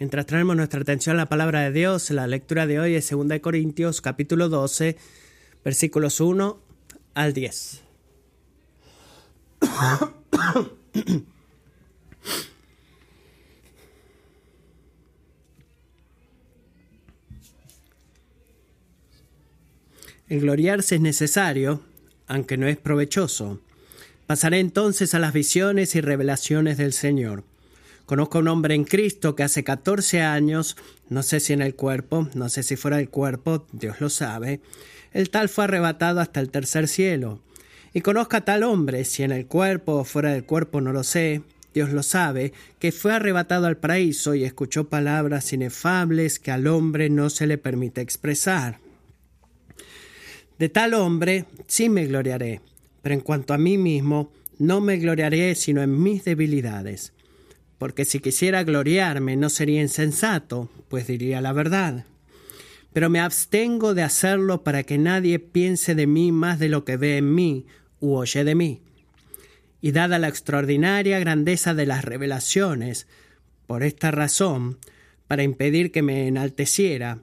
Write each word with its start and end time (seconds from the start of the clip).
Mientras 0.00 0.26
traemos 0.26 0.56
nuestra 0.56 0.80
atención 0.80 1.14
a 1.14 1.20
la 1.20 1.28
palabra 1.28 1.60
de 1.60 1.70
Dios, 1.70 2.10
la 2.10 2.26
lectura 2.26 2.66
de 2.66 2.80
hoy 2.80 2.96
es 2.96 3.08
2 3.10 3.38
Corintios 3.40 4.00
capítulo 4.00 4.48
12, 4.48 4.96
versículos 5.64 6.20
1 6.20 6.58
al 7.14 7.32
10. 7.32 7.82
El 20.26 20.40
gloriarse 20.40 20.96
es 20.96 21.00
necesario, 21.00 21.82
aunque 22.26 22.56
no 22.56 22.66
es 22.66 22.76
provechoso. 22.78 23.60
Pasaré 24.26 24.58
entonces 24.58 25.14
a 25.14 25.20
las 25.20 25.32
visiones 25.32 25.94
y 25.94 26.00
revelaciones 26.00 26.78
del 26.78 26.92
Señor. 26.92 27.44
Conozco 28.06 28.36
a 28.36 28.40
un 28.42 28.48
hombre 28.48 28.74
en 28.74 28.84
Cristo 28.84 29.34
que 29.34 29.44
hace 29.44 29.64
14 29.64 30.20
años, 30.20 30.76
no 31.08 31.22
sé 31.22 31.40
si 31.40 31.54
en 31.54 31.62
el 31.62 31.74
cuerpo, 31.74 32.28
no 32.34 32.50
sé 32.50 32.62
si 32.62 32.76
fuera 32.76 32.98
del 32.98 33.08
cuerpo, 33.08 33.66
Dios 33.72 34.02
lo 34.02 34.10
sabe, 34.10 34.60
el 35.12 35.30
tal 35.30 35.48
fue 35.48 35.64
arrebatado 35.64 36.20
hasta 36.20 36.40
el 36.40 36.50
tercer 36.50 36.86
cielo. 36.86 37.40
Y 37.94 38.02
conozco 38.02 38.36
a 38.36 38.42
tal 38.42 38.62
hombre, 38.62 39.04
si 39.06 39.22
en 39.22 39.32
el 39.32 39.46
cuerpo 39.46 39.94
o 39.94 40.04
fuera 40.04 40.32
del 40.32 40.44
cuerpo 40.44 40.82
no 40.82 40.92
lo 40.92 41.02
sé, 41.02 41.42
Dios 41.72 41.92
lo 41.92 42.02
sabe, 42.02 42.52
que 42.78 42.92
fue 42.92 43.14
arrebatado 43.14 43.66
al 43.66 43.78
paraíso 43.78 44.34
y 44.34 44.44
escuchó 44.44 44.88
palabras 44.90 45.52
inefables 45.54 46.38
que 46.38 46.50
al 46.50 46.66
hombre 46.66 47.08
no 47.08 47.30
se 47.30 47.46
le 47.46 47.56
permite 47.56 48.02
expresar. 48.02 48.80
De 50.58 50.68
tal 50.68 50.92
hombre 50.92 51.46
sí 51.68 51.88
me 51.88 52.04
gloriaré, 52.04 52.60
pero 53.00 53.14
en 53.14 53.22
cuanto 53.22 53.54
a 53.54 53.58
mí 53.58 53.78
mismo, 53.78 54.30
no 54.58 54.82
me 54.82 54.98
gloriaré 54.98 55.54
sino 55.54 55.82
en 55.82 56.02
mis 56.02 56.24
debilidades 56.24 57.14
porque 57.78 58.04
si 58.04 58.20
quisiera 58.20 58.64
gloriarme 58.64 59.36
no 59.36 59.48
sería 59.48 59.82
insensato, 59.82 60.70
pues 60.88 61.06
diría 61.06 61.40
la 61.40 61.52
verdad. 61.52 62.04
Pero 62.92 63.10
me 63.10 63.20
abstengo 63.20 63.94
de 63.94 64.02
hacerlo 64.02 64.62
para 64.62 64.84
que 64.84 64.98
nadie 64.98 65.38
piense 65.38 65.94
de 65.94 66.06
mí 66.06 66.32
más 66.32 66.58
de 66.58 66.68
lo 66.68 66.84
que 66.84 66.96
ve 66.96 67.18
en 67.18 67.34
mí 67.34 67.66
u 68.00 68.14
oye 68.14 68.44
de 68.44 68.54
mí. 68.54 68.82
Y 69.80 69.92
dada 69.92 70.18
la 70.18 70.28
extraordinaria 70.28 71.18
grandeza 71.18 71.74
de 71.74 71.86
las 71.86 72.04
revelaciones, 72.04 73.06
por 73.66 73.82
esta 73.82 74.10
razón, 74.10 74.78
para 75.26 75.42
impedir 75.42 75.90
que 75.90 76.02
me 76.02 76.28
enalteciera, 76.28 77.18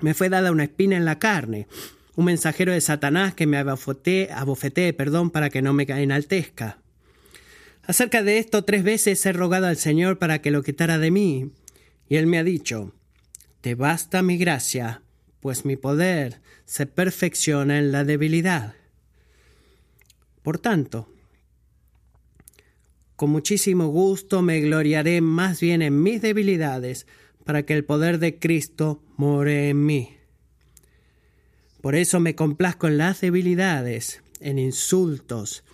me 0.00 0.14
fue 0.14 0.28
dada 0.28 0.52
una 0.52 0.64
espina 0.64 0.96
en 0.96 1.04
la 1.04 1.18
carne, 1.18 1.66
un 2.14 2.26
mensajero 2.26 2.72
de 2.72 2.80
Satanás 2.80 3.34
que 3.34 3.46
me 3.46 3.58
abofeté, 3.58 4.92
perdón, 4.92 5.30
para 5.30 5.50
que 5.50 5.62
no 5.62 5.72
me 5.72 5.84
enaltezca. 5.84 6.81
Acerca 7.84 8.22
de 8.22 8.38
esto 8.38 8.64
tres 8.64 8.84
veces 8.84 9.24
he 9.26 9.32
rogado 9.32 9.66
al 9.66 9.76
Señor 9.76 10.18
para 10.18 10.40
que 10.40 10.50
lo 10.50 10.62
quitara 10.62 10.98
de 10.98 11.10
mí, 11.10 11.50
y 12.08 12.16
Él 12.16 12.26
me 12.26 12.38
ha 12.38 12.44
dicho, 12.44 12.92
Te 13.60 13.74
basta 13.74 14.22
mi 14.22 14.38
gracia, 14.38 15.02
pues 15.40 15.64
mi 15.64 15.76
poder 15.76 16.40
se 16.64 16.86
perfecciona 16.86 17.78
en 17.78 17.90
la 17.92 18.04
debilidad. 18.04 18.74
Por 20.42 20.58
tanto, 20.58 21.08
con 23.16 23.30
muchísimo 23.30 23.88
gusto 23.88 24.42
me 24.42 24.60
gloriaré 24.60 25.20
más 25.20 25.60
bien 25.60 25.82
en 25.82 26.02
mis 26.02 26.22
debilidades, 26.22 27.06
para 27.44 27.64
que 27.64 27.74
el 27.74 27.84
poder 27.84 28.18
de 28.18 28.38
Cristo 28.38 29.02
more 29.16 29.68
en 29.68 29.84
mí. 29.84 30.16
Por 31.80 31.96
eso 31.96 32.20
me 32.20 32.34
complazco 32.36 32.86
en 32.86 32.98
las 32.98 33.20
debilidades, 33.20 34.22
en 34.40 34.58
insultos, 34.58 35.64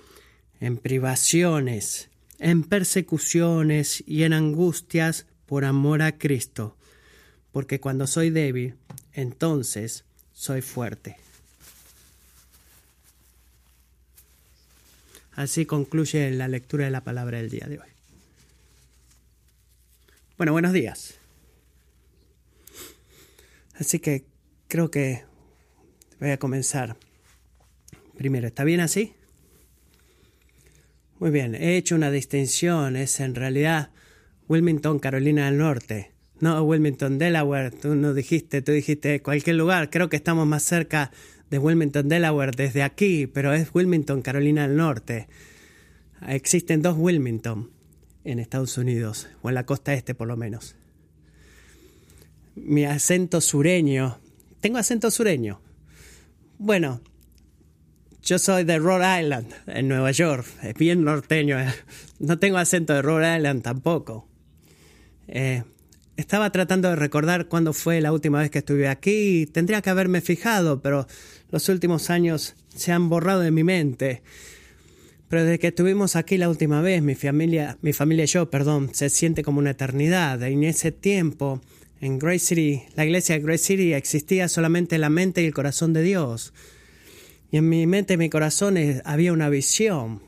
en 0.61 0.77
privaciones, 0.77 2.09
en 2.39 2.63
persecuciones 2.63 4.03
y 4.07 4.25
en 4.25 4.33
angustias 4.33 5.27
por 5.47 5.65
amor 5.65 6.03
a 6.03 6.19
Cristo, 6.19 6.77
porque 7.53 7.81
cuando 7.81 8.07
soy 8.07 8.31
débil, 8.31 8.75
entonces 9.13 10.05
soy 10.33 10.63
fuerte. 10.63 11.17
Así 15.33 15.67
concluye 15.67 16.31
la 16.33 16.49
lectura 16.49 16.85
de 16.85 16.91
la 16.91 17.05
palabra 17.05 17.39
del 17.39 17.49
día 17.49 17.67
de 17.69 17.79
hoy. 17.79 17.89
Bueno, 20.37 20.53
buenos 20.53 20.73
días. 20.73 21.15
Así 23.75 24.01
que 24.01 24.25
creo 24.67 24.91
que 24.91 25.25
voy 26.21 26.31
a 26.31 26.39
comenzar. 26.39 26.97
Primero, 28.17 28.49
¿está 28.49 28.65
bien 28.65 28.81
así? 28.81 29.15
Muy 31.19 31.31
bien, 31.31 31.57
he 31.57 31.77
hecho 31.77 31.97
una 31.97 32.13
distinción, 32.13 32.95
es 32.95 33.19
en 33.19 33.35
realidad 33.35 33.91
Wilmington, 34.49 35.01
Carolina 35.01 35.47
del 35.47 35.59
Norte. 35.59 36.13
No 36.39 36.63
Wilmington, 36.63 37.19
Delaware, 37.19 37.73
tú 37.73 37.97
no 37.97 38.15
dijiste, 38.15 38.63
tú 38.63 38.71
dijiste 38.71 39.21
cualquier 39.21 39.57
lugar, 39.57 39.91
creo 39.91 40.09
que 40.09 40.15
estamos 40.15 40.47
más 40.47 40.63
cerca 40.63 41.11
de 41.51 41.59
Wilmington, 41.59 42.09
Delaware 42.09 42.53
desde 42.57 42.85
aquí, 42.85 43.27
pero 43.27 43.53
es 43.53 43.71
Wilmington, 43.75 44.23
Carolina 44.23 44.69
del 44.69 44.77
Norte. 44.77 45.27
Existen 46.29 46.83
dos 46.83 46.97
Wilmington 46.97 47.69
en 48.23 48.39
Estados 48.39 48.79
Unidos, 48.79 49.27
o 49.43 49.49
en 49.49 49.57
la 49.57 49.67
costa 49.67 49.95
este 49.95 50.15
por 50.15 50.29
lo 50.29 50.37
menos. 50.37 50.77
Mi 52.55 52.85
acento 52.85 53.41
sureño, 53.41 54.21
tengo 54.61 54.79
acento 54.79 55.11
sureño. 55.11 55.61
Bueno, 56.59 57.01
yo 58.23 58.39
soy 58.39 58.65
de 58.65 58.79
Rhode 58.79 59.23
Island, 59.23 59.53
en 59.67 59.89
Nueva 59.89 60.11
York. 60.11 60.47
Es 60.63 60.75
bien 60.75 61.05
norteño. 61.05 61.59
Eh. 61.59 61.73
No 62.19 62.39
tengo 62.39 62.59
acento 62.59 62.93
de 62.93 63.03
Rhode 63.03 63.37
Island 63.37 63.63
tampoco. 63.63 64.29
Eh, 65.29 65.63
estaba 66.17 66.51
tratando 66.51 66.89
de 66.89 66.97
recordar 66.97 67.47
cuándo 67.47 67.73
fue 67.73 68.01
la 68.01 68.13
última 68.13 68.41
vez 68.41 68.51
que 68.51 68.59
estuve 68.59 68.89
aquí. 68.89 69.47
Tendría 69.47 69.83
que 69.83 69.91
haberme 69.91 70.21
fijado, 70.21 70.83
pero 70.83 71.07
los 71.51 71.69
últimos 71.69 72.11
años 72.11 72.57
se 72.75 72.93
han 72.93 73.09
borrado 73.09 73.41
de 73.41 73.51
mi 73.51 73.63
mente. 73.65 74.23
Pero 75.29 75.45
desde 75.45 75.59
que 75.59 75.69
estuvimos 75.69 76.17
aquí 76.17 76.39
la 76.39 76.49
última 76.49 76.81
vez, 76.81 77.03
mi 77.03 77.15
familia, 77.15 77.79
mi 77.83 77.93
familia 77.93 78.25
y 78.25 78.29
yo, 78.29 78.51
perdón, 78.51 78.91
se 78.95 79.11
siente 79.11 79.43
como 79.43 79.59
una 79.59 79.71
eternidad. 79.71 80.43
En 80.43 80.65
ese 80.65 80.91
tiempo, 80.91 81.61
en 82.01 82.19
City, 82.41 82.83
la 82.97 83.05
iglesia 83.05 83.37
de 83.37 83.43
Great 83.43 83.61
City 83.61 83.93
existía 83.93 84.49
solamente 84.49 84.99
la 84.99 85.11
mente 85.11 85.43
y 85.43 85.47
el 85.47 85.55
corazón 85.55 85.93
de 85.93 86.03
Dios. 86.03 86.53
Y 87.51 87.57
en 87.57 87.69
mi 87.69 87.87
mente 87.87 88.15
y 88.15 88.17
mi 88.17 88.29
corazón 88.29 88.77
había 89.05 89.33
una 89.33 89.49
visión. 89.49 90.23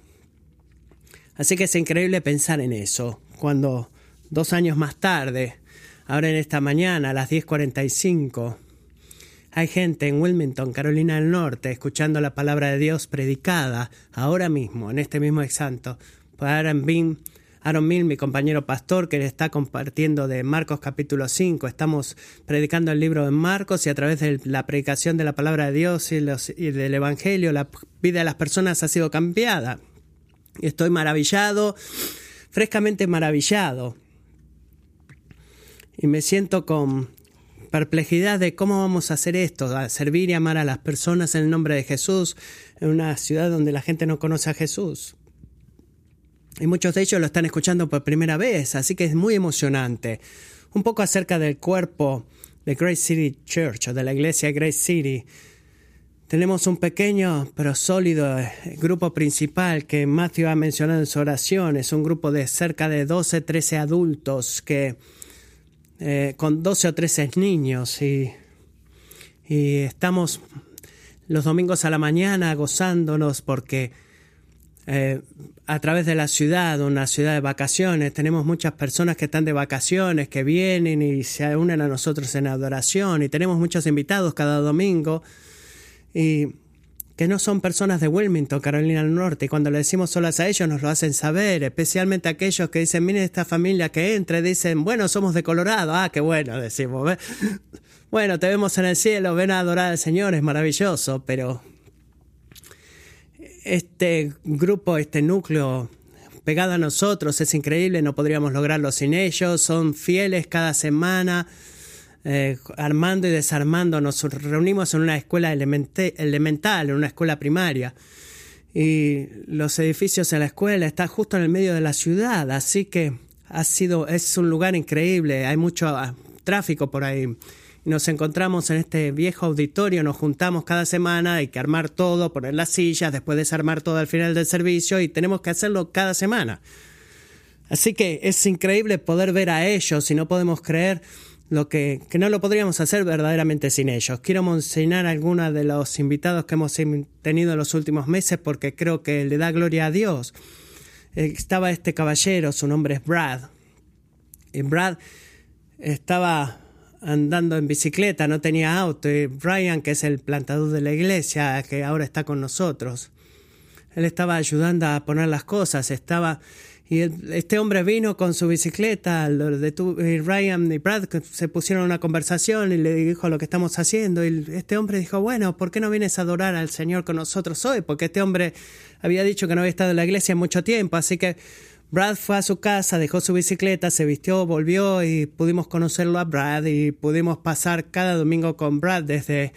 Así 1.36 1.56
que 1.56 1.64
es 1.64 1.75
increíble 1.75 2.20
pensar 2.20 2.60
en 2.60 2.72
eso. 2.72 3.20
Cuando 3.38 3.91
dos 4.31 4.53
años 4.53 4.76
más 4.76 4.97
tarde, 4.97 5.56
ahora 6.06 6.31
en 6.31 6.36
esta 6.36 6.60
mañana 6.60 7.10
a 7.10 7.14
las 7.14 7.31
10.45, 7.31 8.56
hay 9.53 9.66
gente 9.66 10.06
en 10.06 10.20
Wilmington, 10.20 10.72
Carolina 10.72 11.16
del 11.16 11.31
Norte, 11.31 11.70
escuchando 11.70 12.20
la 12.20 12.34
palabra 12.34 12.70
de 12.70 12.78
Dios 12.78 13.06
predicada 13.06 13.91
ahora 14.12 14.48
mismo, 14.48 14.91
en 14.91 14.98
este 14.98 15.19
mismo 15.19 15.42
exanto, 15.42 15.98
Aaron 16.38 16.87
Bean 16.87 17.19
Aaron 17.62 17.87
Mill, 17.87 18.04
mi 18.04 18.16
compañero 18.16 18.65
pastor, 18.65 19.10
que 19.10 19.19
le 19.19 19.26
está 19.26 19.50
compartiendo 19.50 20.28
de 20.28 20.43
Marcos 20.43 20.81
capítulo 20.81 21.28
5. 21.28 21.66
Estamos 21.66 22.16
predicando 22.47 22.91
el 22.91 23.00
libro 23.00 23.26
de 23.26 23.32
Marcos 23.32 23.87
y 23.87 23.91
a 23.91 23.94
través 23.94 24.21
de 24.21 24.41
la 24.44 24.66
predicación 24.66 25.19
de 25.19 25.25
la 25.25 25.34
palabra 25.34 25.66
de 25.66 25.72
Dios 25.72 26.10
y, 26.10 26.20
del 26.20 26.94
Evangelio, 26.94 27.53
la 27.53 27.69
vida 28.00 28.20
de 28.20 28.25
las 28.25 28.37
personas 28.37 28.82
ha 28.82 28.88
sido 28.88 29.10
cambiada. 29.10 29.78
Estoy 30.62 30.88
maravillado, 30.88 31.76
frescamente 32.50 33.06
maravillado. 33.06 33.94
Y 35.99 36.06
me 36.06 36.22
siento 36.22 36.65
con 36.65 37.10
perplejidad 37.70 38.41
de 38.41 38.54
cómo 38.54 38.81
vamos 38.81 39.10
a 39.10 39.15
hacer 39.15 39.37
esto, 39.37 39.66
a 39.76 39.91
servir 39.91 40.31
y 40.31 40.32
amar 40.32 40.56
a 40.56 40.65
las 40.65 40.78
personas 40.78 41.34
en 41.34 41.44
el 41.44 41.50
nombre 41.50 41.75
de 41.75 41.84
Jesús 41.84 42.37
en 42.81 42.88
una 42.88 43.15
ciudad 43.19 43.50
donde 43.50 43.70
la 43.70 43.82
gente 43.82 44.06
no 44.06 44.19
conoce 44.19 44.49
a 44.49 44.54
Jesús. 44.54 45.15
Y 46.60 46.66
muchos 46.66 46.94
de 46.94 47.00
ellos 47.00 47.19
lo 47.19 47.26
están 47.26 47.47
escuchando 47.47 47.88
por 47.88 48.04
primera 48.04 48.37
vez, 48.37 48.75
así 48.75 48.94
que 48.94 49.04
es 49.04 49.15
muy 49.15 49.34
emocionante. 49.34 50.21
Un 50.75 50.82
poco 50.82 51.00
acerca 51.00 51.38
del 51.38 51.56
cuerpo 51.56 52.26
de 52.67 52.75
Great 52.75 52.99
City 52.99 53.38
Church 53.46 53.88
o 53.88 53.94
de 53.94 54.05
la 54.05 54.12
iglesia 54.12 54.52
Great 54.52 54.75
City. 54.75 55.25
Tenemos 56.29 56.67
un 56.67 56.76
pequeño 56.76 57.50
pero 57.56 57.75
sólido 57.75 58.38
eh, 58.38 58.52
grupo 58.76 59.14
principal 59.14 59.87
que 59.87 60.06
Matthew 60.06 60.49
ha 60.49 60.55
mencionado 60.55 61.00
en 61.00 61.06
su 61.06 61.19
oración. 61.19 61.79
Es 61.79 61.94
un 61.94 62.02
grupo 62.02 62.31
de 62.31 62.46
cerca 62.46 62.90
de 62.90 63.06
12, 63.06 63.40
13 63.40 63.79
adultos 63.79 64.61
que, 64.61 64.96
eh, 65.99 66.34
con 66.37 66.62
12 66.62 66.88
o 66.88 66.94
13 66.94 67.31
niños 67.37 68.02
y, 68.02 68.31
y 69.49 69.76
estamos 69.79 70.43
los 71.26 71.44
domingos 71.44 71.87
a 71.87 71.90
la 71.90 71.99
mañana 71.99 72.55
gozándonos 72.55 73.40
porque 73.40 73.93
eh, 74.87 75.23
a 75.70 75.78
través 75.78 76.05
de 76.05 76.17
la 76.17 76.26
ciudad, 76.26 76.81
una 76.81 77.06
ciudad 77.06 77.32
de 77.32 77.40
vacaciones. 77.40 78.12
Tenemos 78.12 78.44
muchas 78.44 78.72
personas 78.72 79.17
que 79.17 79.26
están 79.26 79.44
de 79.44 79.52
vacaciones, 79.52 80.28
que 80.28 80.43
vienen 80.43 81.00
y 81.00 81.22
se 81.22 81.56
unen 81.56 81.81
a 81.81 81.87
nosotros 81.87 82.34
en 82.34 82.49
adoración. 82.49 83.22
Y 83.22 83.28
tenemos 83.28 83.56
muchos 83.56 83.87
invitados 83.87 84.34
cada 84.34 84.58
domingo. 84.58 85.22
Y 86.12 86.56
que 87.14 87.28
no 87.28 87.38
son 87.38 87.61
personas 87.61 88.00
de 88.00 88.08
Wilmington, 88.08 88.58
Carolina 88.58 89.05
del 89.05 89.14
Norte, 89.14 89.44
y 89.44 89.49
cuando 89.49 89.70
le 89.70 89.78
decimos 89.78 90.11
solas 90.11 90.40
a 90.40 90.49
ellos 90.49 90.67
nos 90.69 90.82
lo 90.82 90.88
hacen 90.88 91.12
saber, 91.12 91.62
especialmente 91.62 92.31
aquellos 92.31 92.70
que 92.70 92.78
dicen, 92.81 93.05
miren 93.05 93.22
esta 93.22 93.44
familia 93.44 93.90
que 93.90 94.17
entra, 94.17 94.40
dicen, 94.40 94.82
bueno, 94.84 95.06
somos 95.06 95.34
de 95.34 95.43
Colorado, 95.43 95.94
ah, 95.94 96.08
qué 96.11 96.20
bueno, 96.20 96.58
decimos, 96.58 97.17
bueno, 98.11 98.38
te 98.38 98.49
vemos 98.49 98.76
en 98.78 98.87
el 98.87 98.96
cielo, 98.96 99.34
ven 99.34 99.50
a 99.50 99.61
adorar 99.61 99.93
al 99.93 99.99
Señor, 99.99 100.34
es 100.34 100.43
maravilloso, 100.43 101.22
pero 101.26 101.61
este 103.64 104.32
grupo, 104.44 104.98
este 104.98 105.22
núcleo 105.22 105.90
pegado 106.44 106.72
a 106.72 106.78
nosotros 106.78 107.40
es 107.40 107.54
increíble, 107.54 108.02
no 108.02 108.14
podríamos 108.14 108.52
lograrlo 108.52 108.90
sin 108.92 109.14
ellos, 109.14 109.60
son 109.62 109.94
fieles 109.94 110.46
cada 110.46 110.74
semana, 110.74 111.46
eh, 112.24 112.58
armando 112.76 113.28
y 113.28 113.30
desarmando, 113.30 114.00
nos 114.00 114.22
reunimos 114.22 114.94
en 114.94 115.02
una 115.02 115.16
escuela 115.16 115.52
elemental, 115.52 116.90
en 116.90 116.94
una 116.94 117.06
escuela 117.06 117.38
primaria. 117.38 117.94
Y 118.72 119.26
los 119.46 119.78
edificios 119.78 120.32
en 120.32 120.40
la 120.40 120.46
escuela 120.46 120.86
están 120.86 121.08
justo 121.08 121.36
en 121.36 121.42
el 121.42 121.48
medio 121.48 121.74
de 121.74 121.80
la 121.80 121.92
ciudad, 121.92 122.50
así 122.50 122.84
que 122.84 123.14
ha 123.48 123.64
sido, 123.64 124.06
es 124.06 124.36
un 124.36 124.48
lugar 124.48 124.76
increíble, 124.76 125.46
hay 125.46 125.56
mucho 125.56 125.88
ah, 125.88 126.14
tráfico 126.44 126.90
por 126.90 127.04
ahí. 127.04 127.36
Nos 127.90 128.06
encontramos 128.06 128.70
en 128.70 128.76
este 128.76 129.10
viejo 129.10 129.46
auditorio, 129.46 130.04
nos 130.04 130.16
juntamos 130.16 130.62
cada 130.62 130.87
semana, 130.87 131.34
hay 131.34 131.48
que 131.48 131.58
armar 131.58 131.90
todo, 131.90 132.32
poner 132.32 132.54
las 132.54 132.69
sillas, 132.69 133.10
después 133.10 133.37
desarmar 133.37 133.82
todo 133.82 133.96
al 133.96 134.06
final 134.06 134.32
del 134.32 134.46
servicio 134.46 135.00
y 135.00 135.08
tenemos 135.08 135.40
que 135.40 135.50
hacerlo 135.50 135.90
cada 135.90 136.14
semana. 136.14 136.60
Así 137.69 137.92
que 137.92 138.20
es 138.22 138.46
increíble 138.46 138.98
poder 138.98 139.32
ver 139.32 139.50
a 139.50 139.66
ellos 139.66 140.08
y 140.08 140.14
no 140.14 140.28
podemos 140.28 140.60
creer 140.60 141.02
lo 141.48 141.69
que, 141.69 142.00
que 142.08 142.20
no 142.20 142.28
lo 142.28 142.40
podríamos 142.40 142.78
hacer 142.78 143.02
verdaderamente 143.02 143.70
sin 143.70 143.88
ellos. 143.88 144.20
Quiero 144.20 144.44
mencionar 144.44 145.06
a 145.06 145.10
algunos 145.10 145.52
de 145.52 145.64
los 145.64 145.98
invitados 145.98 146.44
que 146.44 146.54
hemos 146.54 146.78
tenido 147.22 147.50
en 147.50 147.58
los 147.58 147.75
últimos 147.75 148.06
meses 148.06 148.38
porque 148.38 148.76
creo 148.76 149.02
que 149.02 149.25
le 149.25 149.36
da 149.36 149.50
gloria 149.50 149.86
a 149.86 149.90
Dios. 149.90 150.32
Eh, 151.16 151.34
estaba 151.36 151.72
este 151.72 151.93
caballero, 151.93 152.52
su 152.52 152.69
nombre 152.69 152.94
es 152.94 153.04
Brad. 153.04 153.50
Y 154.52 154.62
Brad 154.62 154.98
estaba 155.81 156.59
andando 157.00 157.56
en 157.56 157.67
bicicleta, 157.67 158.29
no 158.29 158.41
tenía 158.41 158.79
auto. 158.79 159.08
Y 159.08 159.26
Brian, 159.26 159.82
que 159.82 159.93
es 159.93 160.05
el 160.05 160.19
plantador 160.19 160.70
de 160.70 160.81
la 160.81 160.93
iglesia, 160.93 161.62
que 161.62 161.85
ahora 161.85 162.05
está 162.05 162.25
con 162.25 162.41
nosotros, 162.41 163.11
él 163.94 164.05
estaba 164.05 164.37
ayudando 164.37 164.87
a 164.87 165.05
poner 165.05 165.29
las 165.29 165.44
cosas, 165.44 165.91
estaba 165.91 166.41
y 166.91 167.02
este 167.32 167.61
hombre 167.61 167.85
vino 167.85 168.17
con 168.17 168.35
su 168.35 168.49
bicicleta, 168.49 169.31
y 169.31 170.19
Ryan 170.19 170.73
y 170.73 170.79
Brad 170.79 171.05
se 171.23 171.47
pusieron 171.47 171.85
una 171.85 172.00
conversación 172.00 172.73
y 172.73 172.79
le 172.79 172.93
dijo 172.93 173.29
lo 173.29 173.38
que 173.38 173.44
estamos 173.44 173.79
haciendo. 173.79 174.25
Y 174.25 174.44
este 174.53 174.76
hombre 174.76 174.99
dijo, 174.99 175.20
bueno, 175.20 175.56
¿por 175.56 175.70
qué 175.70 175.79
no 175.79 175.88
vienes 175.88 176.19
a 176.19 176.23
adorar 176.23 176.56
al 176.56 176.69
Señor 176.69 177.05
con 177.05 177.14
nosotros 177.14 177.64
hoy? 177.64 177.82
Porque 177.82 178.06
este 178.06 178.20
hombre 178.20 178.55
había 179.03 179.23
dicho 179.23 179.46
que 179.46 179.55
no 179.55 179.61
había 179.61 179.70
estado 179.70 179.91
en 179.91 179.96
la 179.96 180.05
iglesia 180.05 180.35
mucho 180.35 180.64
tiempo. 180.64 180.96
Así 180.96 181.17
que 181.17 181.37
Brad 181.92 182.14
fue 182.14 182.37
a 182.37 182.42
su 182.42 182.60
casa, 182.60 182.98
dejó 182.98 183.20
su 183.20 183.32
bicicleta, 183.32 183.90
se 183.90 184.04
vistió, 184.04 184.46
volvió 184.46 185.02
y 185.02 185.26
pudimos 185.26 185.66
conocerlo 185.66 186.20
a 186.20 186.25
Brad 186.25 186.64
y 186.66 186.92
pudimos 186.92 187.38
pasar 187.38 187.90
cada 187.90 188.14
domingo 188.14 188.56
con 188.56 188.81
Brad 188.81 189.02
desde 189.02 189.52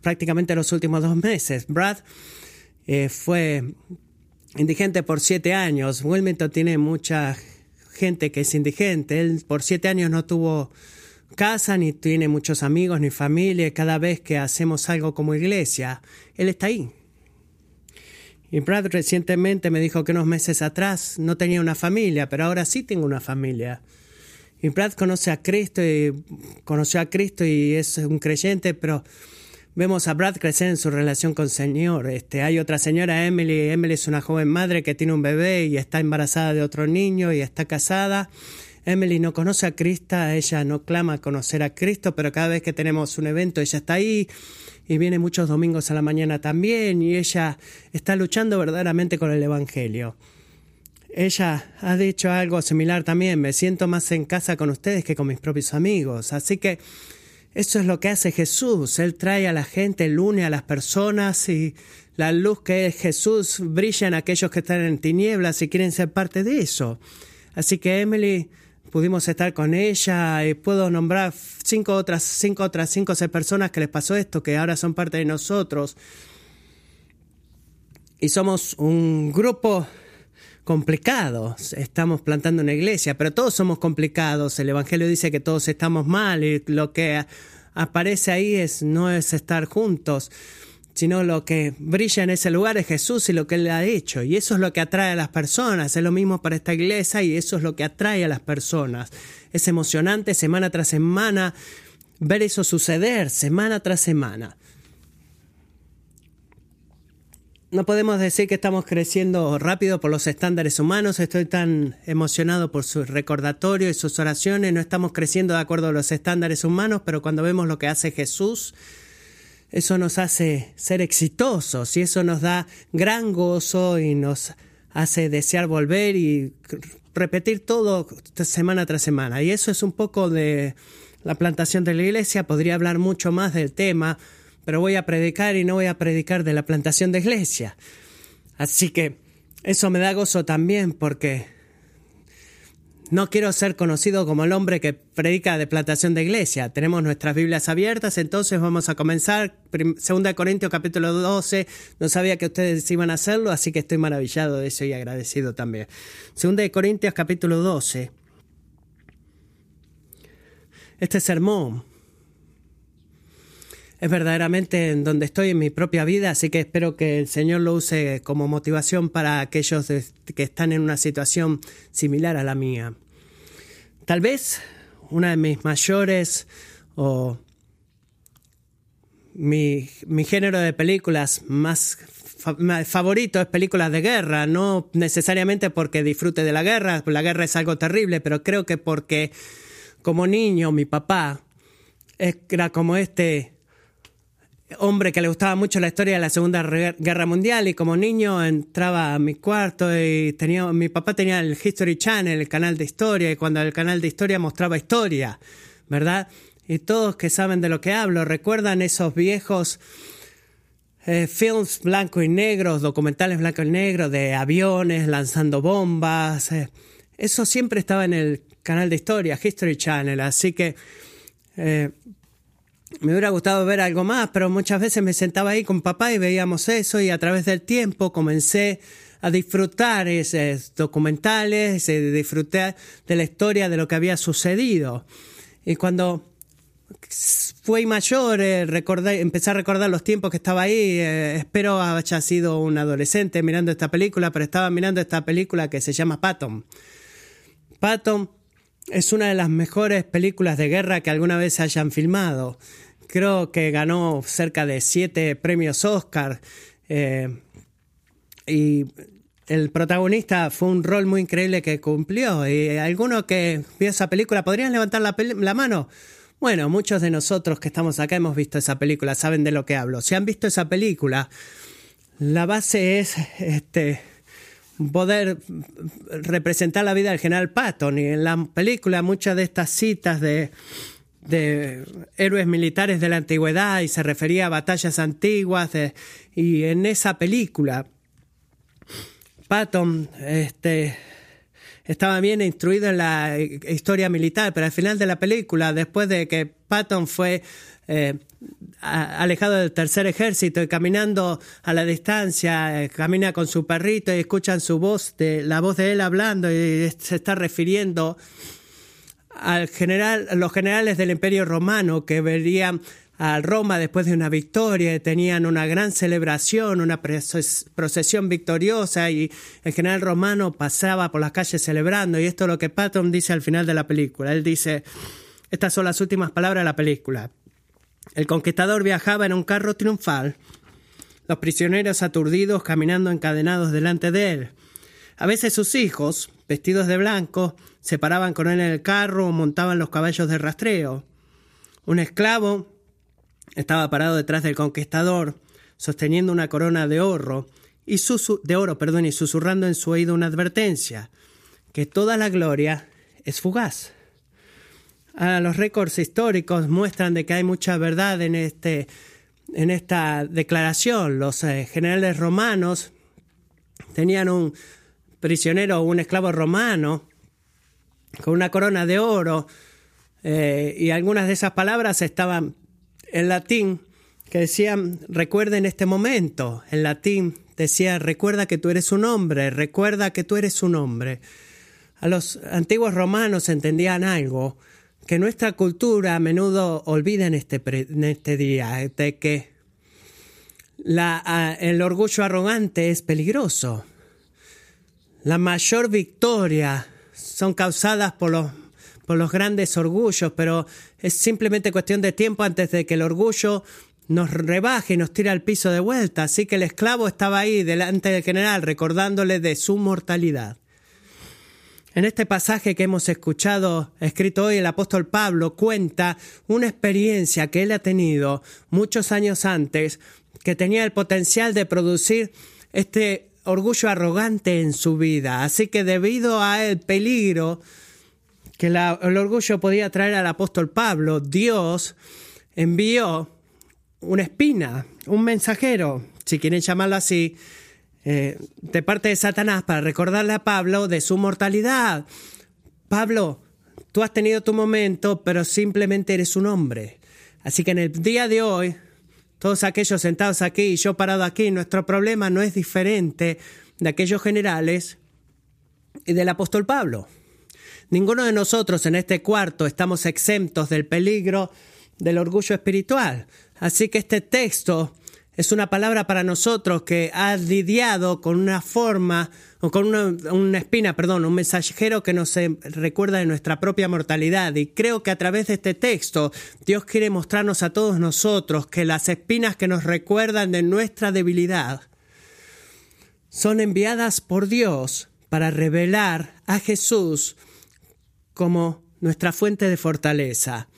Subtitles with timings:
[0.00, 1.66] prácticamente los últimos dos meses.
[1.66, 1.98] Brad
[2.86, 3.74] eh, fue
[4.56, 6.02] indigente por siete años.
[6.04, 7.36] Wilmington tiene mucha
[7.92, 9.20] gente que es indigente.
[9.20, 10.70] Él por siete años no tuvo
[11.34, 13.74] casa, ni tiene muchos amigos, ni familia.
[13.74, 16.02] Cada vez que hacemos algo como iglesia,
[16.36, 16.90] él está ahí.
[18.54, 22.64] Y Brad recientemente me dijo que unos meses atrás no tenía una familia, pero ahora
[22.64, 23.82] sí tengo una familia.
[24.62, 26.22] Y Brad conoce a Cristo y
[26.62, 29.02] conoció a Cristo y es un creyente, pero
[29.74, 32.08] Vemos a Brad crecer en su relación con el Señor.
[32.08, 33.70] Este, hay otra señora, Emily.
[33.70, 37.32] Emily es una joven madre que tiene un bebé y está embarazada de otro niño
[37.32, 38.30] y está casada.
[38.84, 42.72] Emily no conoce a Cristo, ella no clama conocer a Cristo, pero cada vez que
[42.72, 44.28] tenemos un evento ella está ahí
[44.88, 47.58] y viene muchos domingos a la mañana también y ella
[47.92, 50.16] está luchando verdaderamente con el Evangelio.
[51.16, 55.28] Ella ha dicho algo similar también, me siento más en casa con ustedes que con
[55.28, 56.32] mis propios amigos.
[56.32, 56.78] Así que
[57.54, 58.98] eso es lo que hace Jesús.
[58.98, 61.74] Él trae a la gente, él une a las personas y
[62.16, 66.10] la luz que es Jesús brilla en aquellos que están en tinieblas y quieren ser
[66.10, 66.98] parte de eso.
[67.54, 68.50] Así que Emily,
[68.94, 73.72] pudimos estar con ella y puedo nombrar cinco otras, cinco otras, cinco o seis personas
[73.72, 75.96] que les pasó esto, que ahora son parte de nosotros.
[78.20, 79.84] Y somos un grupo
[80.62, 81.72] complicados.
[81.72, 84.60] Estamos plantando una iglesia, pero todos somos complicados.
[84.60, 87.26] El Evangelio dice que todos estamos mal y lo que
[87.74, 90.30] aparece ahí es no es estar juntos,
[90.94, 94.22] sino lo que brilla en ese lugar es Jesús y lo que Él ha hecho.
[94.22, 95.96] Y eso es lo que atrae a las personas.
[95.96, 99.10] Es lo mismo para esta iglesia y eso es lo que atrae a las personas.
[99.52, 101.54] Es emocionante semana tras semana
[102.20, 104.56] ver eso suceder, semana tras semana.
[107.74, 111.18] no podemos decir que estamos creciendo rápido por los estándares humanos.
[111.18, 114.72] Estoy tan emocionado por su recordatorio y sus oraciones.
[114.72, 118.12] No estamos creciendo de acuerdo a los estándares humanos, pero cuando vemos lo que hace
[118.12, 118.76] Jesús,
[119.74, 124.54] eso nos hace ser exitosos y eso nos da gran gozo y nos
[124.92, 126.54] hace desear volver y
[127.14, 129.42] repetir todo semana tras semana.
[129.42, 130.76] Y eso es un poco de
[131.24, 132.46] la plantación de la iglesia.
[132.46, 134.18] Podría hablar mucho más del tema
[134.64, 137.76] pero voy a predicar y no voy a predicar de la plantación de iglesia.
[138.56, 139.18] Así que
[139.62, 141.46] eso me da gozo también porque
[143.10, 146.70] no quiero ser conocido como el hombre que predica de plantación de iglesia.
[146.70, 149.56] Tenemos nuestras Biblias abiertas, entonces vamos a comenzar.
[149.98, 151.66] Segunda de Corintios capítulo 12.
[152.00, 155.54] No sabía que ustedes iban a hacerlo, así que estoy maravillado de eso y agradecido
[155.54, 155.86] también.
[156.34, 158.10] Segunda de Corintios capítulo 12.
[160.98, 161.84] Este sermón
[164.04, 167.62] es verdaderamente en donde estoy en mi propia vida, así que espero que el Señor
[167.62, 171.58] lo use como motivación para aquellos que están en una situación
[171.90, 172.92] similar a la mía.
[174.04, 174.60] Tal vez
[175.08, 176.46] una de mis mayores
[176.96, 177.38] o
[179.32, 179.88] mi,
[180.26, 181.96] género de películas más
[182.84, 187.56] favorito es películas de guerra, no necesariamente porque disfrute de la guerra, la guerra es
[187.56, 189.32] algo terrible, pero creo que porque
[190.02, 191.40] como niño mi papá
[192.18, 193.53] era como este
[194.78, 198.44] hombre que le gustaba mucho la historia de la Segunda Guerra Mundial y como niño
[198.44, 202.84] entraba a mi cuarto y tenía mi papá tenía el History Channel, el canal de
[202.84, 205.38] historia y cuando el canal de historia mostraba historia,
[205.88, 206.28] ¿verdad?
[206.66, 209.80] Y todos que saben de lo que hablo recuerdan esos viejos
[211.06, 216.50] eh, films blanco y negros, documentales blanco y negro de aviones lanzando bombas.
[216.52, 216.70] Eh,
[217.18, 220.74] eso siempre estaba en el canal de historia, History Channel, así que
[221.58, 221.90] eh,
[223.00, 226.18] me hubiera gustado ver algo más, pero muchas veces me sentaba ahí con papá y
[226.18, 228.80] veíamos eso y a través del tiempo comencé
[229.20, 235.06] a disfrutar esos documentales, disfrutar de la historia de lo que había sucedido.
[235.64, 236.22] Y cuando
[237.62, 238.66] fui mayor, eh,
[239.20, 240.98] empecé a recordar los tiempos que estaba ahí.
[241.00, 245.80] Eh, espero haya sido un adolescente mirando esta película, pero estaba mirando esta película que
[245.80, 246.64] se llama Patton.
[247.80, 248.28] Patton
[248.88, 252.58] es una de las mejores películas de guerra que alguna vez hayan filmado.
[253.06, 256.40] Creo que ganó cerca de siete premios Oscar.
[256.88, 257.40] Eh,
[258.46, 258.86] y
[259.46, 262.46] el protagonista fue un rol muy increíble que cumplió.
[262.46, 265.88] Y alguno que vio esa película, ¿podrían levantar la, la mano?
[266.40, 269.76] Bueno, muchos de nosotros que estamos acá hemos visto esa película, saben de lo que
[269.76, 270.02] hablo.
[270.02, 271.30] Si han visto esa película,
[272.18, 274.00] la base es este
[274.92, 275.38] poder
[276.10, 277.98] representar la vida del general Patton.
[277.98, 280.50] Y en la película muchas de estas citas de,
[281.26, 281.84] de
[282.16, 285.70] héroes militares de la antigüedad y se refería a batallas antiguas.
[286.34, 287.86] y en esa película,
[289.48, 290.96] Patton este,
[291.84, 296.26] estaba bien instruido en la historia militar, pero al final de la película, después de
[296.28, 297.42] que Patton fue
[297.88, 298.14] eh,
[298.80, 304.20] alejado del tercer ejército y caminando a la distancia, eh, camina con su perrito y
[304.20, 308.16] escuchan su voz, de, la voz de él hablando y se está refiriendo
[309.34, 312.80] al general, los generales del Imperio Romano que verían
[313.18, 319.30] a Roma después de una victoria, tenían una gran celebración, una procesión victoriosa y
[319.62, 323.32] el general romano pasaba por las calles celebrando y esto es lo que Patton dice
[323.32, 324.32] al final de la película.
[324.32, 324.82] Él dice,
[325.50, 327.30] estas son las últimas palabras de la película.
[328.14, 330.36] El conquistador viajaba en un carro triunfal,
[331.26, 334.50] los prisioneros aturdidos caminando encadenados delante de él.
[335.16, 339.32] A veces sus hijos, vestidos de blanco, se paraban con él en el carro o
[339.32, 341.04] montaban los caballos de rastreo.
[341.86, 342.72] Un esclavo
[343.54, 345.38] estaba parado detrás del conquistador,
[345.76, 347.48] sosteniendo una corona de oro,
[347.86, 347.96] y
[348.44, 351.10] de oro, perdón, y susurrando en su oído una advertencia,
[351.72, 352.88] que toda la gloria
[353.24, 353.93] es fugaz
[355.14, 358.88] los récords históricos muestran de que hay mucha verdad en, este,
[359.54, 361.18] en esta declaración.
[361.18, 362.92] Los eh, generales romanos
[363.94, 364.54] tenían un
[365.20, 367.08] prisionero, un esclavo romano,
[368.22, 369.46] con una corona de oro,
[370.22, 372.56] eh, y algunas de esas palabras estaban
[373.12, 373.80] en latín,
[374.28, 376.62] que decían, recuerden este momento.
[376.70, 381.20] En latín decía, recuerda que tú eres un hombre, recuerda que tú eres un hombre.
[382.00, 384.58] A los antiguos romanos entendían algo,
[385.06, 389.52] que nuestra cultura a menudo olvida en este, en este día, de que
[390.84, 393.84] el orgullo arrogante es peligroso.
[395.22, 398.50] La mayor victoria son causadas por los,
[399.06, 400.66] por los grandes orgullos, pero
[400.98, 403.64] es simplemente cuestión de tiempo antes de que el orgullo
[404.08, 406.24] nos rebaje y nos tire al piso de vuelta.
[406.24, 410.58] Así que el esclavo estaba ahí delante del general recordándole de su mortalidad.
[411.94, 417.62] En este pasaje que hemos escuchado, escrito hoy, el apóstol Pablo cuenta una experiencia que
[417.62, 420.00] él ha tenido muchos años antes,
[420.42, 422.32] que tenía el potencial de producir
[422.72, 425.44] este orgullo arrogante en su vida.
[425.44, 427.60] Así que debido al peligro
[428.58, 431.94] que el orgullo podía traer al apóstol Pablo, Dios
[432.56, 433.30] envió
[434.00, 437.36] una espina, un mensajero, si quieren llamarlo así,
[438.04, 442.04] eh, de parte de Satanás para recordarle a Pablo de su mortalidad.
[442.88, 443.40] Pablo,
[443.92, 447.00] tú has tenido tu momento, pero simplemente eres un hombre.
[447.42, 448.76] Así que en el día de hoy,
[449.38, 453.38] todos aquellos sentados aquí y yo parado aquí, nuestro problema no es diferente
[453.78, 454.98] de aquellos generales
[456.06, 457.08] y del apóstol Pablo.
[457.90, 461.50] Ninguno de nosotros en este cuarto estamos exentos del peligro
[461.98, 463.26] del orgullo espiritual.
[463.58, 464.94] Así que este texto
[465.36, 470.94] es una palabra para nosotros que ha lidiado con una forma, o con una, espina,
[470.94, 474.54] perdón, un mensajero que nos recuerda de nuestra propia mortalidad.
[474.54, 476.32] Y creo que a través de este texto
[476.64, 481.80] Dios quiere mostrarnos a todos nosotros que las espinas que nos recuerdan de nuestra debilidad
[483.28, 487.36] son enviadas por Dios para revelar a Jesús
[488.34, 490.68] como nuestra fuente de fortaleza.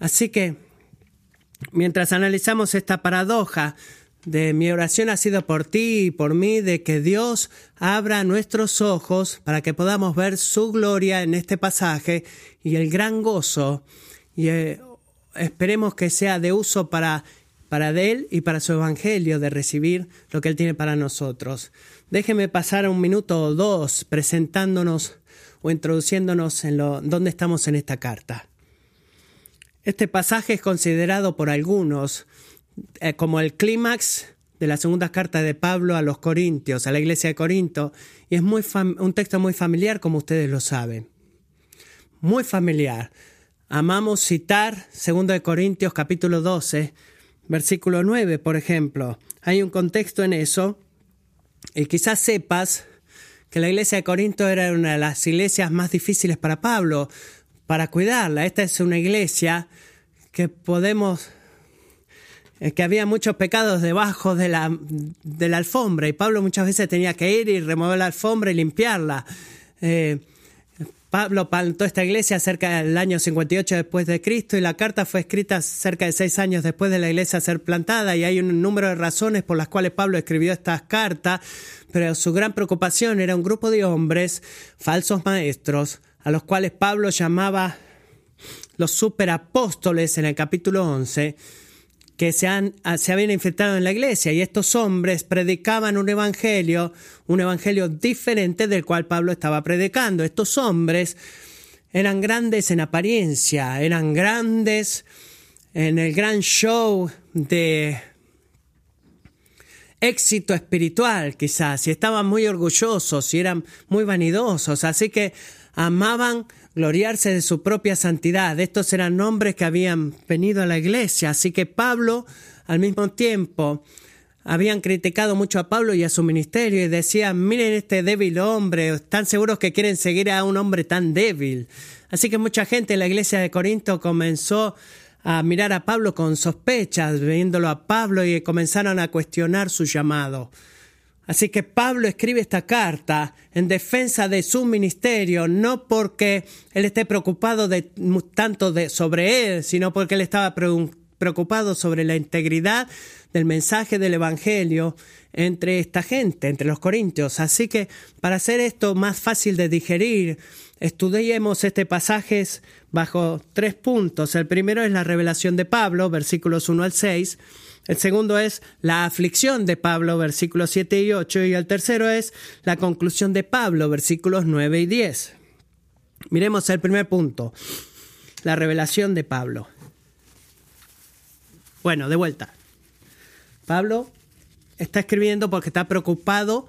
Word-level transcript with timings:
Así 0.00 0.30
que 0.30 0.56
mientras 1.72 2.12
analizamos 2.12 2.74
esta 2.74 3.02
paradoja 3.02 3.76
de 4.26 4.54
mi 4.54 4.70
oración 4.70 5.10
ha 5.10 5.16
sido 5.16 5.46
por 5.46 5.64
ti 5.64 6.06
y 6.06 6.10
por 6.10 6.34
mí, 6.34 6.60
de 6.60 6.82
que 6.82 7.00
Dios 7.00 7.50
abra 7.76 8.24
nuestros 8.24 8.80
ojos 8.80 9.40
para 9.44 9.60
que 9.60 9.74
podamos 9.74 10.16
ver 10.16 10.38
su 10.38 10.72
gloria 10.72 11.22
en 11.22 11.34
este 11.34 11.58
pasaje 11.58 12.24
y 12.62 12.76
el 12.76 12.90
gran 12.90 13.22
gozo. 13.22 13.84
Y 14.34 14.48
eh, 14.48 14.80
esperemos 15.34 15.94
que 15.94 16.10
sea 16.10 16.38
de 16.38 16.52
uso 16.52 16.90
para, 16.90 17.24
para 17.68 17.90
Él 17.90 18.26
y 18.30 18.40
para 18.40 18.60
su 18.60 18.72
Evangelio, 18.72 19.38
de 19.38 19.50
recibir 19.50 20.08
lo 20.30 20.40
que 20.40 20.48
Él 20.48 20.56
tiene 20.56 20.74
para 20.74 20.96
nosotros. 20.96 21.72
Déjeme 22.10 22.48
pasar 22.48 22.88
un 22.88 23.00
minuto 23.00 23.42
o 23.42 23.54
dos 23.54 24.04
presentándonos 24.04 25.18
o 25.62 25.70
introduciéndonos 25.70 26.64
en 26.64 26.76
lo, 26.76 27.00
dónde 27.00 27.30
estamos 27.30 27.68
en 27.68 27.74
esta 27.74 27.98
carta. 27.98 28.48
Este 29.84 30.08
pasaje 30.08 30.54
es 30.54 30.62
considerado 30.62 31.36
por 31.36 31.50
algunos 31.50 32.26
eh, 33.00 33.14
como 33.16 33.38
el 33.40 33.52
clímax 33.52 34.26
de 34.58 34.66
la 34.66 34.78
segunda 34.78 35.12
carta 35.12 35.42
de 35.42 35.54
Pablo 35.54 35.94
a 35.94 36.00
los 36.00 36.16
Corintios, 36.18 36.86
a 36.86 36.92
la 36.92 37.00
iglesia 37.00 37.28
de 37.28 37.34
Corinto, 37.34 37.92
y 38.30 38.36
es 38.36 38.42
muy 38.42 38.64
un 38.98 39.12
texto 39.12 39.38
muy 39.38 39.52
familiar, 39.52 40.00
como 40.00 40.18
ustedes 40.18 40.48
lo 40.48 40.60
saben. 40.60 41.10
Muy 42.22 42.44
familiar. 42.44 43.10
Amamos 43.68 44.20
citar 44.20 44.86
2 45.06 45.26
de 45.26 45.42
Corintios 45.42 45.92
capítulo 45.92 46.40
12, 46.40 46.94
versículo 47.48 48.02
9, 48.02 48.38
por 48.38 48.56
ejemplo. 48.56 49.18
Hay 49.42 49.62
un 49.62 49.68
contexto 49.68 50.24
en 50.24 50.32
eso, 50.32 50.78
y 51.74 51.84
quizás 51.86 52.20
sepas 52.20 52.86
que 53.50 53.60
la 53.60 53.68
iglesia 53.68 53.96
de 53.96 54.04
Corinto 54.04 54.48
era 54.48 54.72
una 54.72 54.92
de 54.92 54.98
las 54.98 55.26
iglesias 55.26 55.70
más 55.70 55.90
difíciles 55.90 56.38
para 56.38 56.62
Pablo, 56.62 57.10
para 57.66 57.88
cuidarla. 57.88 58.46
Esta 58.46 58.62
es 58.62 58.80
una 58.80 58.98
iglesia 58.98 59.68
que 60.32 60.48
podemos 60.48 61.30
que 62.74 62.82
había 62.82 63.04
muchos 63.04 63.36
pecados 63.36 63.82
debajo 63.82 64.36
de 64.36 64.48
la, 64.48 64.74
de 65.22 65.48
la 65.48 65.58
alfombra 65.58 66.08
y 66.08 66.12
Pablo 66.12 66.40
muchas 66.40 66.64
veces 66.64 66.88
tenía 66.88 67.12
que 67.14 67.40
ir 67.40 67.48
y 67.48 67.60
remover 67.60 67.98
la 67.98 68.06
alfombra 68.06 68.50
y 68.50 68.54
limpiarla. 68.54 69.26
Eh, 69.80 70.18
Pablo 71.14 71.48
plantó 71.48 71.84
esta 71.84 72.02
iglesia 72.02 72.40
cerca 72.40 72.82
del 72.82 72.98
año 72.98 73.20
58 73.20 73.76
después 73.76 74.04
de 74.06 74.20
Cristo 74.20 74.56
y 74.56 74.60
la 74.60 74.74
carta 74.74 75.04
fue 75.04 75.20
escrita 75.20 75.62
cerca 75.62 76.06
de 76.06 76.12
seis 76.12 76.40
años 76.40 76.64
después 76.64 76.90
de 76.90 76.98
la 76.98 77.08
iglesia 77.08 77.40
ser 77.40 77.62
plantada 77.62 78.16
y 78.16 78.24
hay 78.24 78.40
un 78.40 78.60
número 78.60 78.88
de 78.88 78.96
razones 78.96 79.44
por 79.44 79.56
las 79.56 79.68
cuales 79.68 79.92
Pablo 79.92 80.18
escribió 80.18 80.52
esta 80.52 80.88
carta, 80.88 81.40
pero 81.92 82.16
su 82.16 82.32
gran 82.32 82.52
preocupación 82.52 83.20
era 83.20 83.36
un 83.36 83.44
grupo 83.44 83.70
de 83.70 83.84
hombres, 83.84 84.42
falsos 84.76 85.24
maestros, 85.24 86.00
a 86.24 86.30
los 86.30 86.42
cuales 86.42 86.72
Pablo 86.72 87.10
llamaba 87.10 87.76
los 88.76 88.90
superapóstoles 88.90 90.18
en 90.18 90.24
el 90.24 90.34
capítulo 90.34 90.84
11, 90.84 91.36
que 92.16 92.32
se, 92.32 92.46
han, 92.46 92.74
ah, 92.82 92.96
se 92.96 93.12
habían 93.12 93.30
infiltrado 93.30 93.76
en 93.76 93.84
la 93.84 93.92
iglesia 93.92 94.32
y 94.32 94.40
estos 94.40 94.74
hombres 94.74 95.22
predicaban 95.22 95.96
un 95.96 96.08
evangelio, 96.08 96.92
un 97.26 97.40
evangelio 97.40 97.88
diferente 97.88 98.68
del 98.68 98.84
cual 98.84 99.06
Pablo 99.06 99.32
estaba 99.32 99.62
predicando. 99.62 100.24
Estos 100.24 100.56
hombres 100.58 101.16
eran 101.92 102.20
grandes 102.20 102.70
en 102.70 102.80
apariencia, 102.80 103.82
eran 103.82 104.14
grandes 104.14 105.04
en 105.74 105.98
el 105.98 106.14
gran 106.14 106.40
show 106.40 107.10
de 107.34 108.00
éxito 110.00 110.54
espiritual 110.54 111.36
quizás, 111.36 111.86
y 111.86 111.90
estaban 111.90 112.26
muy 112.26 112.46
orgullosos 112.46 113.32
y 113.34 113.40
eran 113.40 113.64
muy 113.88 114.04
vanidosos, 114.04 114.84
así 114.84 115.08
que 115.08 115.32
amaban 115.74 116.46
gloriarse 116.74 117.30
de 117.30 117.42
su 117.42 117.62
propia 117.62 117.96
santidad. 117.96 118.58
Estos 118.58 118.92
eran 118.92 119.20
hombres 119.20 119.54
que 119.54 119.64
habían 119.64 120.14
venido 120.28 120.62
a 120.62 120.66
la 120.66 120.78
iglesia, 120.78 121.30
así 121.30 121.52
que 121.52 121.66
Pablo, 121.66 122.26
al 122.66 122.78
mismo 122.78 123.10
tiempo, 123.10 123.84
habían 124.44 124.80
criticado 124.80 125.34
mucho 125.36 125.58
a 125.58 125.68
Pablo 125.68 125.94
y 125.94 126.04
a 126.04 126.08
su 126.08 126.22
ministerio 126.22 126.84
y 126.84 126.88
decían, 126.88 127.46
miren 127.46 127.72
este 127.72 128.02
débil 128.02 128.38
hombre, 128.38 128.90
están 128.90 129.24
seguros 129.24 129.58
que 129.58 129.72
quieren 129.72 129.96
seguir 129.96 130.30
a 130.30 130.44
un 130.44 130.56
hombre 130.56 130.84
tan 130.84 131.14
débil. 131.14 131.66
Así 132.10 132.28
que 132.28 132.38
mucha 132.38 132.66
gente 132.66 132.94
en 132.94 133.00
la 133.00 133.06
iglesia 133.06 133.38
de 133.38 133.50
Corinto 133.50 134.00
comenzó 134.00 134.74
a 135.22 135.42
mirar 135.42 135.72
a 135.72 135.86
Pablo 135.86 136.14
con 136.14 136.36
sospechas, 136.36 137.18
viéndolo 137.20 137.70
a 137.70 137.86
Pablo 137.86 138.24
y 138.24 138.42
comenzaron 138.42 138.98
a 138.98 139.08
cuestionar 139.08 139.70
su 139.70 139.86
llamado. 139.86 140.50
Así 141.26 141.48
que 141.48 141.62
Pablo 141.62 142.06
escribe 142.06 142.40
esta 142.40 142.66
carta 142.66 143.34
en 143.52 143.68
defensa 143.68 144.28
de 144.28 144.42
su 144.42 144.64
ministerio, 144.64 145.48
no 145.48 145.86
porque 145.88 146.44
él 146.72 146.84
esté 146.84 147.06
preocupado 147.06 147.68
de, 147.68 147.90
tanto 148.34 148.72
de, 148.72 148.88
sobre 148.88 149.56
él, 149.56 149.64
sino 149.64 149.92
porque 149.92 150.16
él 150.16 150.20
estaba 150.20 150.54
preocupado 150.54 151.74
sobre 151.74 152.04
la 152.04 152.16
integridad 152.16 152.88
del 153.32 153.46
mensaje 153.46 153.98
del 153.98 154.14
Evangelio 154.14 154.96
entre 155.32 155.80
esta 155.80 156.02
gente, 156.02 156.48
entre 156.48 156.68
los 156.68 156.78
corintios. 156.78 157.40
Así 157.40 157.68
que 157.68 157.88
para 158.20 158.36
hacer 158.36 158.60
esto 158.60 158.94
más 158.94 159.18
fácil 159.18 159.56
de 159.56 159.68
digerir, 159.68 160.38
estudiemos 160.78 161.64
este 161.64 161.86
pasaje 161.86 162.46
bajo 162.92 163.40
tres 163.52 163.74
puntos. 163.74 164.34
El 164.34 164.46
primero 164.46 164.84
es 164.84 164.92
la 164.92 165.04
revelación 165.04 165.56
de 165.56 165.64
Pablo, 165.64 166.10
versículos 166.10 166.68
1 166.68 166.82
al 166.84 166.92
6. 166.92 167.38
El 167.86 167.98
segundo 167.98 168.38
es 168.38 168.62
la 168.80 169.04
aflicción 169.04 169.66
de 169.66 169.76
Pablo, 169.76 170.16
versículos 170.16 170.70
7 170.70 171.02
y 171.02 171.12
8. 171.12 171.44
Y 171.44 171.54
el 171.54 171.66
tercero 171.66 172.08
es 172.08 172.32
la 172.62 172.76
conclusión 172.76 173.32
de 173.32 173.44
Pablo, 173.44 173.90
versículos 173.90 174.46
9 174.46 174.80
y 174.80 174.86
10. 174.86 175.34
Miremos 176.30 176.70
el 176.70 176.80
primer 176.80 177.08
punto, 177.08 177.52
la 178.42 178.56
revelación 178.56 179.14
de 179.14 179.24
Pablo. 179.24 179.68
Bueno, 181.82 182.08
de 182.08 182.16
vuelta. 182.16 182.54
Pablo 183.66 184.10
está 184.78 185.00
escribiendo 185.00 185.50
porque 185.50 185.68
está 185.68 185.86
preocupado 185.86 186.68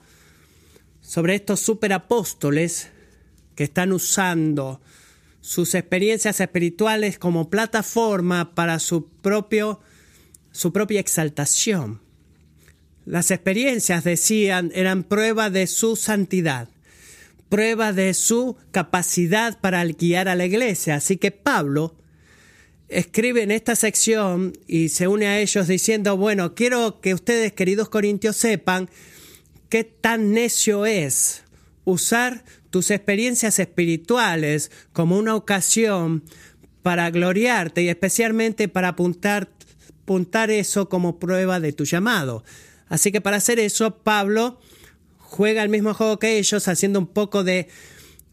sobre 1.01 1.36
estos 1.36 1.62
superapóstoles 1.62 2.89
que 3.56 3.63
están 3.63 3.93
usando 3.93 4.82
sus 5.39 5.75
experiencias 5.75 6.41
espirituales 6.41 7.17
como 7.19 7.49
plataforma 7.49 8.54
para 8.56 8.80
su 8.80 9.08
propio 9.08 9.80
su 10.55 10.71
propia 10.71 11.01
exaltación. 11.01 11.99
Las 13.05 13.29
experiencias, 13.29 14.05
decían, 14.05 14.71
eran 14.73 15.03
prueba 15.03 15.49
de 15.49 15.67
su 15.67 15.97
santidad, 15.97 16.69
prueba 17.49 17.91
de 17.91 18.13
su 18.13 18.55
capacidad 18.71 19.59
para 19.59 19.83
guiar 19.83 20.29
a 20.29 20.35
la 20.35 20.45
iglesia. 20.45 20.95
Así 20.95 21.17
que 21.17 21.31
Pablo 21.31 21.97
escribe 22.87 23.43
en 23.43 23.51
esta 23.51 23.75
sección 23.75 24.53
y 24.65 24.89
se 24.89 25.09
une 25.09 25.27
a 25.27 25.39
ellos 25.39 25.67
diciendo, 25.67 26.15
bueno, 26.15 26.55
quiero 26.55 27.01
que 27.01 27.13
ustedes, 27.13 27.51
queridos 27.51 27.89
corintios, 27.89 28.37
sepan 28.37 28.89
qué 29.67 29.83
tan 29.83 30.31
necio 30.31 30.85
es 30.85 31.43
usar 31.83 32.45
tus 32.69 32.91
experiencias 32.91 33.59
espirituales 33.59 34.71
como 34.93 35.17
una 35.17 35.35
ocasión 35.35 36.23
para 36.81 37.09
gloriarte 37.09 37.83
y 37.83 37.89
especialmente 37.89 38.69
para 38.69 38.89
apuntar 38.89 39.49
apuntar 40.05 40.51
eso 40.51 40.87
como 40.87 41.17
prueba 41.17 41.59
de 41.59 41.73
tu 41.73 41.83
llamado. 41.83 42.43
Así 42.87 43.11
que 43.11 43.21
para 43.21 43.37
hacer 43.37 43.59
eso, 43.59 43.97
Pablo 43.97 44.59
juega 45.17 45.63
el 45.63 45.69
mismo 45.69 45.95
juego 45.95 46.19
que 46.19 46.37
ellos, 46.37 46.67
haciendo 46.67 46.99
un 46.99 47.07
poco 47.07 47.43
de, 47.43 47.69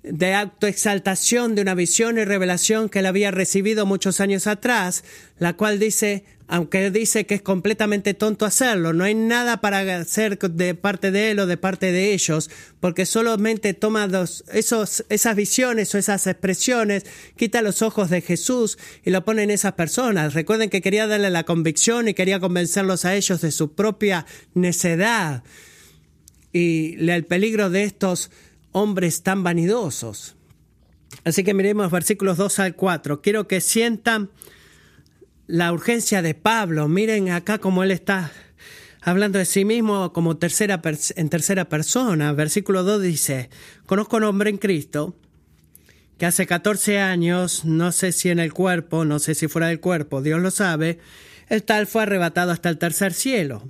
de 0.03 0.35
autoexaltación 0.35 1.55
de 1.55 1.63
una 1.63 1.75
visión 1.75 2.19
y 2.19 2.25
revelación 2.25 2.89
que 2.89 2.99
él 2.99 3.07
había 3.07 3.31
recibido 3.31 3.87
muchos 3.87 4.21
años 4.21 4.47
atrás, 4.49 5.05
la 5.39 5.53
cual 5.53 5.79
dice, 5.79 6.25
aunque 6.49 6.91
dice 6.91 7.25
que 7.25 7.37
es 7.37 7.43
completamente 7.43 8.13
tonto 8.13 8.45
hacerlo, 8.45 8.93
no 8.93 9.05
hay 9.05 9.15
nada 9.15 9.61
para 9.61 9.79
hacer 9.97 10.39
de 10.39 10.75
parte 10.75 11.13
de 11.13 11.31
él 11.31 11.39
o 11.39 11.47
de 11.47 11.57
parte 11.57 11.93
de 11.93 12.13
ellos, 12.13 12.51
porque 12.81 13.07
solamente 13.07 13.75
toma 13.75 14.09
esos, 14.53 15.05
esas 15.09 15.37
visiones 15.37 15.95
o 15.95 15.99
esas 15.99 16.27
expresiones, 16.27 17.07
quita 17.37 17.63
los 17.63 17.81
ojos 17.81 18.11
de 18.11 18.23
Jesús 18.23 18.79
y 19.05 19.11
lo 19.11 19.25
pone 19.25 19.45
en 19.45 19.51
esas 19.51 19.75
personas. 19.75 20.35
Recuerden 20.35 20.69
que 20.69 20.83
quería 20.83 21.07
darle 21.07 21.31
la 21.31 21.45
convicción 21.45 22.09
y 22.09 22.15
quería 22.15 22.41
convencerlos 22.41 23.05
a 23.05 23.15
ellos 23.15 23.41
de 23.41 23.53
su 23.53 23.75
propia 23.75 24.27
necedad 24.55 25.45
y 26.53 27.09
el 27.09 27.25
peligro 27.25 27.71
de 27.71 27.85
estos 27.85 28.31
hombres 28.73 29.23
tan 29.23 29.43
vanidosos. 29.43 30.37
Así 31.25 31.45
que 31.45 31.55
miremos 31.55 31.91
versículos 31.91 32.37
2 32.37 32.59
al 32.59 32.75
4. 32.75 33.23
Quiero 33.23 33.47
que 33.47 33.61
sientan 33.61 34.31
la 35.47 35.73
urgencia 35.73 36.23
de 36.23 36.35
Pablo. 36.35 36.89
Miren 36.89 37.31
acá 37.31 37.59
cómo 37.59 37.83
él 37.83 37.91
está 37.91 38.33
hablando 39.03 39.39
de 39.39 39.45
sí 39.45 39.65
mismo 39.65 40.13
como 40.13 40.39
tercera 40.39 40.81
en 41.17 41.29
tercera 41.29 41.69
persona. 41.69 42.33
Versículo 42.33 42.83
2 42.83 43.03
dice, 43.03 43.51
conozco 43.87 44.17
a 44.17 44.19
un 44.19 44.25
hombre 44.25 44.51
en 44.51 44.59
Cristo 44.59 45.17
que 46.19 46.27
hace 46.27 46.47
14 46.47 47.01
años, 47.01 47.65
no 47.65 47.91
sé 47.91 48.13
si 48.13 48.31
en 48.31 48.39
el 48.39 48.53
cuerpo, 48.53 49.05
no 49.05 49.19
sé 49.19 49.35
si 49.35 49.49
fuera 49.49 49.69
del 49.69 49.81
cuerpo, 49.81 50.23
Dios 50.23 50.41
lo 50.41 50.53
sabe, 50.53 51.01
el 51.49 51.65
tal 51.65 51.89
fue 51.89 52.05
arrebatado 52.05 52.53
hasta 52.53 52.69
el 52.69 52.79
tercer 52.79 53.13
cielo. 53.13 53.69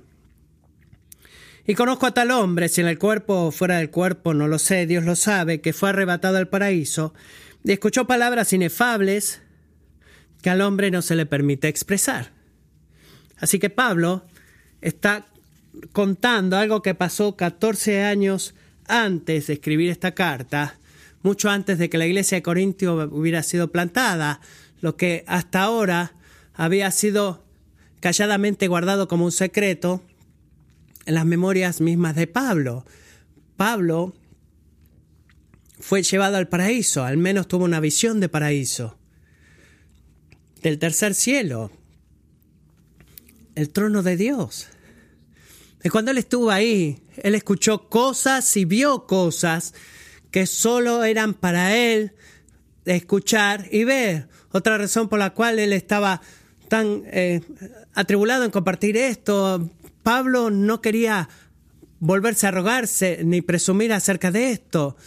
Y 1.65 1.75
conozco 1.75 2.05
a 2.05 2.13
tal 2.13 2.31
hombre, 2.31 2.67
si 2.67 2.81
en 2.81 2.87
el 2.87 2.99
cuerpo 2.99 3.45
o 3.45 3.51
fuera 3.51 3.77
del 3.77 3.89
cuerpo, 3.89 4.33
no 4.33 4.49
lo 4.49 4.59
sé, 4.59 4.85
Dios 4.85 5.05
lo 5.05 5.15
sabe, 5.15 5.61
que 5.61 5.71
fue 5.71 5.89
arrebatado 5.89 6.37
al 6.37 6.49
paraíso, 6.49 7.13
y 7.63 7.71
escuchó 7.71 8.05
palabras 8.05 8.51
inefables, 8.51 9.41
que 10.41 10.49
al 10.49 10.59
hombre 10.59 10.91
no 10.91 11.01
se 11.01 11.15
le 11.15 11.25
permite 11.25 11.69
expresar. 11.69 12.31
Así 13.37 13.59
que 13.59 13.69
Pablo 13.69 14.25
está 14.81 15.25
contando 15.93 16.57
algo 16.57 16.81
que 16.81 16.95
pasó 16.95 17.37
14 17.37 18.03
años 18.03 18.55
antes 18.89 19.47
de 19.47 19.53
escribir 19.53 19.89
esta 19.89 20.13
carta, 20.13 20.77
mucho 21.21 21.49
antes 21.49 21.77
de 21.77 21.89
que 21.89 21.97
la 21.97 22.05
iglesia 22.05 22.37
de 22.37 22.43
Corintio 22.43 22.95
hubiera 23.09 23.41
sido 23.41 23.71
plantada, 23.71 24.41
lo 24.81 24.97
que 24.97 25.23
hasta 25.27 25.61
ahora 25.61 26.11
había 26.53 26.91
sido 26.91 27.45
calladamente 28.01 28.67
guardado 28.67 29.07
como 29.07 29.23
un 29.23 29.31
secreto 29.31 30.03
en 31.05 31.15
las 31.15 31.25
memorias 31.25 31.81
mismas 31.81 32.15
de 32.15 32.27
Pablo. 32.27 32.85
Pablo 33.57 34.13
fue 35.79 36.03
llevado 36.03 36.37
al 36.37 36.47
paraíso, 36.47 37.03
al 37.03 37.17
menos 37.17 37.47
tuvo 37.47 37.65
una 37.65 37.79
visión 37.79 38.19
de 38.19 38.29
paraíso, 38.29 38.97
del 40.61 40.79
tercer 40.79 41.13
cielo, 41.13 41.71
el 43.55 43.69
trono 43.69 44.03
de 44.03 44.17
Dios. 44.17 44.67
Y 45.83 45.89
cuando 45.89 46.11
él 46.11 46.17
estuvo 46.17 46.49
ahí, 46.49 47.03
él 47.17 47.35
escuchó 47.35 47.89
cosas 47.89 48.55
y 48.55 48.63
vio 48.63 49.05
cosas 49.05 49.73
que 50.31 50.47
solo 50.47 51.03
eran 51.03 51.33
para 51.33 51.75
él 51.75 52.13
escuchar 52.85 53.67
y 53.71 53.83
ver. 53.83 54.29
Otra 54.51 54.77
razón 54.77 55.09
por 55.09 55.19
la 55.19 55.33
cual 55.33 55.59
él 55.59 55.73
estaba 55.73 56.21
tan 56.69 57.03
eh, 57.07 57.41
atribulado 57.93 58.45
en 58.45 58.51
compartir 58.51 58.97
esto. 58.97 59.69
Pablo 60.03 60.49
no 60.49 60.81
quería 60.81 61.29
volverse 61.99 62.47
a 62.47 62.51
rogarse 62.51 63.21
ni 63.23 63.41
presumir 63.41 63.93
acerca 63.93 64.31
de 64.31 64.51
esto. 64.51 64.97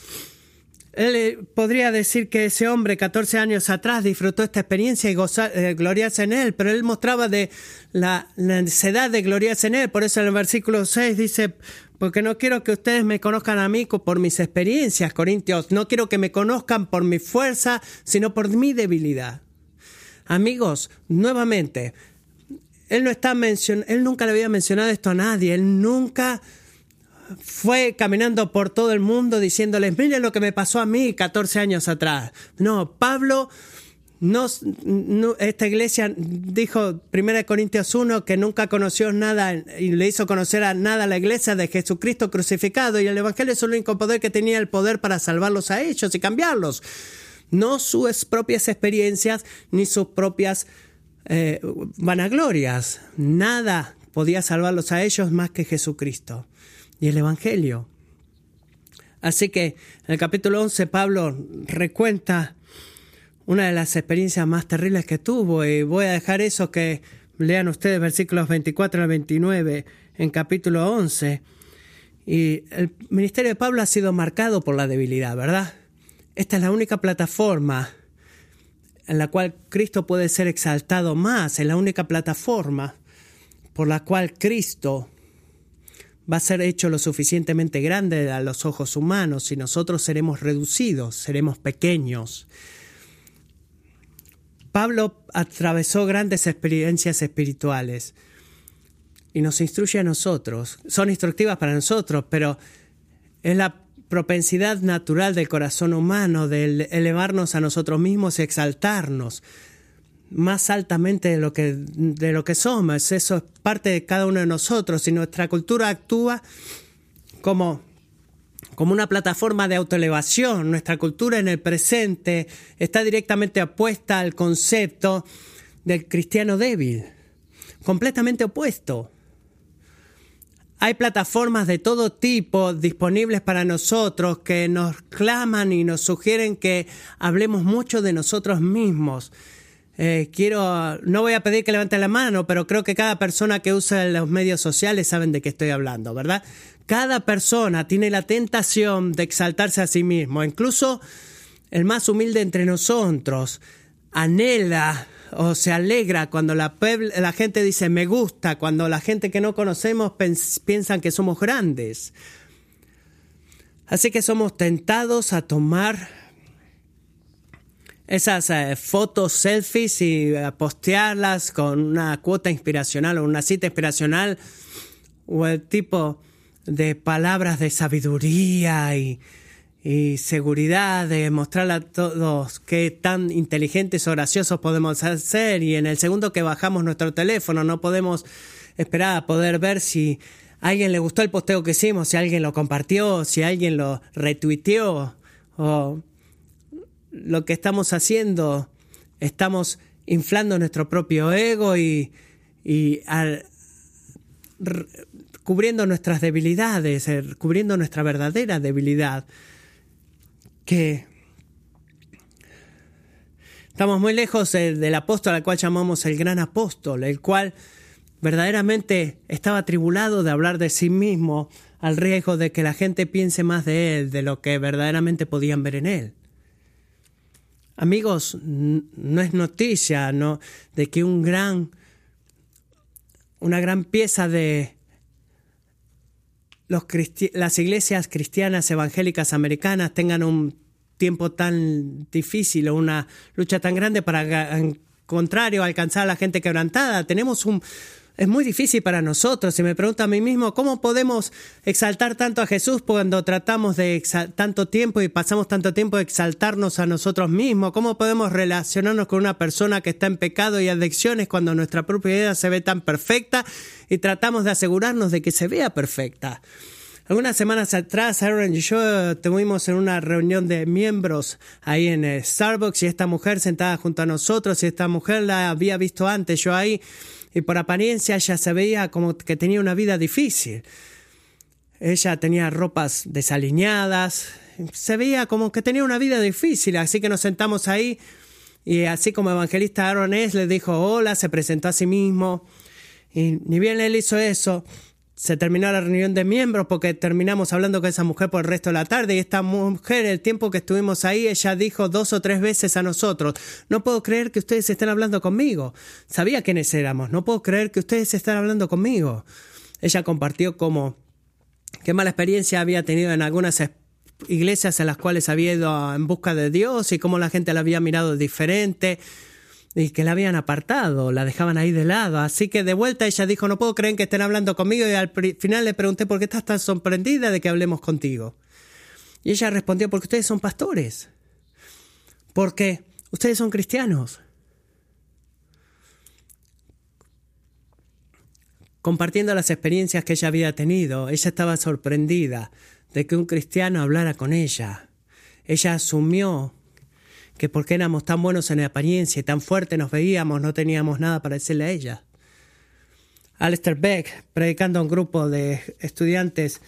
Él 0.97 1.15
eh, 1.15 1.39
podría 1.55 1.93
decir 1.93 2.31
que 2.31 2.47
ese 2.47 2.69
hombre 2.69 2.97
14 2.97 3.37
años 3.37 3.69
atrás 3.69 4.03
disfrutó 4.03 4.43
esta 4.43 4.61
experiencia 4.61 5.11
y 5.11 5.15
gozar, 5.15 5.53
eh, 5.55 5.75
gloriarse 5.75 6.23
en 6.23 6.33
él, 6.33 6.55
pero 6.55 6.71
él 6.71 6.83
mostraba 6.83 7.29
de 7.29 7.51
la, 7.93 8.29
necesidad 8.37 9.11
de 9.11 9.21
gloriarse 9.21 9.67
en 9.67 9.75
él. 9.75 9.91
Por 9.91 10.05
eso 10.05 10.21
en 10.21 10.29
el 10.29 10.33
versículo 10.33 10.87
6 10.87 11.19
dice, 11.19 11.53
porque 11.99 12.23
no 12.23 12.39
quiero 12.39 12.65
que 12.65 12.73
ustedes 12.73 13.05
me 13.05 13.21
conozcan 13.21 13.59
a 13.59 13.69
mí 13.69 13.85
por 13.85 14.19
mis 14.19 14.41
experiencias, 14.41 15.13
Corintios, 15.13 15.71
no 15.71 15.87
quiero 15.87 16.09
que 16.09 16.17
me 16.17 16.33
conozcan 16.33 16.87
por 16.87 17.05
mi 17.05 17.19
fuerza, 17.19 17.83
sino 18.05 18.33
por 18.33 18.49
mi 18.49 18.73
debilidad. 18.73 19.43
Amigos, 20.25 20.91
nuevamente, 21.09 21.93
él 22.89 23.05
no 23.05 23.11
está 23.11 23.33
él 23.33 24.05
nunca 24.05 24.27
le 24.27 24.33
había 24.33 24.49
mencionado 24.49 24.91
esto 24.91 25.11
a 25.11 25.15
nadie, 25.15 25.55
él 25.55 25.81
nunca 25.81 26.41
fue 27.43 27.97
caminando 27.97 28.53
por 28.53 28.71
todo 28.71 28.93
el 28.93 29.01
mundo 29.01 29.41
diciéndoles, 29.41 29.99
miren 29.99 30.23
lo 30.23 30.33
que 30.33 30.41
me 30.41 30.53
pasó 30.53 30.81
a 30.81 30.87
mí 30.87 31.15
14 31.15 31.59
años 31.59 31.89
atrás. 31.89 32.33
No, 32.59 32.93
Pablo, 32.93 33.49
no, 34.21 34.47
esta 35.39 35.67
iglesia 35.67 36.13
dijo 36.17 37.03
1 37.13 37.47
Corintios 37.47 37.95
1 37.95 38.25
que 38.25 38.37
nunca 38.37 38.69
conoció 38.69 39.13
nada 39.13 39.55
y 39.55 39.91
le 39.93 40.07
hizo 40.07 40.27
conocer 40.27 40.65
a 40.65 40.73
nada 40.75 41.07
la 41.07 41.19
iglesia 41.19 41.55
de 41.55 41.69
Jesucristo 41.69 42.31
crucificado 42.31 43.01
y 43.01 43.07
el 43.07 43.19
Evangelio 43.19 43.53
es 43.53 43.63
el 43.63 43.71
único 43.71 43.99
poder 43.99 44.21
que 44.21 44.31
tenía 44.31 44.59
el 44.59 44.69
poder 44.69 45.01
para 45.01 45.19
salvarlos 45.19 45.71
a 45.71 45.83
ellos 45.83 46.15
y 46.15 46.21
cambiarlos. 46.21 46.83
No 47.51 47.79
sus 47.79 48.25
propias 48.25 48.69
experiencias 48.69 49.45
ni 49.71 49.87
sus 49.87 50.09
propias 50.09 50.67
eh, 51.29 51.61
vanaglorias. 51.97 53.01
Nada 53.17 53.97
podía 54.13 54.43
salvarlos 54.43 54.93
a 54.93 55.03
ellos 55.03 55.31
más 55.31 55.51
que 55.51 55.65
Jesucristo 55.65 56.47
y 57.01 57.09
el 57.09 57.19
Evangelio. 57.19 57.89
Así 59.21 59.49
que 59.49 59.77
en 60.07 60.13
el 60.13 60.19
capítulo 60.19 60.63
11 60.63 60.87
Pablo 60.87 61.37
recuenta 61.67 62.55
una 63.45 63.67
de 63.67 63.73
las 63.73 63.97
experiencias 63.97 64.47
más 64.47 64.67
terribles 64.67 65.07
que 65.07 65.19
tuvo 65.19 65.65
y 65.65 65.83
voy 65.83 66.07
a 66.07 66.13
dejar 66.13 66.41
eso 66.41 66.71
que 66.71 67.03
lean 67.39 67.69
ustedes 67.69 68.01
versículos 68.01 68.49
24 68.49 69.03
al 69.03 69.09
29 69.09 69.85
en 70.17 70.31
capítulo 70.31 70.93
11. 70.93 71.43
Y 72.27 72.65
el 72.71 72.91
ministerio 73.11 73.51
de 73.51 73.55
Pablo 73.55 73.83
ha 73.83 73.87
sido 73.87 74.13
marcado 74.13 74.63
por 74.63 74.75
la 74.75 74.87
debilidad, 74.89 75.37
¿verdad? 75.37 75.75
Esta 76.35 76.57
es 76.57 76.63
la 76.63 76.71
única 76.71 77.01
plataforma 77.01 77.91
en 79.07 79.19
la 79.19 79.29
cual 79.29 79.55
Cristo 79.69 80.07
puede 80.07 80.29
ser 80.29 80.47
exaltado 80.47 81.15
más, 81.15 81.59
es 81.59 81.67
la 81.67 81.77
única 81.77 82.09
plataforma 82.09 82.97
por 83.73 83.89
la 83.89 84.05
cual 84.05 84.35
Cristo 84.35 85.09
va 86.31 86.39
a 86.39 86.41
ser 86.41 86.61
hecho 86.61 86.89
lo 86.89 86.99
suficientemente 86.99 87.81
grande 87.81 88.31
a 88.33 88.41
los 88.41 88.65
ojos 88.65 88.97
humanos 88.97 89.53
y 89.53 89.57
nosotros 89.57 90.03
seremos 90.03 90.41
reducidos, 90.41 91.15
seremos 91.15 91.59
pequeños. 91.59 92.49
Pablo 94.73 95.25
atravesó 95.33 96.05
grandes 96.05 96.47
experiencias 96.47 97.23
espirituales 97.23 98.15
y 99.33 99.41
nos 99.41 99.61
instruye 99.61 99.99
a 99.99 100.05
nosotros. 100.05 100.79
Son 100.87 101.09
instructivas 101.09 101.59
para 101.59 101.75
nosotros, 101.75 102.25
pero 102.29 102.59
es 103.43 103.57
la 103.57 103.86
propensidad 104.09 104.81
natural 104.81 105.35
del 105.35 105.49
corazón 105.49 105.93
humano 105.93 106.49
de 106.49 106.89
elevarnos 106.91 107.55
a 107.55 107.61
nosotros 107.61 107.99
mismos 107.99 108.39
y 108.39 108.43
exaltarnos 108.43 109.43
más 110.31 110.71
altamente 110.71 111.29
de 111.29 111.39
lo 111.39 111.53
que, 111.53 111.75
de 111.77 112.33
lo 112.33 112.45
que 112.45 112.55
somos. 112.55 113.13
Eso 113.13 113.37
es 113.37 113.43
parte 113.63 113.91
de 113.91 114.05
cada 114.05 114.27
uno 114.27 114.41
de 114.41 114.47
nosotros 114.47 115.07
y 115.09 115.13
nuestra 115.13 115.49
cultura 115.49 115.89
actúa 115.89 116.43
como, 117.41 117.81
como 118.75 118.93
una 118.93 119.09
plataforma 119.09 119.69
de 119.69 119.77
autoelevación. 119.77 120.71
Nuestra 120.71 120.97
cultura 120.97 121.39
en 121.39 121.49
el 121.49 121.61
presente 121.61 122.49
está 122.79 123.05
directamente 123.05 123.63
opuesta 123.63 124.21
al 124.21 124.35
concepto 124.35 125.25
del 125.85 126.07
cristiano 126.09 126.57
débil, 126.57 127.05
completamente 127.85 128.45
opuesto. 128.45 129.11
Hay 130.79 130.95
plataformas 130.95 131.67
de 131.67 131.79
todo 131.79 132.13
tipo 132.13 132.75
disponibles 132.75 133.41
para 133.41 133.65
nosotros 133.65 134.39
que 134.41 134.69
nos 134.69 135.03
claman 135.03 135.73
y 135.73 135.85
nos 135.85 136.03
sugieren 136.03 136.57
que 136.57 136.87
hablemos 137.19 137.65
mucho 137.65 138.03
de 138.03 138.13
nosotros 138.13 138.61
mismos 138.61 139.33
eh, 139.99 140.29
quiero, 140.31 140.99
no 141.03 141.23
voy 141.23 141.33
a 141.33 141.41
pedir 141.41 141.65
que 141.65 141.73
levanten 141.73 142.03
la 142.03 142.09
mano, 142.09 142.47
pero 142.47 142.67
creo 142.67 142.85
que 142.85 142.95
cada 142.95 143.19
persona 143.19 143.61
que 143.61 143.73
usa 143.73 144.05
los 144.07 144.29
medios 144.29 144.61
sociales 144.61 145.09
saben 145.09 145.33
de 145.33 145.41
qué 145.41 145.49
estoy 145.49 145.71
hablando, 145.71 146.13
¿verdad? 146.13 146.43
Cada 146.85 147.21
persona 147.21 147.89
tiene 147.89 148.11
la 148.11 148.23
tentación 148.23 149.13
de 149.13 149.23
exaltarse 149.23 149.81
a 149.81 149.87
sí 149.87 150.05
mismo, 150.05 150.45
incluso 150.45 151.01
el 151.71 151.85
más 151.85 152.09
humilde 152.09 152.43
entre 152.43 152.67
nosotros 152.67 153.61
anhela 154.13 155.07
o 155.33 155.55
se 155.55 155.73
alegra 155.73 156.31
cuando 156.31 156.55
la, 156.55 156.75
gente 157.35 157.63
dice 157.63 157.89
me 157.89 158.07
gusta, 158.07 158.59
cuando 158.59 158.89
la 158.89 159.01
gente 159.01 159.31
que 159.31 159.41
no 159.41 159.55
conocemos 159.55 160.13
piensan 160.65 161.01
que 161.01 161.11
somos 161.11 161.39
grandes. 161.41 162.13
Así 163.87 164.11
que 164.11 164.23
somos 164.23 164.57
tentados 164.57 165.33
a 165.33 165.43
tomar 165.43 166.09
esas 168.09 168.51
eh, 168.51 168.77
fotos, 168.77 169.33
selfies 169.33 170.01
y 170.01 170.35
eh, 170.35 170.53
postearlas 170.57 171.53
con 171.53 171.81
una 171.81 172.21
cuota 172.21 172.51
inspiracional 172.51 173.19
o 173.19 173.25
una 173.25 173.43
cita 173.43 173.67
inspiracional 173.67 174.39
o 175.27 175.47
el 175.47 175.63
tipo 175.63 176.21
de 176.67 176.95
palabras 176.95 177.59
de 177.59 177.71
sabiduría 177.71 178.97
y, 178.97 179.21
y 179.89 180.19
seguridad, 180.19 181.07
de 181.07 181.31
mostrarle 181.31 181.75
a 181.75 181.81
todos 181.81 182.59
qué 182.59 182.91
tan 182.91 183.31
inteligentes 183.31 184.09
o 184.09 184.11
graciosos 184.11 184.59
podemos 184.59 184.99
ser. 184.99 185.63
Y 185.63 185.77
en 185.77 185.87
el 185.87 185.97
segundo 185.97 186.33
que 186.33 186.43
bajamos 186.43 186.83
nuestro 186.83 187.15
teléfono 187.15 187.63
no 187.63 187.81
podemos 187.81 188.27
esperar 188.77 189.17
a 189.17 189.27
poder 189.29 189.61
ver 189.61 189.81
si 189.81 190.19
a 190.61 190.71
alguien 190.71 190.91
le 190.91 190.99
gustó 190.99 191.23
el 191.23 191.31
posteo 191.31 191.63
que 191.63 191.71
hicimos, 191.71 192.09
si 192.09 192.17
alguien 192.17 192.43
lo 192.43 192.53
compartió, 192.53 193.25
si 193.25 193.45
alguien 193.45 193.77
lo 193.77 194.03
retuiteó 194.13 195.15
o 195.57 196.01
lo 197.13 197.45
que 197.45 197.53
estamos 197.53 197.93
haciendo, 197.93 198.69
estamos 199.21 199.79
inflando 200.05 200.59
nuestro 200.59 200.89
propio 200.89 201.31
ego 201.31 201.77
y, 201.77 202.11
cubriendo 205.45 205.87
nuestras 205.87 206.21
debilidades, 206.21 207.07
eh, 207.07 207.23
cubriendo 207.39 207.77
nuestra 207.77 208.03
verdadera 208.03 208.59
debilidad, 208.59 209.27
que 210.67 211.07
estamos 213.69 214.01
muy 214.01 214.13
lejos 214.13 214.53
del 214.53 214.95
apóstol 214.95 215.37
al 215.37 215.43
cual 215.43 215.57
llamamos 215.57 216.05
el 216.05 216.19
gran 216.19 216.39
apóstol, 216.39 217.05
el 217.05 217.21
cual 217.21 217.55
verdaderamente 218.21 219.19
estaba 219.29 219.59
atribulado 219.59 220.23
de 220.23 220.31
hablar 220.31 220.59
de 220.59 220.69
sí 220.69 220.91
mismo 220.91 221.49
al 221.79 221.97
riesgo 221.97 222.37
de 222.37 222.53
que 222.53 222.63
la 222.63 222.75
gente 222.75 223.07
piense 223.07 223.45
más 223.45 223.65
de 223.65 223.99
él 223.99 224.11
de 224.11 224.23
lo 224.23 224.41
que 224.41 224.59
verdaderamente 224.59 225.25
podían 225.25 225.63
ver 225.63 225.77
en 225.77 225.87
él. 225.87 226.13
Amigos, 227.77 228.39
no 228.43 229.21
es 229.21 229.35
noticia 229.35 230.11
¿no? 230.13 230.41
de 230.75 230.89
que 230.89 231.05
un 231.05 231.23
gran, 231.23 231.71
una 233.39 233.61
gran 233.61 233.85
pieza 233.85 234.29
de 234.29 234.76
los 236.69 236.85
las 237.33 237.59
iglesias 237.59 238.09
cristianas 238.09 238.71
evangélicas 238.71 239.33
americanas 239.33 239.95
tengan 239.95 240.23
un 240.23 240.55
tiempo 240.97 241.33
tan 241.33 242.07
difícil 242.11 242.69
o 242.69 242.75
una 242.75 243.07
lucha 243.35 243.61
tan 243.61 243.75
grande 243.75 244.03
para, 244.03 244.59
en 244.59 244.81
contrario, 245.05 245.63
alcanzar 245.63 246.05
a 246.05 246.07
la 246.07 246.17
gente 246.17 246.41
quebrantada. 246.41 247.05
Tenemos 247.05 247.47
un 247.47 247.63
es 248.17 248.29
muy 248.29 248.45
difícil 248.45 248.83
para 248.83 249.03
nosotros. 249.03 249.59
Y 249.59 249.63
me 249.63 249.75
pregunto 249.75 250.03
a 250.03 250.07
mí 250.07 250.21
mismo, 250.21 250.55
¿cómo 250.55 250.81
podemos 250.81 251.33
exaltar 251.65 252.15
tanto 252.15 252.43
a 252.43 252.47
Jesús 252.47 252.83
cuando 252.83 253.23
tratamos 253.25 253.77
de 253.77 254.03
tanto 254.35 254.69
tiempo 254.69 255.01
y 255.03 255.09
pasamos 255.09 255.49
tanto 255.49 255.75
tiempo 255.75 255.97
de 255.97 256.05
exaltarnos 256.05 256.79
a 256.79 256.87
nosotros 256.87 257.29
mismos? 257.29 257.73
¿Cómo 257.73 257.99
podemos 257.99 258.33
relacionarnos 258.33 259.07
con 259.07 259.21
una 259.21 259.39
persona 259.39 259.81
que 259.81 259.91
está 259.91 260.07
en 260.07 260.17
pecado 260.17 260.61
y 260.61 260.69
adicciones 260.69 261.29
cuando 261.29 261.55
nuestra 261.55 261.85
propia 261.85 262.15
vida 262.15 262.35
se 262.35 262.49
ve 262.49 262.61
tan 262.61 262.81
perfecta 262.81 263.45
y 263.89 263.99
tratamos 263.99 264.45
de 264.45 264.51
asegurarnos 264.53 265.11
de 265.13 265.23
que 265.23 265.31
se 265.31 265.49
vea 265.49 265.71
perfecta? 265.71 266.41
Algunas 267.09 267.37
semanas 267.37 267.73
atrás, 267.73 268.25
Aaron 268.25 268.53
y 268.53 268.59
yo 268.59 269.13
estuvimos 269.13 269.69
en 269.69 269.77
una 269.77 270.01
reunión 270.01 270.49
de 270.49 270.67
miembros 270.67 271.39
ahí 271.63 271.87
en 271.87 272.05
Starbucks 272.25 272.83
y 272.83 272.87
esta 272.87 273.07
mujer 273.07 273.39
sentada 273.39 273.77
junto 273.77 274.03
a 274.03 274.07
nosotros 274.07 274.61
y 274.65 274.67
esta 274.67 274.89
mujer 274.89 275.23
la 275.23 275.51
había 275.51 275.77
visto 275.77 276.09
antes 276.09 276.43
yo 276.43 276.53
ahí 276.53 276.81
y 277.33 277.43
por 277.43 277.59
apariencia 277.59 278.17
ella 278.17 278.37
se 278.37 278.53
veía 278.53 278.91
como 278.91 279.17
que 279.17 279.37
tenía 279.37 279.61
una 279.61 279.75
vida 279.75 279.99
difícil. 279.99 280.65
Ella 281.79 282.17
tenía 282.17 282.51
ropas 282.51 283.05
desaliñadas, 283.07 284.31
se 284.73 284.97
veía 284.97 285.27
como 285.27 285.53
que 285.53 285.63
tenía 285.63 285.85
una 285.85 285.99
vida 285.99 286.21
difícil, 286.21 286.77
así 286.77 287.01
que 287.01 287.09
nos 287.09 287.21
sentamos 287.21 287.69
ahí 287.69 288.01
y 288.65 288.87
así 288.87 289.13
como 289.13 289.31
evangelista 289.31 289.89
Aaron 289.89 290.13
es, 290.13 290.35
le 290.35 290.49
dijo 290.49 290.77
hola, 290.77 291.15
se 291.15 291.29
presentó 291.29 291.69
a 291.69 291.73
sí 291.73 291.87
mismo 291.87 292.45
y 293.15 293.39
ni 293.47 293.61
bien 293.61 293.81
él 293.81 293.95
hizo 293.95 294.19
eso, 294.19 294.65
se 295.17 295.39
terminó 295.39 295.73
la 295.73 295.81
reunión 295.81 296.13
de 296.13 296.25
miembros 296.25 296.67
porque 296.69 296.93
terminamos 296.93 297.55
hablando 297.55 297.81
con 297.81 297.89
esa 297.89 298.05
mujer 298.05 298.29
por 298.29 298.45
el 298.45 298.51
resto 298.51 298.69
de 298.69 298.75
la 298.75 298.85
tarde 298.85 299.17
y 299.17 299.19
esta 299.19 299.41
mujer, 299.41 300.05
el 300.05 300.21
tiempo 300.21 300.51
que 300.51 300.59
estuvimos 300.59 301.07
ahí, 301.07 301.27
ella 301.27 301.57
dijo 301.57 301.89
dos 301.89 302.13
o 302.13 302.21
tres 302.21 302.43
veces 302.43 302.77
a 302.77 302.83
nosotros, 302.83 303.33
no 303.71 303.83
puedo 303.83 304.03
creer 304.03 304.31
que 304.31 304.41
ustedes 304.41 304.69
estén 304.69 304.91
hablando 304.91 305.23
conmigo. 305.23 305.73
Sabía 306.07 306.43
quiénes 306.43 306.73
éramos, 306.75 307.11
no 307.11 307.25
puedo 307.25 307.43
creer 307.43 307.71
que 307.71 307.81
ustedes 307.81 308.13
estén 308.13 308.37
hablando 308.37 308.69
conmigo. 308.69 309.25
Ella 309.81 310.03
compartió 310.03 310.59
como 310.59 310.99
qué 311.83 311.95
mala 311.95 312.11
experiencia 312.11 312.61
había 312.61 312.85
tenido 312.85 313.11
en 313.11 313.23
algunas 313.23 313.63
iglesias 314.29 314.81
en 314.81 314.87
las 314.87 314.99
cuales 314.99 315.31
había 315.31 315.55
ido 315.55 315.95
en 315.95 316.07
busca 316.07 316.35
de 316.35 316.51
Dios 316.51 316.93
y 316.93 316.99
cómo 316.99 317.19
la 317.19 317.31
gente 317.31 317.55
la 317.55 317.61
había 317.61 317.81
mirado 317.81 318.19
diferente 318.19 318.99
y 319.79 319.91
que 319.91 320.05
la 320.05 320.13
habían 320.13 320.37
apartado, 320.37 321.13
la 321.13 321.27
dejaban 321.27 321.59
ahí 321.59 321.71
de 321.71 321.85
lado. 321.85 322.19
Así 322.19 322.49
que 322.49 322.65
de 322.65 322.73
vuelta 322.73 323.07
ella 323.07 323.27
dijo, 323.27 323.47
no 323.47 323.59
puedo 323.59 323.75
creer 323.75 323.95
que 323.95 324.05
estén 324.05 324.23
hablando 324.23 324.57
conmigo 324.57 324.89
y 324.89 324.93
al 324.93 325.13
final 325.39 325.67
le 325.67 325.75
pregunté, 325.75 326.07
¿por 326.07 326.19
qué 326.19 326.25
estás 326.25 326.47
tan 326.47 326.59
sorprendida 326.59 327.31
de 327.31 327.43
que 327.43 327.51
hablemos 327.51 327.83
contigo? 327.83 328.35
Y 329.23 329.33
ella 329.33 329.51
respondió, 329.51 329.91
porque 329.91 330.07
ustedes 330.07 330.25
son 330.25 330.41
pastores, 330.41 331.11
porque 332.33 332.85
ustedes 333.11 333.37
son 333.37 333.51
cristianos. 333.51 334.21
Compartiendo 338.81 339.35
las 339.35 339.51
experiencias 339.51 340.05
que 340.05 340.15
ella 340.15 340.29
había 340.29 340.55
tenido, 340.55 341.11
ella 341.11 341.29
estaba 341.29 341.59
sorprendida 341.59 342.51
de 342.95 343.07
que 343.07 343.17
un 343.17 343.27
cristiano 343.27 343.83
hablara 343.83 344.15
con 344.15 344.33
ella. 344.33 344.89
Ella 345.45 345.75
asumió 345.75 346.55
que 347.39 347.49
porque 347.49 347.75
éramos 347.75 348.05
tan 348.05 348.23
buenos 348.23 348.51
en 348.51 348.61
apariencia 348.61 349.21
y 349.21 349.23
tan 349.23 349.41
fuertes 349.41 349.79
nos 349.79 349.91
veíamos, 349.91 350.41
no 350.41 350.55
teníamos 350.55 351.01
nada 351.01 351.21
para 351.23 351.35
decirle 351.35 351.65
a 351.65 351.71
ella. 351.71 352.03
Alistair 353.39 353.77
Beck, 353.77 354.25
predicando 354.33 354.79
a 354.79 354.83
un 354.83 354.89
grupo 354.89 355.29
de 355.29 355.61
estudiantes 355.81 356.63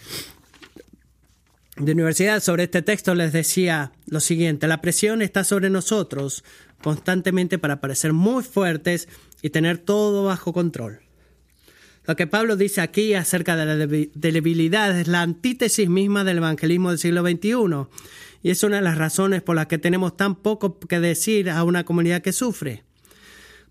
de 1.77 1.93
universidad 1.93 2.41
sobre 2.41 2.65
este 2.65 2.83
texto, 2.83 3.15
les 3.15 3.33
decía 3.33 3.93
lo 4.07 4.21
siguiente, 4.21 4.67
la 4.67 4.81
presión 4.81 5.23
está 5.23 5.45
sobre 5.45 5.71
nosotros 5.71 6.45
constantemente 6.83 7.59
para 7.59 7.81
parecer 7.81 8.13
muy 8.13 8.43
fuertes 8.43 9.09
y 9.43 9.51
tener 9.51 9.79
todo 9.79 10.25
bajo 10.25 10.53
control. 10.53 11.01
Lo 12.07 12.17
que 12.17 12.27
Pablo 12.27 12.57
dice 12.57 12.81
aquí 12.81 13.15
acerca 13.15 13.57
de 13.57 13.67
la 13.67 13.77
debilidad 13.77 14.99
es 14.99 15.09
la 15.09 15.23
antítesis 15.23 15.89
misma 15.89 16.25
del 16.25 16.39
evangelismo 16.39 16.91
del 16.91 16.99
siglo 16.99 17.23
XXI 17.23 17.87
y 18.43 18.51
es 18.51 18.63
una 18.63 18.77
de 18.77 18.83
las 18.83 18.99
razones 18.99 19.43
por 19.43 19.57
las 19.57 19.67
que 19.67 19.79
tenemos 19.79 20.17
tan 20.17 20.37
poco 20.37 20.79
que 20.79 21.01
decir 21.01 21.51
a 21.51 21.65
una 21.65 21.85
comunidad 21.85 22.23
que 22.23 22.33
sufre. 22.33 22.85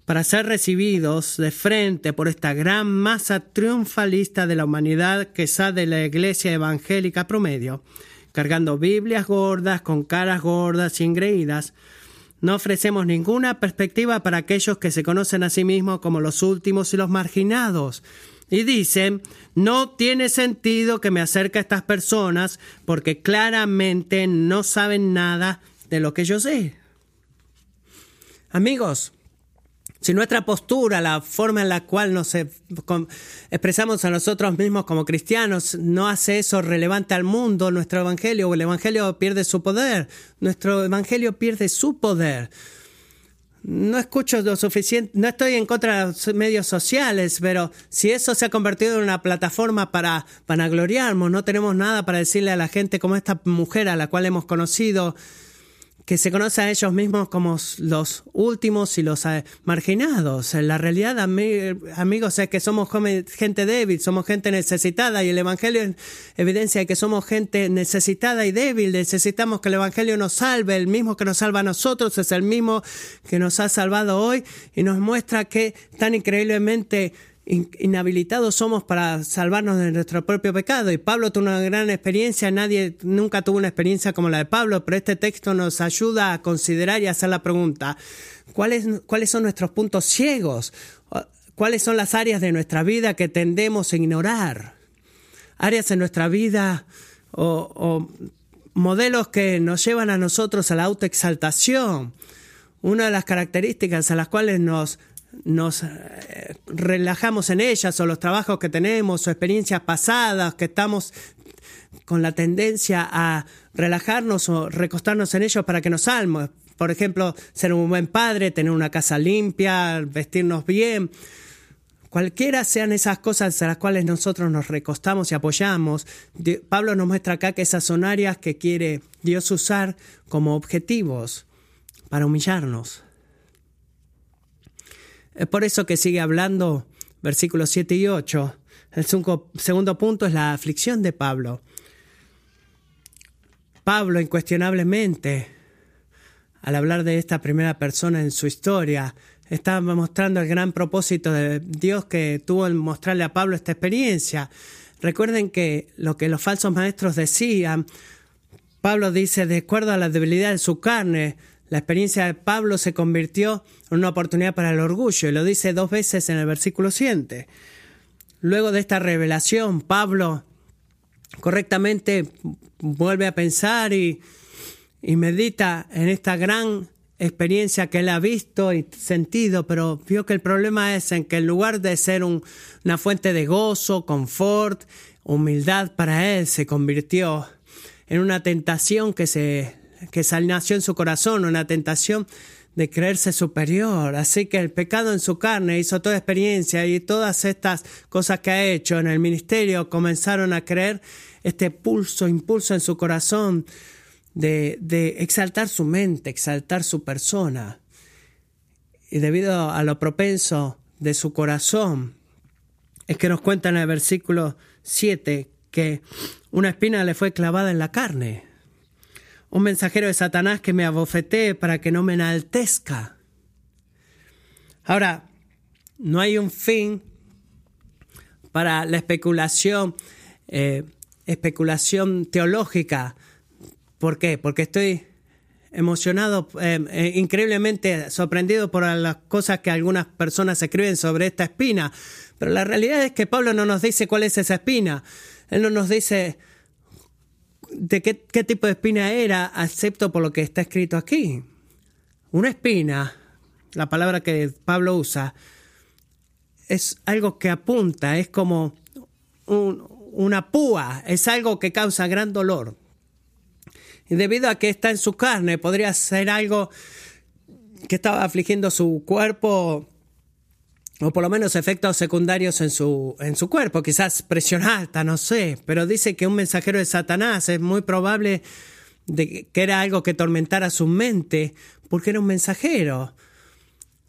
Para 0.05 0.23
ser 0.23 0.45
recibidos 0.45 1.35
de 1.37 1.51
frente 1.51 2.13
por 2.13 2.27
esta 2.27 2.53
gran 2.53 2.87
masa 2.87 3.41
triunfalista 3.41 4.47
de 4.47 4.55
la 4.55 4.65
humanidad 4.65 5.27
que 5.27 5.47
sale 5.47 5.81
de 5.81 5.87
la 5.87 6.05
iglesia 6.05 6.53
evangélica 6.53 7.27
promedio, 7.27 7.83
cargando 8.31 8.77
Biblias 8.77 9.27
gordas, 9.27 9.81
con 9.81 10.03
caras 10.03 10.41
gordas 10.41 11.01
y 11.01 11.03
engreídas, 11.03 11.73
no 12.39 12.55
ofrecemos 12.55 13.05
ninguna 13.05 13.59
perspectiva 13.59 14.21
para 14.21 14.37
aquellos 14.37 14.77
que 14.77 14.91
se 14.91 15.03
conocen 15.03 15.43
a 15.43 15.49
sí 15.49 15.63
mismos 15.63 15.99
como 15.99 16.21
los 16.21 16.43
últimos 16.43 16.93
y 16.93 16.97
los 16.97 17.09
marginados, 17.09 18.03
y 18.49 18.63
dicen, 18.63 19.21
no 19.55 19.89
tiene 19.89 20.29
sentido 20.29 21.01
que 21.01 21.11
me 21.11 21.21
acerque 21.21 21.59
a 21.59 21.61
estas 21.61 21.83
personas 21.83 22.59
porque 22.85 23.21
claramente 23.21 24.27
no 24.27 24.63
saben 24.63 25.13
nada 25.13 25.61
de 25.89 25.99
lo 25.99 26.13
que 26.13 26.25
yo 26.25 26.39
sé. 26.39 26.75
Amigos, 28.49 29.13
si 29.99 30.13
nuestra 30.13 30.45
postura, 30.45 31.01
la 31.01 31.21
forma 31.21 31.61
en 31.61 31.69
la 31.69 31.85
cual 31.85 32.13
nos 32.13 32.33
expresamos 32.35 34.05
a 34.05 34.09
nosotros 34.09 34.57
mismos 34.57 34.85
como 34.85 35.05
cristianos, 35.05 35.75
no 35.75 36.07
hace 36.07 36.39
eso 36.39 36.61
relevante 36.61 37.13
al 37.13 37.23
mundo, 37.23 37.71
nuestro 37.71 38.01
evangelio, 38.01 38.53
el 38.53 38.61
evangelio 38.61 39.17
pierde 39.19 39.43
su 39.43 39.63
poder, 39.63 40.07
nuestro 40.39 40.85
evangelio 40.85 41.37
pierde 41.37 41.67
su 41.67 41.99
poder 41.99 42.49
no 43.63 43.97
escucho 43.97 44.41
lo 44.41 44.55
suficiente, 44.55 45.11
no 45.13 45.27
estoy 45.27 45.53
en 45.55 45.65
contra 45.65 45.99
de 45.99 46.05
los 46.07 46.33
medios 46.33 46.67
sociales, 46.67 47.39
pero 47.41 47.71
si 47.89 48.11
eso 48.11 48.35
se 48.35 48.45
ha 48.45 48.49
convertido 48.49 48.97
en 48.97 49.03
una 49.03 49.21
plataforma 49.21 49.91
para 49.91 50.25
vanagloriarnos, 50.47 51.31
no 51.31 51.43
tenemos 51.43 51.75
nada 51.75 52.05
para 52.05 52.19
decirle 52.19 52.51
a 52.51 52.55
la 52.55 52.67
gente 52.67 52.99
como 52.99 53.15
esta 53.15 53.39
mujer 53.43 53.89
a 53.89 53.95
la 53.95 54.07
cual 54.07 54.25
hemos 54.25 54.45
conocido 54.45 55.15
que 56.07 56.17
se 56.17 56.31
conoce 56.31 56.61
a 56.61 56.69
ellos 56.69 56.93
mismos 56.93 57.27
como 57.27 57.57
los 57.79 58.23
últimos 58.31 58.97
y 58.97 59.03
los 59.03 59.25
eh, 59.25 59.43
marginados. 59.65 60.53
La 60.53 60.77
realidad, 60.77 61.19
amigos, 61.19 62.39
es 62.39 62.47
que 62.47 62.61
somos 62.61 62.87
gente 62.89 63.65
débil, 63.65 63.99
somos 63.99 64.25
gente 64.25 64.49
necesitada 64.49 65.25
y 65.25 65.29
el 65.29 65.37
Evangelio 65.37 65.95
evidencia 66.37 66.85
que 66.85 66.95
somos 66.95 67.25
gente 67.25 67.67
necesitada 67.67 68.45
y 68.45 68.53
débil. 68.53 68.93
Necesitamos 68.93 69.59
que 69.59 69.67
el 69.67 69.75
Evangelio 69.75 70.15
nos 70.15 70.31
salve. 70.31 70.77
El 70.77 70.87
mismo 70.87 71.17
que 71.17 71.25
nos 71.25 71.39
salva 71.39 71.59
a 71.59 71.63
nosotros 71.63 72.17
es 72.17 72.31
el 72.31 72.41
mismo 72.41 72.83
que 73.27 73.37
nos 73.37 73.59
ha 73.59 73.67
salvado 73.67 74.17
hoy 74.21 74.45
y 74.73 74.83
nos 74.83 74.99
muestra 74.99 75.43
que 75.43 75.75
tan 75.99 76.15
increíblemente 76.15 77.11
inhabilitados 77.47 78.55
somos 78.55 78.83
para 78.83 79.23
salvarnos 79.23 79.77
de 79.77 79.91
nuestro 79.91 80.25
propio 80.25 80.53
pecado. 80.53 80.91
Y 80.91 80.97
Pablo 80.97 81.31
tuvo 81.31 81.43
una 81.43 81.61
gran 81.61 81.89
experiencia, 81.89 82.51
nadie 82.51 82.97
nunca 83.03 83.41
tuvo 83.41 83.57
una 83.57 83.69
experiencia 83.69 84.13
como 84.13 84.29
la 84.29 84.39
de 84.39 84.45
Pablo, 84.45 84.83
pero 84.83 84.97
este 84.97 85.15
texto 85.15 85.53
nos 85.53 85.79
ayuda 85.79 86.33
a 86.33 86.41
considerar 86.41 87.01
y 87.01 87.07
hacer 87.07 87.29
la 87.29 87.43
pregunta, 87.43 87.97
¿cuáles, 88.53 88.85
cuáles 89.05 89.29
son 89.29 89.43
nuestros 89.43 89.71
puntos 89.71 90.05
ciegos? 90.05 90.73
¿Cuáles 91.55 91.81
son 91.81 91.97
las 91.97 92.13
áreas 92.13 92.41
de 92.41 92.51
nuestra 92.51 92.83
vida 92.83 93.15
que 93.15 93.29
tendemos 93.29 93.91
a 93.91 93.95
ignorar? 93.95 94.75
Áreas 95.57 95.89
en 95.89 95.99
nuestra 95.99 96.27
vida 96.27 96.85
o, 97.31 97.71
o 97.73 98.09
modelos 98.73 99.29
que 99.29 99.59
nos 99.59 99.83
llevan 99.83 100.09
a 100.09 100.17
nosotros 100.17 100.69
a 100.69 100.75
la 100.75 100.83
autoexaltación. 100.83 102.13
Una 102.83 103.05
de 103.05 103.11
las 103.11 103.25
características 103.25 104.11
a 104.11 104.15
las 104.15 104.27
cuales 104.27 104.59
nos 104.59 104.99
nos 105.43 105.83
eh, 105.83 106.55
relajamos 106.67 107.49
en 107.49 107.61
ellas 107.61 107.99
o 107.99 108.05
los 108.05 108.19
trabajos 108.19 108.59
que 108.59 108.69
tenemos 108.69 109.27
o 109.27 109.31
experiencias 109.31 109.81
pasadas 109.81 110.55
que 110.55 110.65
estamos 110.65 111.13
con 112.05 112.21
la 112.21 112.31
tendencia 112.31 113.07
a 113.09 113.45
relajarnos 113.73 114.49
o 114.49 114.69
recostarnos 114.69 115.33
en 115.35 115.43
ellos 115.43 115.65
para 115.65 115.81
que 115.81 115.89
nos 115.89 116.03
salmos. 116.03 116.49
Por 116.77 116.91
ejemplo, 116.91 117.35
ser 117.53 117.73
un 117.73 117.89
buen 117.89 118.07
padre, 118.07 118.51
tener 118.51 118.71
una 118.71 118.89
casa 118.89 119.17
limpia, 119.17 120.01
vestirnos 120.01 120.65
bien. 120.65 121.09
Cualquiera 122.09 122.63
sean 122.63 122.93
esas 122.93 123.19
cosas 123.19 123.61
a 123.61 123.67
las 123.67 123.77
cuales 123.77 124.05
nosotros 124.05 124.49
nos 124.49 124.69
recostamos 124.69 125.31
y 125.31 125.35
apoyamos, 125.35 126.07
Pablo 126.69 126.95
nos 126.95 127.07
muestra 127.07 127.33
acá 127.33 127.51
que 127.51 127.63
esas 127.63 127.83
son 127.83 128.05
áreas 128.05 128.37
que 128.37 128.57
quiere 128.57 129.01
Dios 129.21 129.51
usar 129.51 129.97
como 130.29 130.55
objetivos 130.55 131.45
para 132.09 132.25
humillarnos. 132.25 133.03
Es 135.37 135.45
por 135.45 135.63
eso 135.63 135.85
que 135.85 135.97
sigue 135.97 136.19
hablando 136.19 136.87
versículos 137.21 137.69
7 137.69 137.93
y 137.93 138.07
8. 138.07 138.55
El 138.93 139.05
segundo 139.05 139.97
punto 139.99 140.25
es 140.25 140.33
la 140.33 140.51
aflicción 140.51 141.03
de 141.03 141.13
Pablo. 141.13 141.61
Pablo, 143.83 144.19
incuestionablemente, 144.19 145.47
al 146.63 146.75
hablar 146.75 147.03
de 147.03 147.19
esta 147.19 147.39
primera 147.39 147.77
persona 147.77 148.21
en 148.21 148.31
su 148.31 148.47
historia, 148.47 149.13
está 149.47 149.79
mostrando 149.79 150.41
el 150.41 150.47
gran 150.47 150.73
propósito 150.73 151.31
de 151.31 151.59
Dios 151.59 152.05
que 152.05 152.41
tuvo 152.43 152.65
en 152.65 152.75
mostrarle 152.75 153.23
a 153.23 153.33
Pablo 153.33 153.55
esta 153.55 153.73
experiencia. 153.73 154.49
Recuerden 155.01 155.51
que 155.51 155.89
lo 155.97 156.17
que 156.17 156.29
los 156.29 156.41
falsos 156.41 156.73
maestros 156.73 157.15
decían, 157.15 157.85
Pablo 158.81 159.11
dice, 159.11 159.45
de 159.45 159.57
acuerdo 159.57 159.91
a 159.91 159.97
la 159.97 160.09
debilidad 160.09 160.49
de 160.49 160.57
su 160.57 160.79
carne, 160.79 161.37
La 161.69 161.79
experiencia 161.79 162.25
de 162.25 162.33
Pablo 162.33 162.77
se 162.77 162.93
convirtió 162.93 163.63
en 163.91 163.99
una 163.99 164.09
oportunidad 164.09 164.55
para 164.55 164.71
el 164.71 164.79
orgullo 164.79 165.27
y 165.27 165.31
lo 165.31 165.43
dice 165.43 165.73
dos 165.73 165.89
veces 165.89 166.29
en 166.29 166.37
el 166.37 166.45
versículo 166.45 166.91
siguiente. 166.91 167.47
Luego 168.39 168.71
de 168.71 168.79
esta 168.79 168.99
revelación, 168.99 169.81
Pablo 169.81 170.43
correctamente 171.41 172.29
vuelve 172.79 173.27
a 173.27 173.35
pensar 173.35 173.91
y, 173.91 174.21
y 175.01 175.15
medita 175.15 175.87
en 175.91 176.07
esta 176.07 176.37
gran 176.37 176.87
experiencia 177.19 177.87
que 177.87 177.99
él 177.99 178.09
ha 178.09 178.19
visto 178.19 178.73
y 178.73 178.87
sentido, 178.95 179.65
pero 179.65 179.99
vio 180.07 180.25
que 180.25 180.33
el 180.33 180.39
problema 180.39 180.95
es 180.95 181.11
en 181.11 181.25
que 181.25 181.37
en 181.37 181.47
lugar 181.47 181.81
de 181.81 181.97
ser 181.97 182.23
una 182.23 182.97
fuente 182.97 183.33
de 183.33 183.45
gozo, 183.45 184.05
confort, 184.05 184.83
humildad 185.23 185.91
para 185.95 186.37
él, 186.37 186.47
se 186.47 186.65
convirtió 186.65 187.47
en 188.07 188.21
una 188.21 188.43
tentación 188.43 189.13
que 189.13 189.27
se 189.27 189.76
que 190.11 190.23
nació 190.43 190.75
en 190.75 190.81
su 190.81 190.95
corazón, 190.95 191.45
una 191.45 191.67
tentación 191.67 192.27
de 192.77 192.91
creerse 192.91 193.33
superior. 193.33 194.15
Así 194.15 194.45
que 194.45 194.59
el 194.59 194.71
pecado 194.71 195.11
en 195.11 195.19
su 195.19 195.39
carne 195.39 195.79
hizo 195.79 195.99
toda 195.99 196.15
experiencia 196.15 196.85
y 196.85 196.99
todas 196.99 197.43
estas 197.43 197.83
cosas 198.07 198.39
que 198.41 198.51
ha 198.51 198.65
hecho 198.65 198.99
en 198.99 199.07
el 199.07 199.19
ministerio 199.19 199.89
comenzaron 199.89 200.53
a 200.53 200.63
creer 200.63 201.01
este 201.41 201.71
pulso, 201.71 202.27
impulso 202.27 202.75
en 202.75 202.79
su 202.79 202.95
corazón 202.95 203.65
de, 204.35 205.15
exaltar 205.17 205.69
su 205.69 205.85
mente, 205.85 206.29
exaltar 206.29 206.83
su 206.83 207.03
persona. 207.03 207.79
Y 209.09 209.19
debido 209.19 209.71
a 209.71 209.81
lo 209.83 209.97
propenso 209.97 210.77
de 210.99 211.15
su 211.15 211.33
corazón, 211.33 212.15
es 213.07 213.17
que 213.17 213.29
nos 213.29 213.41
cuenta 213.41 213.69
en 213.69 213.77
el 213.77 213.87
versículo 213.87 214.55
7 214.83 215.49
que 215.71 216.01
una 216.51 216.69
espina 216.69 217.03
le 217.03 217.15
fue 217.15 217.33
clavada 217.33 217.71
en 217.71 217.79
la 217.79 217.91
carne. 217.91 218.46
Un 219.49 219.63
mensajero 219.63 220.07
de 220.07 220.13
Satanás 220.13 220.61
que 220.61 220.73
me 220.73 220.85
abofetee 220.85 221.55
para 221.55 221.79
que 221.79 221.91
no 221.91 222.03
me 222.03 222.13
enaltezca. 222.13 223.17
Ahora, 224.83 225.29
no 225.97 226.19
hay 226.19 226.37
un 226.37 226.51
fin 226.51 227.01
para 228.51 228.85
la 228.85 228.97
especulación, 228.97 229.95
eh, 230.47 230.83
especulación 231.25 232.25
teológica 232.25 233.15
¿Por 233.97 234.19
qué? 234.19 234.37
Porque 234.37 234.63
estoy 234.63 235.07
emocionado, 235.71 236.47
eh, 236.61 236.79
eh, 236.91 237.11
increíblemente 237.15 238.09
sorprendido 238.11 238.69
por 238.69 238.83
las 238.83 239.17
cosas 239.27 239.59
que 239.59 239.71
algunas 239.71 240.05
personas 240.05 240.61
escriben 240.61 240.97
sobre 240.97 241.27
esta 241.27 241.45
espina. 241.45 241.91
Pero 242.37 242.51
la 242.51 242.63
realidad 242.63 243.03
es 243.03 243.11
que 243.13 243.25
Pablo 243.25 243.53
no 243.53 243.65
nos 243.65 243.81
dice 243.81 244.07
cuál 244.07 244.23
es 244.23 244.37
esa 244.37 244.55
espina. 244.55 245.03
Él 245.49 245.63
no 245.63 245.69
nos 245.71 245.89
dice 245.89 246.37
de 247.71 248.01
qué, 248.01 248.17
qué 248.17 248.43
tipo 248.43 248.67
de 248.67 248.73
espina 248.73 249.11
era, 249.11 249.51
excepto 249.57 250.11
por 250.11 250.21
lo 250.21 250.31
que 250.33 250.41
está 250.41 250.61
escrito 250.61 250.97
aquí. 250.97 251.43
Una 252.31 252.49
espina, 252.49 253.15
la 253.73 253.89
palabra 253.89 254.21
que 254.21 254.51
Pablo 254.65 254.95
usa, 254.95 255.33
es 256.67 256.97
algo 257.05 257.39
que 257.39 257.49
apunta, 257.49 258.17
es 258.17 258.27
como 258.27 258.73
una 259.45 260.51
púa, 260.51 261.03
es 261.07 261.27
algo 261.27 261.59
que 261.59 261.71
causa 261.71 262.07
gran 262.07 262.33
dolor. 262.33 262.75
Y 264.09 264.15
debido 264.15 264.49
a 264.49 264.55
que 264.55 264.69
está 264.69 264.89
en 264.89 264.97
su 264.97 265.13
carne, 265.13 265.57
podría 265.57 265.93
ser 265.93 266.29
algo 266.29 266.69
que 267.87 267.95
estaba 267.95 268.23
afligiendo 268.23 268.71
su 268.71 269.03
cuerpo 269.05 269.87
o 270.99 271.11
por 271.11 271.21
lo 271.23 271.29
menos 271.29 271.55
efectos 271.55 271.95
secundarios 271.97 272.59
en 272.61 272.71
su, 272.71 273.15
en 273.19 273.35
su 273.35 273.49
cuerpo, 273.49 273.83
quizás 273.83 274.23
presión 274.23 274.63
alta, 274.63 275.03
no 275.03 275.17
sé, 275.17 275.59
pero 275.65 275.85
dice 275.85 276.15
que 276.15 276.25
un 276.25 276.33
mensajero 276.33 276.79
de 276.79 276.85
Satanás 276.85 277.49
es 277.49 277.59
muy 277.59 277.81
probable 277.81 278.41
de 279.05 279.47
que 279.51 279.63
era 279.63 279.81
algo 279.81 280.03
que 280.03 280.13
tormentara 280.13 280.69
su 280.69 280.87
mente, 280.87 281.53
porque 281.89 282.09
era 282.11 282.19
un 282.19 282.25
mensajero. 282.25 283.15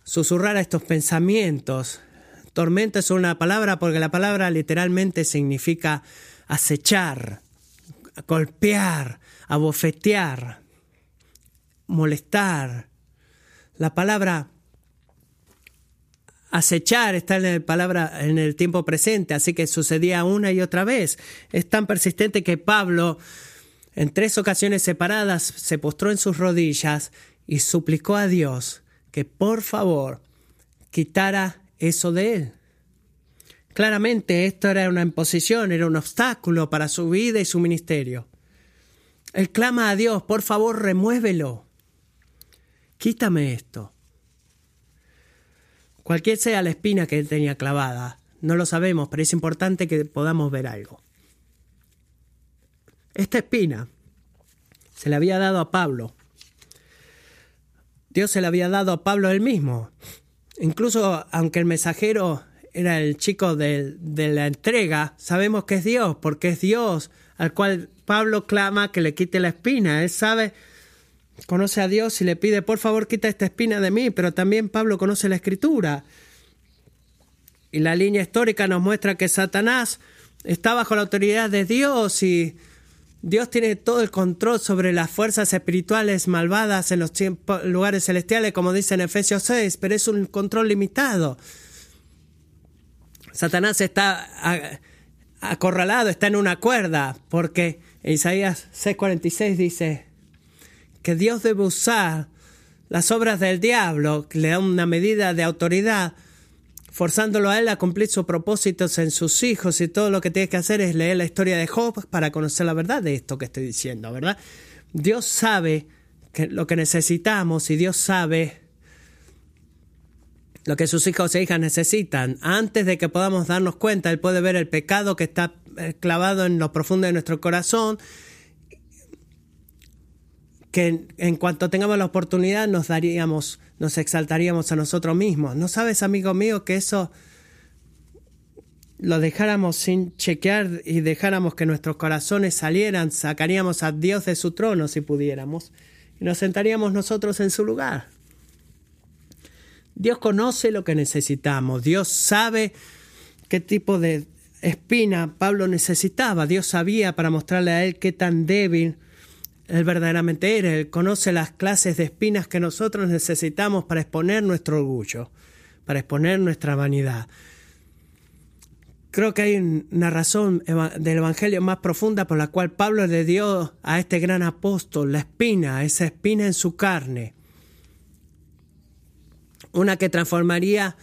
Susurrar 0.03 0.57
estos 0.57 0.83
pensamientos. 0.83 2.01
Tormenta 2.55 2.99
es 2.99 3.11
una 3.11 3.39
palabra 3.39 3.79
porque 3.79 4.01
la 4.01 4.11
palabra 4.11 4.51
literalmente 4.51 5.25
significa 5.25 6.03
acechar, 6.47 7.43
golpear, 8.27 9.21
abofetear, 9.47 10.63
molestar. 11.87 12.89
La 13.77 13.95
palabra 13.95 14.51
acechar 16.51 17.15
está 17.15 17.37
en 17.37 17.45
el, 17.45 17.63
palabra, 17.63 18.25
en 18.25 18.39
el 18.39 18.57
tiempo 18.57 18.85
presente, 18.85 19.35
así 19.35 19.55
que 19.55 19.67
sucedía 19.67 20.25
una 20.25 20.53
y 20.53 20.61
otra 20.61 20.85
vez. 20.85 21.19
Es 21.53 21.69
tan 21.69 21.87
persistente 21.87 22.43
que 22.43 22.59
Pablo, 22.59 23.19
en 23.95 24.13
tres 24.13 24.39
ocasiones 24.39 24.83
separadas, 24.83 25.43
se 25.43 25.79
postró 25.79 26.11
en 26.11 26.19
sus 26.19 26.39
rodillas 26.39 27.13
y 27.47 27.61
suplicó 27.61 28.17
a 28.17 28.29
Dios 28.29 28.83
que 29.11 29.25
por 29.25 29.63
favor 29.63 30.23
quitara 30.91 31.63
eso 31.79 32.13
de 32.13 32.35
él. 32.35 32.53
Claramente 33.75 34.47
esto 34.47 34.69
era 34.69 34.89
una 34.89 35.03
imposición, 35.03 35.71
era 35.71 35.87
un 35.87 35.97
obstáculo 35.97 36.69
para 36.69 36.89
su 36.89 37.11
vida 37.11 37.39
y 37.41 37.45
su 37.45 37.61
ministerio. 37.61 38.27
Él 39.33 39.51
clama 39.51 39.91
a 39.91 39.97
Dios, 39.97 40.23
por 40.23 40.43
favor, 40.43 40.83
remuévelo. 40.83 41.65
Quítame 42.97 43.53
esto. 43.53 43.93
Cualquier 46.09 46.39
sea 46.39 46.63
la 46.63 46.71
espina 46.71 47.07
que 47.07 47.19
él 47.19 47.29
tenía 47.29 47.57
clavada, 47.57 48.19
no 48.41 48.57
lo 48.57 48.65
sabemos, 48.65 49.11
pero 49.11 49.23
es 49.23 49.35
importante 49.35 49.87
que 49.87 50.07
podamos 50.07 50.51
ver 50.51 50.67
algo. 50.67 51.03
Esta 53.15 53.37
espina 53.37 53.89
se 54.95 55.11
le 55.11 55.17
había 55.17 55.39
dado 55.39 55.61
a 55.61 55.71
Pablo. 55.71 56.15
Dios 58.09 58.31
se 58.31 58.41
la 58.41 58.49
había 58.49 58.71
dado 58.71 58.93
a 58.93 59.05
Pablo 59.05 59.29
él 59.29 59.43
mismo. 59.43 59.91
Incluso 60.59 61.27
aunque 61.31 61.59
el 61.59 61.67
mensajero 61.67 62.43
era 62.73 63.03
el 63.03 63.19
chico 63.19 63.55
de, 63.55 63.95
de 64.01 64.29
la 64.29 64.47
entrega, 64.47 65.13
sabemos 65.19 65.65
que 65.65 65.75
es 65.75 65.85
Dios, 65.85 66.17
porque 66.23 66.49
es 66.49 66.63
Dios 66.63 67.11
al 67.37 67.53
cual 67.53 67.91
Pablo 68.07 68.47
clama 68.47 68.93
que 68.93 69.03
le 69.03 69.13
quite 69.13 69.41
la 69.41 69.49
espina. 69.49 70.03
Él 70.03 70.09
sabe, 70.09 70.55
conoce 71.47 71.81
a 71.81 71.89
Dios 71.89 72.21
y 72.21 72.25
le 72.25 72.37
pide, 72.37 72.63
por 72.63 72.79
favor, 72.79 73.07
quita 73.07 73.29
esta 73.29 73.47
espina 73.47 73.81
de 73.81 73.91
mí, 73.91 74.11
pero 74.11 74.33
también 74.33 74.69
Pablo 74.69 74.99
conoce 74.99 75.29
la 75.29 75.37
escritura. 75.37 76.05
Y 77.71 77.81
la 77.81 77.95
línea 77.95 78.23
histórica 78.23 78.67
nos 78.67 78.83
muestra 78.83 79.17
que 79.17 79.29
Satanás 79.29 80.01
está 80.45 80.75
bajo 80.75 80.95
la 80.95 81.03
autoridad 81.03 81.51
de 81.51 81.65
Dios 81.65 82.23
y 82.23 82.57
Dios 83.23 83.51
tiene 83.51 83.77
todo 83.77 84.01
el 84.01 84.11
control 84.11 84.61
sobre 84.61 84.93
las 84.93 85.11
fuerzas 85.11 85.53
espirituales 85.53 86.29
malvadas 86.29 86.93
en 86.93 87.01
los 87.01 87.13
lugares 87.65 88.05
celestiales, 88.05 88.53
como 88.53 88.73
dice 88.73 88.95
en 88.95 89.03
Efesios 89.03 89.43
6, 89.43 89.77
pero 89.77 89.95
es 89.95 90.09
un 90.09 90.27
control 90.27 90.69
limitado. 90.69 91.37
Satanás 93.33 93.81
está 93.81 94.81
acorralado, 95.41 96.09
está 96.09 96.29
en 96.29 96.37
una 96.37 96.57
cuerda, 96.57 97.17
porque 97.29 97.81
Isaías 98.03 98.69
6:46 98.73 99.57
dice 99.57 100.08
que 101.03 101.15
Dios 101.15 101.43
debe 101.43 101.63
usar 101.63 102.29
las 102.89 103.11
obras 103.11 103.41
del 103.41 103.61
diablo, 103.61 104.29
que 104.29 104.39
le 104.39 104.49
da 104.49 104.59
una 104.59 104.87
medida 104.87 105.35
de 105.35 105.43
autoridad, 105.43 106.15
forzándolo 106.91 107.51
a 107.51 107.59
él 107.59 107.69
a 107.69 107.77
cumplir 107.77 108.09
sus 108.09 108.25
propósitos 108.25 108.99
en 108.99 109.11
sus 109.11 109.43
hijos 109.43 109.81
y 109.81 109.89
todo 109.89 110.11
lo 110.11 110.21
que 110.21 110.31
tiene 110.31 110.49
que 110.49 110.57
hacer 110.57 110.81
es 110.81 110.95
leer 110.95 111.19
la 111.19 111.25
historia 111.25 111.57
de 111.57 111.67
Job 111.67 112.07
para 112.09 112.33
conocer 112.33 112.67
la 112.67 112.73
verdad 112.73 113.03
de 113.03 113.15
esto 113.15 113.39
que 113.39 113.45
estoy 113.45 113.65
diciendo, 113.65 114.13
¿verdad? 114.13 114.39
Dios 114.93 115.27
sabe 115.27 115.87
que 116.33 116.47
lo 116.47 116.67
que 116.67 116.77
necesitamos 116.77 117.71
y 117.71 117.77
Dios 117.77 117.97
sabe 117.97 118.63
lo 120.65 120.77
que 120.77 120.87
sus 120.87 121.07
hijos 121.07 121.35
e 121.35 121.43
hijas 121.43 121.61
necesitan. 121.61 122.39
Antes 122.43 122.85
de 122.85 122.99
que 122.99 123.09
podamos 123.09 123.47
darnos 123.47 123.77
cuenta, 123.77 124.11
Él 124.11 124.19
puede 124.19 124.41
ver 124.41 124.57
el 124.57 124.69
pecado 124.69 125.17
que 125.17 125.25
está 125.25 125.55
eh, 125.79 125.95
clavado 125.99 126.45
en 126.45 126.59
lo 126.59 126.73
profundo 126.73 127.07
de 127.07 127.13
nuestro 127.13 127.41
corazón, 127.41 127.99
que 130.71 131.07
en, 131.17 131.37
cuanto 131.37 131.71
tengamos 131.71 131.99
la 131.99 132.05
oportunidad 132.05 132.69
nos 132.69 132.89
daríamos, 132.89 133.59
nos 133.79 133.99
exaltaríamos 133.99 134.71
a 134.73 134.77
nosotros 134.77 135.17
mismos. 135.17 135.57
¿No 135.57 135.69
sabes, 135.69 136.03
amigo 136.03 136.35
mío, 136.35 136.65
que 136.65 136.77
eso 136.77 137.11
lo 138.99 139.21
dejáramos 139.21 139.77
sin 139.77 140.17
chequear 140.17 140.83
y 140.85 141.01
dejáramos 141.01 141.55
que 141.55 141.67
nuestros 141.67 141.97
corazones 141.97 142.55
salieran, 142.55 143.13
sacaríamos 143.13 143.83
a 143.83 143.93
Dios 143.93 144.25
de 144.27 144.37
su 144.37 144.53
trono 144.53 144.89
si 144.89 145.01
pudiéramos 145.01 145.73
y 146.21 146.25
nos 146.25 146.39
sentaríamos 146.39 146.93
nosotros 146.93 147.41
en 147.41 147.51
su 147.51 147.65
lugar? 147.65 148.09
Dios 149.95 150.19
conoce 150.19 150.71
lo 150.71 150.85
que 150.85 150.95
necesitamos, 150.95 151.83
Dios 151.83 152.09
sabe 152.09 152.73
qué 153.49 153.61
tipo 153.61 153.99
de 153.99 154.27
espina 154.61 155.35
Pablo 155.39 155.67
necesitaba, 155.67 156.47
Dios 156.47 156.67
sabía 156.67 157.17
para 157.17 157.31
mostrarle 157.31 157.71
a 157.71 157.85
él 157.85 157.97
qué 157.97 158.13
tan 158.13 158.47
débil 158.47 158.97
él 159.69 159.85
verdaderamente 159.85 160.59
era, 160.59 160.75
él 160.75 160.89
conoce 160.89 161.31
las 161.31 161.53
clases 161.53 161.99
de 161.99 162.05
espinas 162.05 162.49
que 162.49 162.59
nosotros 162.59 163.09
necesitamos 163.09 163.85
para 163.85 164.01
exponer 164.01 164.43
nuestro 164.43 164.79
orgullo, 164.79 165.31
para 165.85 166.01
exponer 166.01 166.41
nuestra 166.41 166.75
vanidad. 166.75 167.29
Creo 169.11 169.35
que 169.35 169.43
hay 169.43 169.57
una 169.91 170.11
razón 170.11 170.63
del 170.99 171.19
Evangelio 171.19 171.61
más 171.61 171.79
profunda 171.79 172.27
por 172.27 172.39
la 172.39 172.49
cual 172.49 172.71
Pablo 172.71 173.07
le 173.07 173.25
dio 173.25 173.75
a 173.83 173.99
este 173.99 174.21
gran 174.21 174.43
apóstol 174.43 175.13
la 175.13 175.19
espina, 175.21 175.85
esa 175.85 176.07
espina 176.07 176.47
en 176.47 176.55
su 176.55 176.77
carne, 176.77 177.35
una 179.73 179.97
que 179.97 180.09
transformaría 180.09 180.97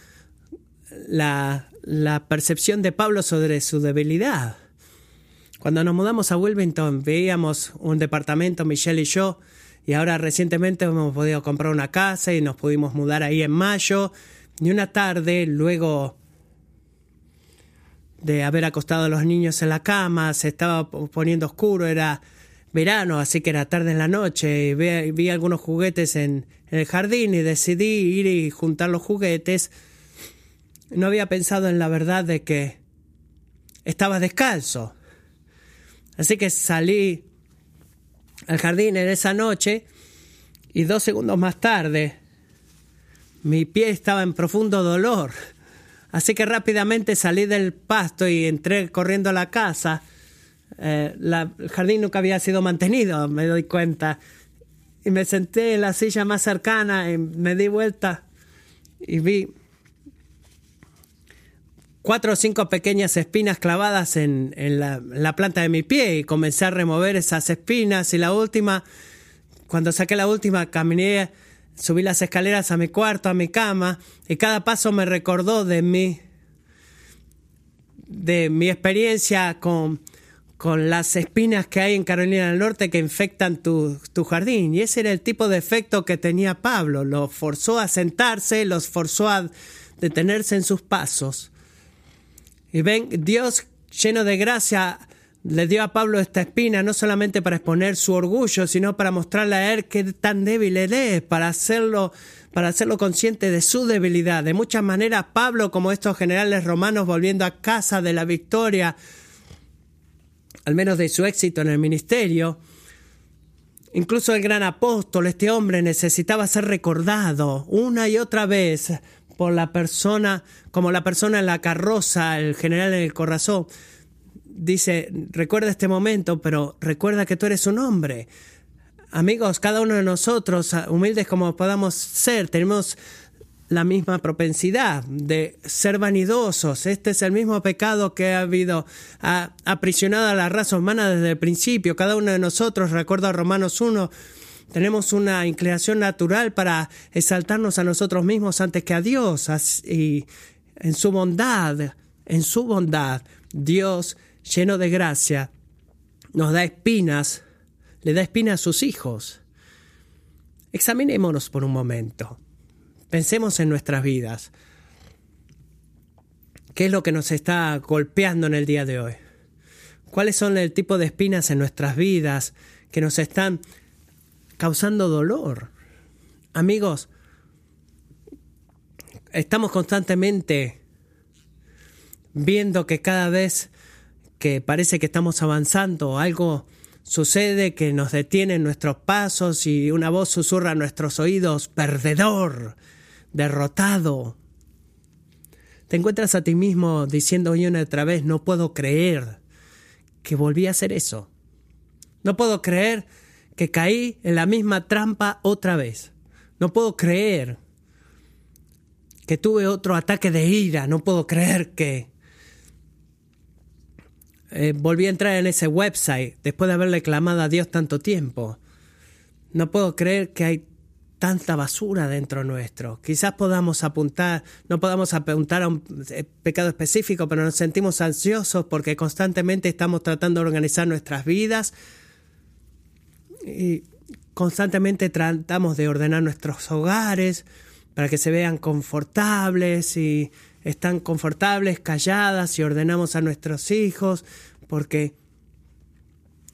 la, 1.08 1.68
la 1.82 2.26
percepción 2.26 2.82
de 2.82 2.92
Pablo 2.92 3.22
sobre 3.22 3.60
su 3.60 3.80
debilidad. 3.80 4.56
Cuando 5.58 5.82
nos 5.84 5.94
mudamos 5.94 6.32
a 6.32 6.36
Wilmington 6.36 7.02
veíamos 7.02 7.72
un 7.78 7.98
departamento, 7.98 8.64
Michelle 8.64 9.00
y 9.00 9.04
yo, 9.04 9.40
y 9.86 9.94
ahora 9.94 10.18
recientemente 10.18 10.84
hemos 10.84 11.14
podido 11.14 11.42
comprar 11.42 11.72
una 11.72 11.90
casa 11.90 12.34
y 12.34 12.40
nos 12.40 12.56
pudimos 12.56 12.94
mudar 12.94 13.22
ahí 13.22 13.42
en 13.42 13.52
mayo. 13.52 14.12
Y 14.60 14.70
una 14.70 14.92
tarde, 14.92 15.46
luego 15.46 16.16
de 18.20 18.42
haber 18.42 18.64
acostado 18.64 19.04
a 19.04 19.08
los 19.08 19.24
niños 19.24 19.62
en 19.62 19.68
la 19.68 19.82
cama, 19.82 20.34
se 20.34 20.48
estaba 20.48 20.90
poniendo 20.90 21.46
oscuro, 21.46 21.86
era 21.86 22.20
verano, 22.72 23.20
así 23.20 23.40
que 23.40 23.50
era 23.50 23.66
tarde 23.66 23.92
en 23.92 23.98
la 23.98 24.08
noche, 24.08 24.68
y 24.68 24.74
vi, 24.74 25.28
algunos 25.30 25.60
juguetes 25.60 26.16
en, 26.16 26.46
en, 26.70 26.78
el 26.78 26.86
jardín 26.86 27.34
y 27.34 27.38
decidí 27.38 28.18
ir 28.18 28.26
y 28.26 28.50
juntar 28.50 28.90
los 28.90 29.02
juguetes. 29.02 29.70
No 30.90 31.06
había 31.06 31.26
pensado 31.26 31.68
en 31.68 31.78
la 31.78 31.88
verdad 31.88 32.24
de 32.24 32.42
que 32.42 32.78
estaba 33.84 34.18
descalzo. 34.18 34.94
Así 36.16 36.36
que 36.36 36.50
salí 36.50 37.24
al 38.46 38.58
jardín 38.58 38.96
en 38.96 39.08
esa 39.08 39.34
noche 39.34 39.84
y 40.72 40.84
dos 40.84 41.02
segundos 41.02 41.38
más 41.38 41.60
tarde 41.60 42.26
mi 43.46 43.64
pie 43.64 43.90
estaba 43.90 44.24
en 44.24 44.34
profundo 44.34 44.82
dolor. 44.82 45.30
Así 46.10 46.34
que 46.34 46.44
rápidamente 46.46 47.14
salí 47.14 47.46
del 47.46 47.72
pasto 47.72 48.26
y 48.26 48.46
entré 48.46 48.88
corriendo 48.88 49.30
a 49.30 49.32
la 49.32 49.50
casa. 49.50 50.02
Eh, 50.78 51.14
el 51.16 51.68
jardín 51.68 52.00
nunca 52.00 52.18
había 52.18 52.40
sido 52.40 52.60
mantenido, 52.60 53.28
me 53.28 53.46
doy 53.46 53.62
cuenta. 53.62 54.18
Y 55.04 55.12
me 55.12 55.24
senté 55.24 55.74
en 55.74 55.82
la 55.82 55.92
silla 55.92 56.24
más 56.24 56.42
cercana 56.42 57.12
y 57.12 57.18
me 57.18 57.54
di 57.54 57.68
vuelta 57.68 58.24
y 58.98 59.20
vi 59.20 59.48
cuatro 62.06 62.34
o 62.34 62.36
cinco 62.36 62.68
pequeñas 62.68 63.16
espinas 63.16 63.58
clavadas 63.58 64.16
en, 64.16 64.54
la, 64.56 65.02
la, 65.04 65.34
planta 65.34 65.62
de 65.62 65.68
mi 65.68 65.82
pie 65.82 66.18
y 66.18 66.22
comencé 66.22 66.64
a 66.64 66.70
remover 66.70 67.16
esas 67.16 67.50
espinas 67.50 68.14
y 68.14 68.18
la 68.18 68.32
última, 68.32 68.84
cuando 69.66 69.90
saqué 69.90 70.14
la 70.14 70.28
última, 70.28 70.70
caminé, 70.70 71.32
subí 71.74 72.02
las 72.02 72.22
escaleras 72.22 72.70
a 72.70 72.76
mi 72.76 72.86
cuarto, 72.86 73.28
a 73.28 73.34
mi 73.34 73.48
cama 73.48 73.98
y 74.28 74.36
cada 74.36 74.62
paso 74.62 74.92
me 74.92 75.04
recordó 75.04 75.64
de 75.64 75.82
mi, 75.82 76.20
de 78.06 78.50
mi 78.50 78.70
experiencia 78.70 79.58
con, 79.58 80.00
con 80.58 80.88
las 80.88 81.16
espinas 81.16 81.66
que 81.66 81.80
hay 81.80 81.96
en 81.96 82.04
Carolina 82.04 82.50
del 82.50 82.60
Norte 82.60 82.88
que 82.88 82.98
infectan 82.98 83.56
tu, 83.56 83.98
tu, 84.12 84.22
jardín. 84.22 84.76
Y 84.76 84.80
ese 84.80 85.00
era 85.00 85.10
el 85.10 85.22
tipo 85.22 85.48
de 85.48 85.58
efecto 85.58 86.04
que 86.04 86.16
tenía 86.16 86.62
Pablo. 86.62 87.02
Los 87.02 87.34
forzó 87.34 87.80
a 87.80 87.88
sentarse, 87.88 88.64
los 88.64 88.86
forzó 88.86 89.28
a 89.28 89.50
detenerse 89.98 90.54
en 90.54 90.62
sus 90.62 90.82
pasos. 90.82 91.50
Y 92.72 92.82
ven, 92.82 93.08
Dios 93.10 93.66
lleno 93.90 94.24
de 94.24 94.36
gracia 94.36 94.98
le 95.48 95.66
dio 95.68 95.82
a 95.82 95.92
Pablo 95.92 96.18
esta 96.18 96.40
espina 96.40 96.82
no 96.82 96.92
solamente 96.92 97.40
para 97.40 97.56
exponer 97.56 97.96
su 97.96 98.12
orgullo, 98.14 98.66
sino 98.66 98.96
para 98.96 99.10
mostrarle 99.10 99.54
a 99.54 99.74
él 99.74 99.84
qué 99.84 100.02
tan 100.12 100.44
débil 100.44 100.76
él 100.76 100.92
es, 100.92 101.22
para 101.22 101.48
hacerlo, 101.48 102.12
para 102.52 102.68
hacerlo 102.68 102.98
consciente 102.98 103.50
de 103.50 103.62
su 103.62 103.86
debilidad. 103.86 104.42
De 104.42 104.54
muchas 104.54 104.82
maneras, 104.82 105.26
Pablo, 105.32 105.70
como 105.70 105.92
estos 105.92 106.16
generales 106.16 106.64
romanos 106.64 107.06
volviendo 107.06 107.44
a 107.44 107.60
casa 107.60 108.02
de 108.02 108.12
la 108.12 108.24
victoria, 108.24 108.96
al 110.64 110.74
menos 110.74 110.98
de 110.98 111.08
su 111.08 111.24
éxito 111.24 111.60
en 111.60 111.68
el 111.68 111.78
ministerio, 111.78 112.58
incluso 113.92 114.34
el 114.34 114.42
gran 114.42 114.64
apóstol, 114.64 115.28
este 115.28 115.50
hombre 115.50 115.80
necesitaba 115.80 116.46
ser 116.48 116.64
recordado 116.64 117.64
una 117.68 118.08
y 118.08 118.18
otra 118.18 118.46
vez 118.46 118.92
por 119.36 119.52
la 119.52 119.72
persona, 119.72 120.44
como 120.70 120.92
la 120.92 121.04
persona 121.04 121.38
en 121.38 121.46
la 121.46 121.60
carroza, 121.60 122.38
el 122.38 122.54
general 122.54 122.94
en 122.94 123.02
el 123.02 123.14
corazón, 123.14 123.66
dice, 124.44 125.12
recuerda 125.30 125.70
este 125.70 125.88
momento, 125.88 126.40
pero 126.40 126.76
recuerda 126.80 127.26
que 127.26 127.36
tú 127.36 127.46
eres 127.46 127.66
un 127.66 127.78
hombre. 127.78 128.28
Amigos, 129.10 129.60
cada 129.60 129.80
uno 129.80 129.94
de 129.94 130.02
nosotros, 130.02 130.74
humildes 130.88 131.26
como 131.26 131.56
podamos 131.56 131.94
ser, 131.94 132.48
tenemos 132.48 132.98
la 133.68 133.84
misma 133.84 134.18
propensidad 134.18 135.04
de 135.04 135.58
ser 135.64 135.98
vanidosos. 135.98 136.86
Este 136.86 137.10
es 137.10 137.22
el 137.22 137.32
mismo 137.32 137.62
pecado 137.62 138.14
que 138.14 138.32
ha 138.32 138.40
habido, 138.40 138.86
ha 139.20 139.50
aprisionado 139.64 140.28
a 140.28 140.34
la 140.34 140.48
raza 140.48 140.76
humana 140.76 141.10
desde 141.10 141.30
el 141.30 141.38
principio. 141.38 141.96
Cada 141.96 142.16
uno 142.16 142.30
de 142.30 142.38
nosotros, 142.38 142.90
recuerdo 142.90 143.26
a 143.26 143.32
Romanos 143.32 143.80
1, 143.80 144.10
tenemos 144.72 145.12
una 145.12 145.46
inclinación 145.46 146.00
natural 146.00 146.52
para 146.52 146.90
exaltarnos 147.12 147.78
a 147.78 147.84
nosotros 147.84 148.24
mismos 148.24 148.60
antes 148.60 148.84
que 148.84 148.94
a 148.94 149.00
Dios. 149.00 149.48
Y 149.84 150.26
en 150.76 150.94
su 150.94 151.12
bondad, 151.12 151.94
en 152.24 152.42
su 152.42 152.64
bondad, 152.64 153.22
Dios, 153.52 154.16
lleno 154.42 154.78
de 154.78 154.90
gracia, 154.90 155.50
nos 156.32 156.52
da 156.52 156.64
espinas, 156.64 157.42
le 158.02 158.12
da 158.12 158.22
espinas 158.22 158.54
a 158.54 158.62
sus 158.62 158.82
hijos. 158.82 159.40
Examinémonos 160.72 161.48
por 161.48 161.64
un 161.64 161.72
momento. 161.72 162.38
Pensemos 163.08 163.60
en 163.60 163.68
nuestras 163.68 164.02
vidas. 164.02 164.52
¿Qué 166.74 166.86
es 166.86 166.92
lo 166.92 167.02
que 167.02 167.12
nos 167.12 167.32
está 167.32 167.78
golpeando 167.78 168.46
en 168.46 168.54
el 168.54 168.66
día 168.66 168.84
de 168.84 169.00
hoy? 169.00 169.14
¿Cuáles 170.10 170.36
son 170.36 170.58
el 170.58 170.72
tipo 170.72 170.98
de 170.98 171.06
espinas 171.06 171.50
en 171.50 171.58
nuestras 171.58 171.96
vidas 171.96 172.52
que 172.90 173.00
nos 173.00 173.18
están 173.18 173.60
causando 174.56 175.08
dolor. 175.08 175.70
Amigos, 176.52 177.08
estamos 179.32 179.70
constantemente 179.70 180.82
viendo 182.32 182.86
que 182.86 183.00
cada 183.02 183.28
vez 183.30 183.70
que 184.38 184.60
parece 184.60 184.98
que 184.98 185.06
estamos 185.06 185.42
avanzando, 185.42 186.18
algo 186.18 186.66
sucede 187.02 187.74
que 187.74 187.92
nos 187.92 188.12
detiene 188.12 188.58
nuestros 188.58 188.96
pasos 188.96 189.66
y 189.66 189.90
una 189.90 190.10
voz 190.10 190.28
susurra 190.28 190.72
a 190.72 190.74
nuestros 190.74 191.20
oídos, 191.20 191.68
perdedor, 191.68 192.76
derrotado. 193.32 194.36
Te 195.88 195.96
encuentras 195.96 196.34
a 196.34 196.42
ti 196.42 196.54
mismo 196.54 197.06
diciendo 197.06 197.52
una 197.52 197.80
otra 197.80 198.04
vez, 198.04 198.24
no 198.24 198.44
puedo 198.44 198.74
creer 198.74 199.38
que 200.22 200.34
volví 200.34 200.66
a 200.66 200.72
hacer 200.72 200.92
eso. 200.92 201.30
No 202.24 202.36
puedo 202.36 202.60
creer 202.60 203.06
que 203.56 203.70
caí 203.70 204.18
en 204.22 204.34
la 204.34 204.46
misma 204.46 204.86
trampa 204.86 205.40
otra 205.42 205.76
vez. 205.76 206.12
No 206.60 206.72
puedo 206.72 206.96
creer 206.96 207.58
que 209.26 209.36
tuve 209.38 209.66
otro 209.66 209.96
ataque 209.96 210.30
de 210.30 210.46
ira. 210.46 210.86
No 210.86 211.00
puedo 211.00 211.26
creer 211.26 211.72
que 211.72 212.08
eh, 214.50 214.72
volví 214.76 215.06
a 215.06 215.10
entrar 215.10 215.34
en 215.34 215.46
ese 215.46 215.66
website 215.66 216.36
después 216.42 216.68
de 216.68 216.74
haberle 216.74 217.02
clamado 217.02 217.42
a 217.42 217.48
Dios 217.48 217.70
tanto 217.70 217.98
tiempo. 217.98 218.58
No 219.52 219.70
puedo 219.70 219.96
creer 219.96 220.32
que 220.32 220.44
hay 220.44 220.68
tanta 221.18 221.56
basura 221.56 222.08
dentro 222.08 222.44
nuestro. 222.44 223.00
Quizás 223.02 223.32
podamos 223.32 223.84
apuntar, 223.84 224.44
no 224.68 224.80
podamos 224.80 225.14
apuntar 225.14 225.62
a 225.62 225.68
un 225.68 225.82
eh, 226.10 226.24
pecado 226.42 226.68
específico, 226.68 227.26
pero 227.26 227.42
nos 227.42 227.56
sentimos 227.56 228.00
ansiosos 228.00 228.66
porque 228.66 228.96
constantemente 228.96 229.68
estamos 229.68 230.02
tratando 230.02 230.40
de 230.40 230.46
organizar 230.46 230.86
nuestras 230.86 231.24
vidas, 231.24 231.72
y 233.46 233.84
constantemente 234.34 235.08
tratamos 235.08 235.76
de 235.76 235.88
ordenar 235.88 236.22
nuestros 236.22 236.70
hogares 236.70 237.46
para 237.94 238.08
que 238.08 238.18
se 238.18 238.30
vean 238.30 238.58
confortables 238.58 239.96
y 239.96 240.30
están 240.64 241.00
confortables, 241.00 241.80
calladas 241.80 242.58
y 242.58 242.62
ordenamos 242.62 243.16
a 243.16 243.22
nuestros 243.22 243.70
hijos 243.70 244.24
porque 244.66 245.14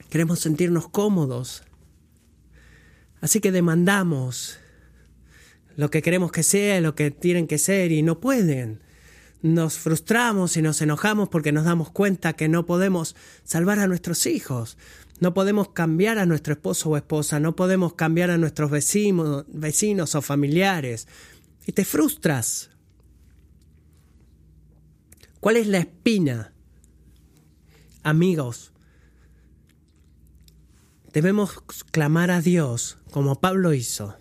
queremos 0.09 0.39
sentirnos 0.39 0.87
cómodos. 0.87 1.63
Así 3.19 3.41
que 3.41 3.51
demandamos 3.51 4.59
lo 5.75 5.89
que 5.89 6.01
queremos 6.01 6.31
que 6.31 6.43
sea, 6.43 6.79
lo 6.79 6.93
que 6.93 7.09
tienen 7.09 7.47
que 7.47 7.57
ser 7.57 7.91
y 7.91 8.03
no 8.03 8.19
pueden. 8.19 8.81
Nos 9.41 9.77
frustramos 9.77 10.55
y 10.55 10.61
nos 10.61 10.81
enojamos 10.81 11.27
porque 11.29 11.51
nos 11.51 11.65
damos 11.65 11.89
cuenta 11.89 12.33
que 12.33 12.47
no 12.47 12.65
podemos 12.65 13.15
salvar 13.43 13.79
a 13.79 13.87
nuestros 13.87 14.25
hijos. 14.25 14.77
No 15.19 15.33
podemos 15.33 15.69
cambiar 15.69 16.17
a 16.17 16.25
nuestro 16.25 16.53
esposo 16.53 16.89
o 16.89 16.97
esposa, 16.97 17.39
no 17.39 17.55
podemos 17.55 17.93
cambiar 17.93 18.29
a 18.31 18.37
nuestros 18.37 18.71
vecinos, 18.71 20.15
o 20.15 20.21
familiares. 20.21 21.07
Y 21.65 21.71
te 21.71 21.85
frustras. 21.85 22.71
¿Cuál 25.39 25.57
es 25.57 25.67
la 25.67 25.79
espina? 25.79 26.53
Amigos, 28.01 28.73
debemos 31.13 31.61
clamar 31.91 32.31
a 32.31 32.41
Dios 32.41 32.97
como 33.11 33.39
Pablo 33.39 33.73
hizo, 33.73 34.17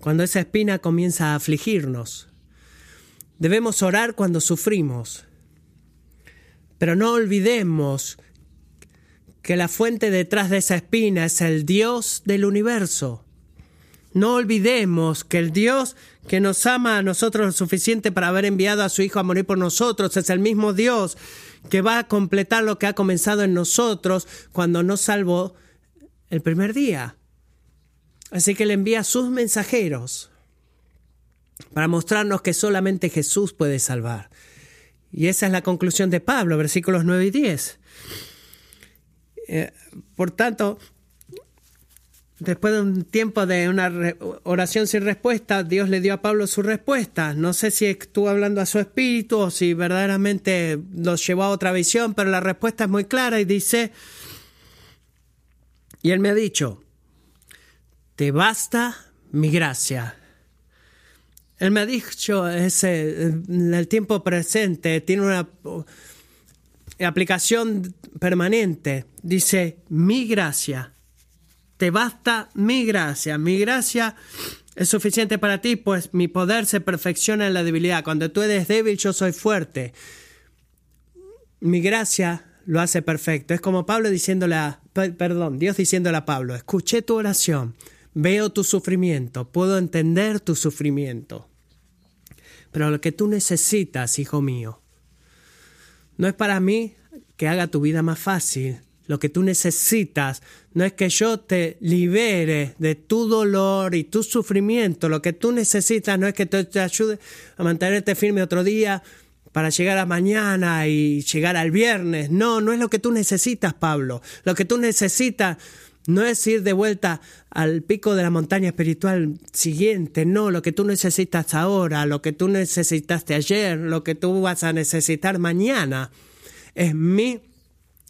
cuando 0.00 0.22
esa 0.22 0.40
espina 0.40 0.78
comienza 0.78 1.32
a 1.32 1.34
afligirnos. 1.36 2.28
Debemos 3.38 3.82
orar 3.82 4.14
cuando 4.14 4.40
sufrimos, 4.40 5.24
pero 6.78 6.94
no 6.94 7.12
olvidemos 7.12 8.18
que 9.50 9.56
la 9.56 9.66
fuente 9.66 10.12
detrás 10.12 10.48
de 10.48 10.58
esa 10.58 10.76
espina 10.76 11.24
es 11.24 11.40
el 11.40 11.66
Dios 11.66 12.22
del 12.24 12.44
universo. 12.44 13.24
No 14.12 14.34
olvidemos 14.34 15.24
que 15.24 15.38
el 15.38 15.50
Dios 15.50 15.96
que 16.28 16.38
nos 16.38 16.66
ama 16.66 16.98
a 16.98 17.02
nosotros 17.02 17.46
lo 17.46 17.50
suficiente 17.50 18.12
para 18.12 18.28
haber 18.28 18.44
enviado 18.44 18.84
a 18.84 18.88
su 18.88 19.02
Hijo 19.02 19.18
a 19.18 19.24
morir 19.24 19.44
por 19.44 19.58
nosotros 19.58 20.16
es 20.16 20.30
el 20.30 20.38
mismo 20.38 20.72
Dios 20.72 21.18
que 21.68 21.82
va 21.82 21.98
a 21.98 22.06
completar 22.06 22.62
lo 22.62 22.78
que 22.78 22.86
ha 22.86 22.92
comenzado 22.92 23.42
en 23.42 23.52
nosotros 23.52 24.28
cuando 24.52 24.84
nos 24.84 25.00
salvó 25.00 25.56
el 26.28 26.42
primer 26.42 26.72
día. 26.72 27.16
Así 28.30 28.54
que 28.54 28.66
le 28.66 28.74
envía 28.74 29.00
a 29.00 29.04
sus 29.04 29.30
mensajeros 29.30 30.30
para 31.74 31.88
mostrarnos 31.88 32.40
que 32.42 32.54
solamente 32.54 33.10
Jesús 33.10 33.52
puede 33.52 33.80
salvar. 33.80 34.30
Y 35.10 35.26
esa 35.26 35.46
es 35.46 35.50
la 35.50 35.62
conclusión 35.62 36.08
de 36.08 36.20
Pablo, 36.20 36.56
versículos 36.56 37.04
9 37.04 37.26
y 37.26 37.30
10. 37.32 37.80
Eh, 39.52 39.72
por 40.14 40.30
tanto, 40.30 40.78
después 42.38 42.72
de 42.72 42.82
un 42.82 43.04
tiempo 43.04 43.46
de 43.46 43.68
una 43.68 43.92
oración 44.44 44.86
sin 44.86 45.02
respuesta, 45.02 45.64
Dios 45.64 45.88
le 45.88 46.00
dio 46.00 46.14
a 46.14 46.22
Pablo 46.22 46.46
su 46.46 46.62
respuesta. 46.62 47.34
No 47.34 47.52
sé 47.52 47.72
si 47.72 47.86
estuvo 47.86 48.28
hablando 48.28 48.60
a 48.60 48.66
su 48.66 48.78
espíritu 48.78 49.38
o 49.38 49.50
si 49.50 49.74
verdaderamente 49.74 50.78
los 50.94 51.26
llevó 51.26 51.42
a 51.42 51.48
otra 51.48 51.72
visión, 51.72 52.14
pero 52.14 52.30
la 52.30 52.38
respuesta 52.38 52.84
es 52.84 52.90
muy 52.90 53.06
clara 53.06 53.40
y 53.40 53.44
dice, 53.44 53.90
y 56.00 56.12
él 56.12 56.20
me 56.20 56.28
ha 56.28 56.34
dicho, 56.34 56.84
te 58.14 58.30
basta 58.30 58.96
mi 59.32 59.50
gracia. 59.50 60.14
Él 61.58 61.72
me 61.72 61.80
ha 61.80 61.86
dicho, 61.86 62.48
ese, 62.48 63.24
en 63.24 63.74
el 63.74 63.88
tiempo 63.88 64.22
presente, 64.22 65.00
tiene 65.00 65.22
una 65.22 65.48
aplicación 67.06 67.94
permanente. 68.18 69.06
Dice, 69.22 69.78
mi 69.88 70.26
gracia, 70.26 70.94
te 71.76 71.90
basta 71.90 72.50
mi 72.54 72.84
gracia. 72.84 73.38
Mi 73.38 73.58
gracia 73.58 74.14
es 74.76 74.88
suficiente 74.88 75.38
para 75.38 75.60
ti, 75.60 75.76
pues 75.76 76.12
mi 76.12 76.28
poder 76.28 76.66
se 76.66 76.80
perfecciona 76.80 77.46
en 77.46 77.54
la 77.54 77.64
debilidad. 77.64 78.04
Cuando 78.04 78.30
tú 78.30 78.42
eres 78.42 78.68
débil, 78.68 78.98
yo 78.98 79.12
soy 79.12 79.32
fuerte. 79.32 79.92
Mi 81.60 81.80
gracia 81.80 82.46
lo 82.66 82.80
hace 82.80 83.02
perfecto. 83.02 83.54
Es 83.54 83.60
como 83.60 83.86
Pablo 83.86 84.10
diciéndole 84.10 84.54
a, 84.54 84.80
perdón, 84.92 85.58
Dios 85.58 85.76
diciéndole 85.76 86.16
a 86.16 86.24
Pablo, 86.24 86.54
escuché 86.54 87.02
tu 87.02 87.16
oración, 87.16 87.74
veo 88.14 88.50
tu 88.50 88.64
sufrimiento, 88.64 89.50
puedo 89.50 89.78
entender 89.78 90.40
tu 90.40 90.54
sufrimiento. 90.54 91.48
Pero 92.70 92.90
lo 92.90 93.00
que 93.00 93.12
tú 93.12 93.26
necesitas, 93.26 94.18
hijo 94.18 94.40
mío, 94.40 94.82
no 96.20 96.28
es 96.28 96.34
para 96.34 96.60
mí 96.60 96.92
que 97.38 97.48
haga 97.48 97.66
tu 97.68 97.80
vida 97.80 98.02
más 98.02 98.18
fácil. 98.18 98.80
Lo 99.06 99.18
que 99.18 99.30
tú 99.30 99.42
necesitas 99.42 100.42
no 100.74 100.84
es 100.84 100.92
que 100.92 101.08
yo 101.08 101.40
te 101.40 101.78
libere 101.80 102.74
de 102.76 102.94
tu 102.94 103.26
dolor 103.26 103.94
y 103.94 104.04
tu 104.04 104.22
sufrimiento. 104.22 105.08
Lo 105.08 105.22
que 105.22 105.32
tú 105.32 105.50
necesitas 105.50 106.18
no 106.18 106.26
es 106.26 106.34
que 106.34 106.44
te, 106.44 106.78
ayude 106.78 107.18
a 107.56 107.62
mantenerte 107.62 108.14
firme 108.14 108.42
otro 108.42 108.62
día 108.62 109.02
para 109.52 109.70
llegar 109.70 109.96
a 109.96 110.04
mañana 110.04 110.86
y 110.86 111.22
llegar 111.22 111.56
al 111.56 111.70
viernes. 111.70 112.30
No, 112.30 112.60
no 112.60 112.74
es 112.74 112.78
lo 112.78 112.90
que 112.90 112.98
tú 112.98 113.12
necesitas, 113.12 113.72
Pablo. 113.72 114.20
Lo 114.44 114.54
que 114.54 114.66
tú 114.66 114.76
necesitas 114.76 115.56
no 116.14 116.24
es 116.24 116.46
ir 116.46 116.62
de 116.62 116.72
vuelta 116.72 117.20
al 117.50 117.82
pico 117.82 118.14
de 118.14 118.22
la 118.22 118.30
montaña 118.30 118.68
espiritual 118.68 119.38
siguiente, 119.52 120.24
no, 120.26 120.50
lo 120.50 120.62
que 120.62 120.72
tú 120.72 120.84
necesitas 120.84 121.54
ahora, 121.54 122.06
lo 122.06 122.22
que 122.22 122.32
tú 122.32 122.48
necesitaste 122.48 123.34
ayer, 123.34 123.78
lo 123.78 124.04
que 124.04 124.14
tú 124.14 124.40
vas 124.42 124.64
a 124.64 124.72
necesitar 124.72 125.38
mañana, 125.38 126.10
es 126.74 126.94
mi 126.94 127.40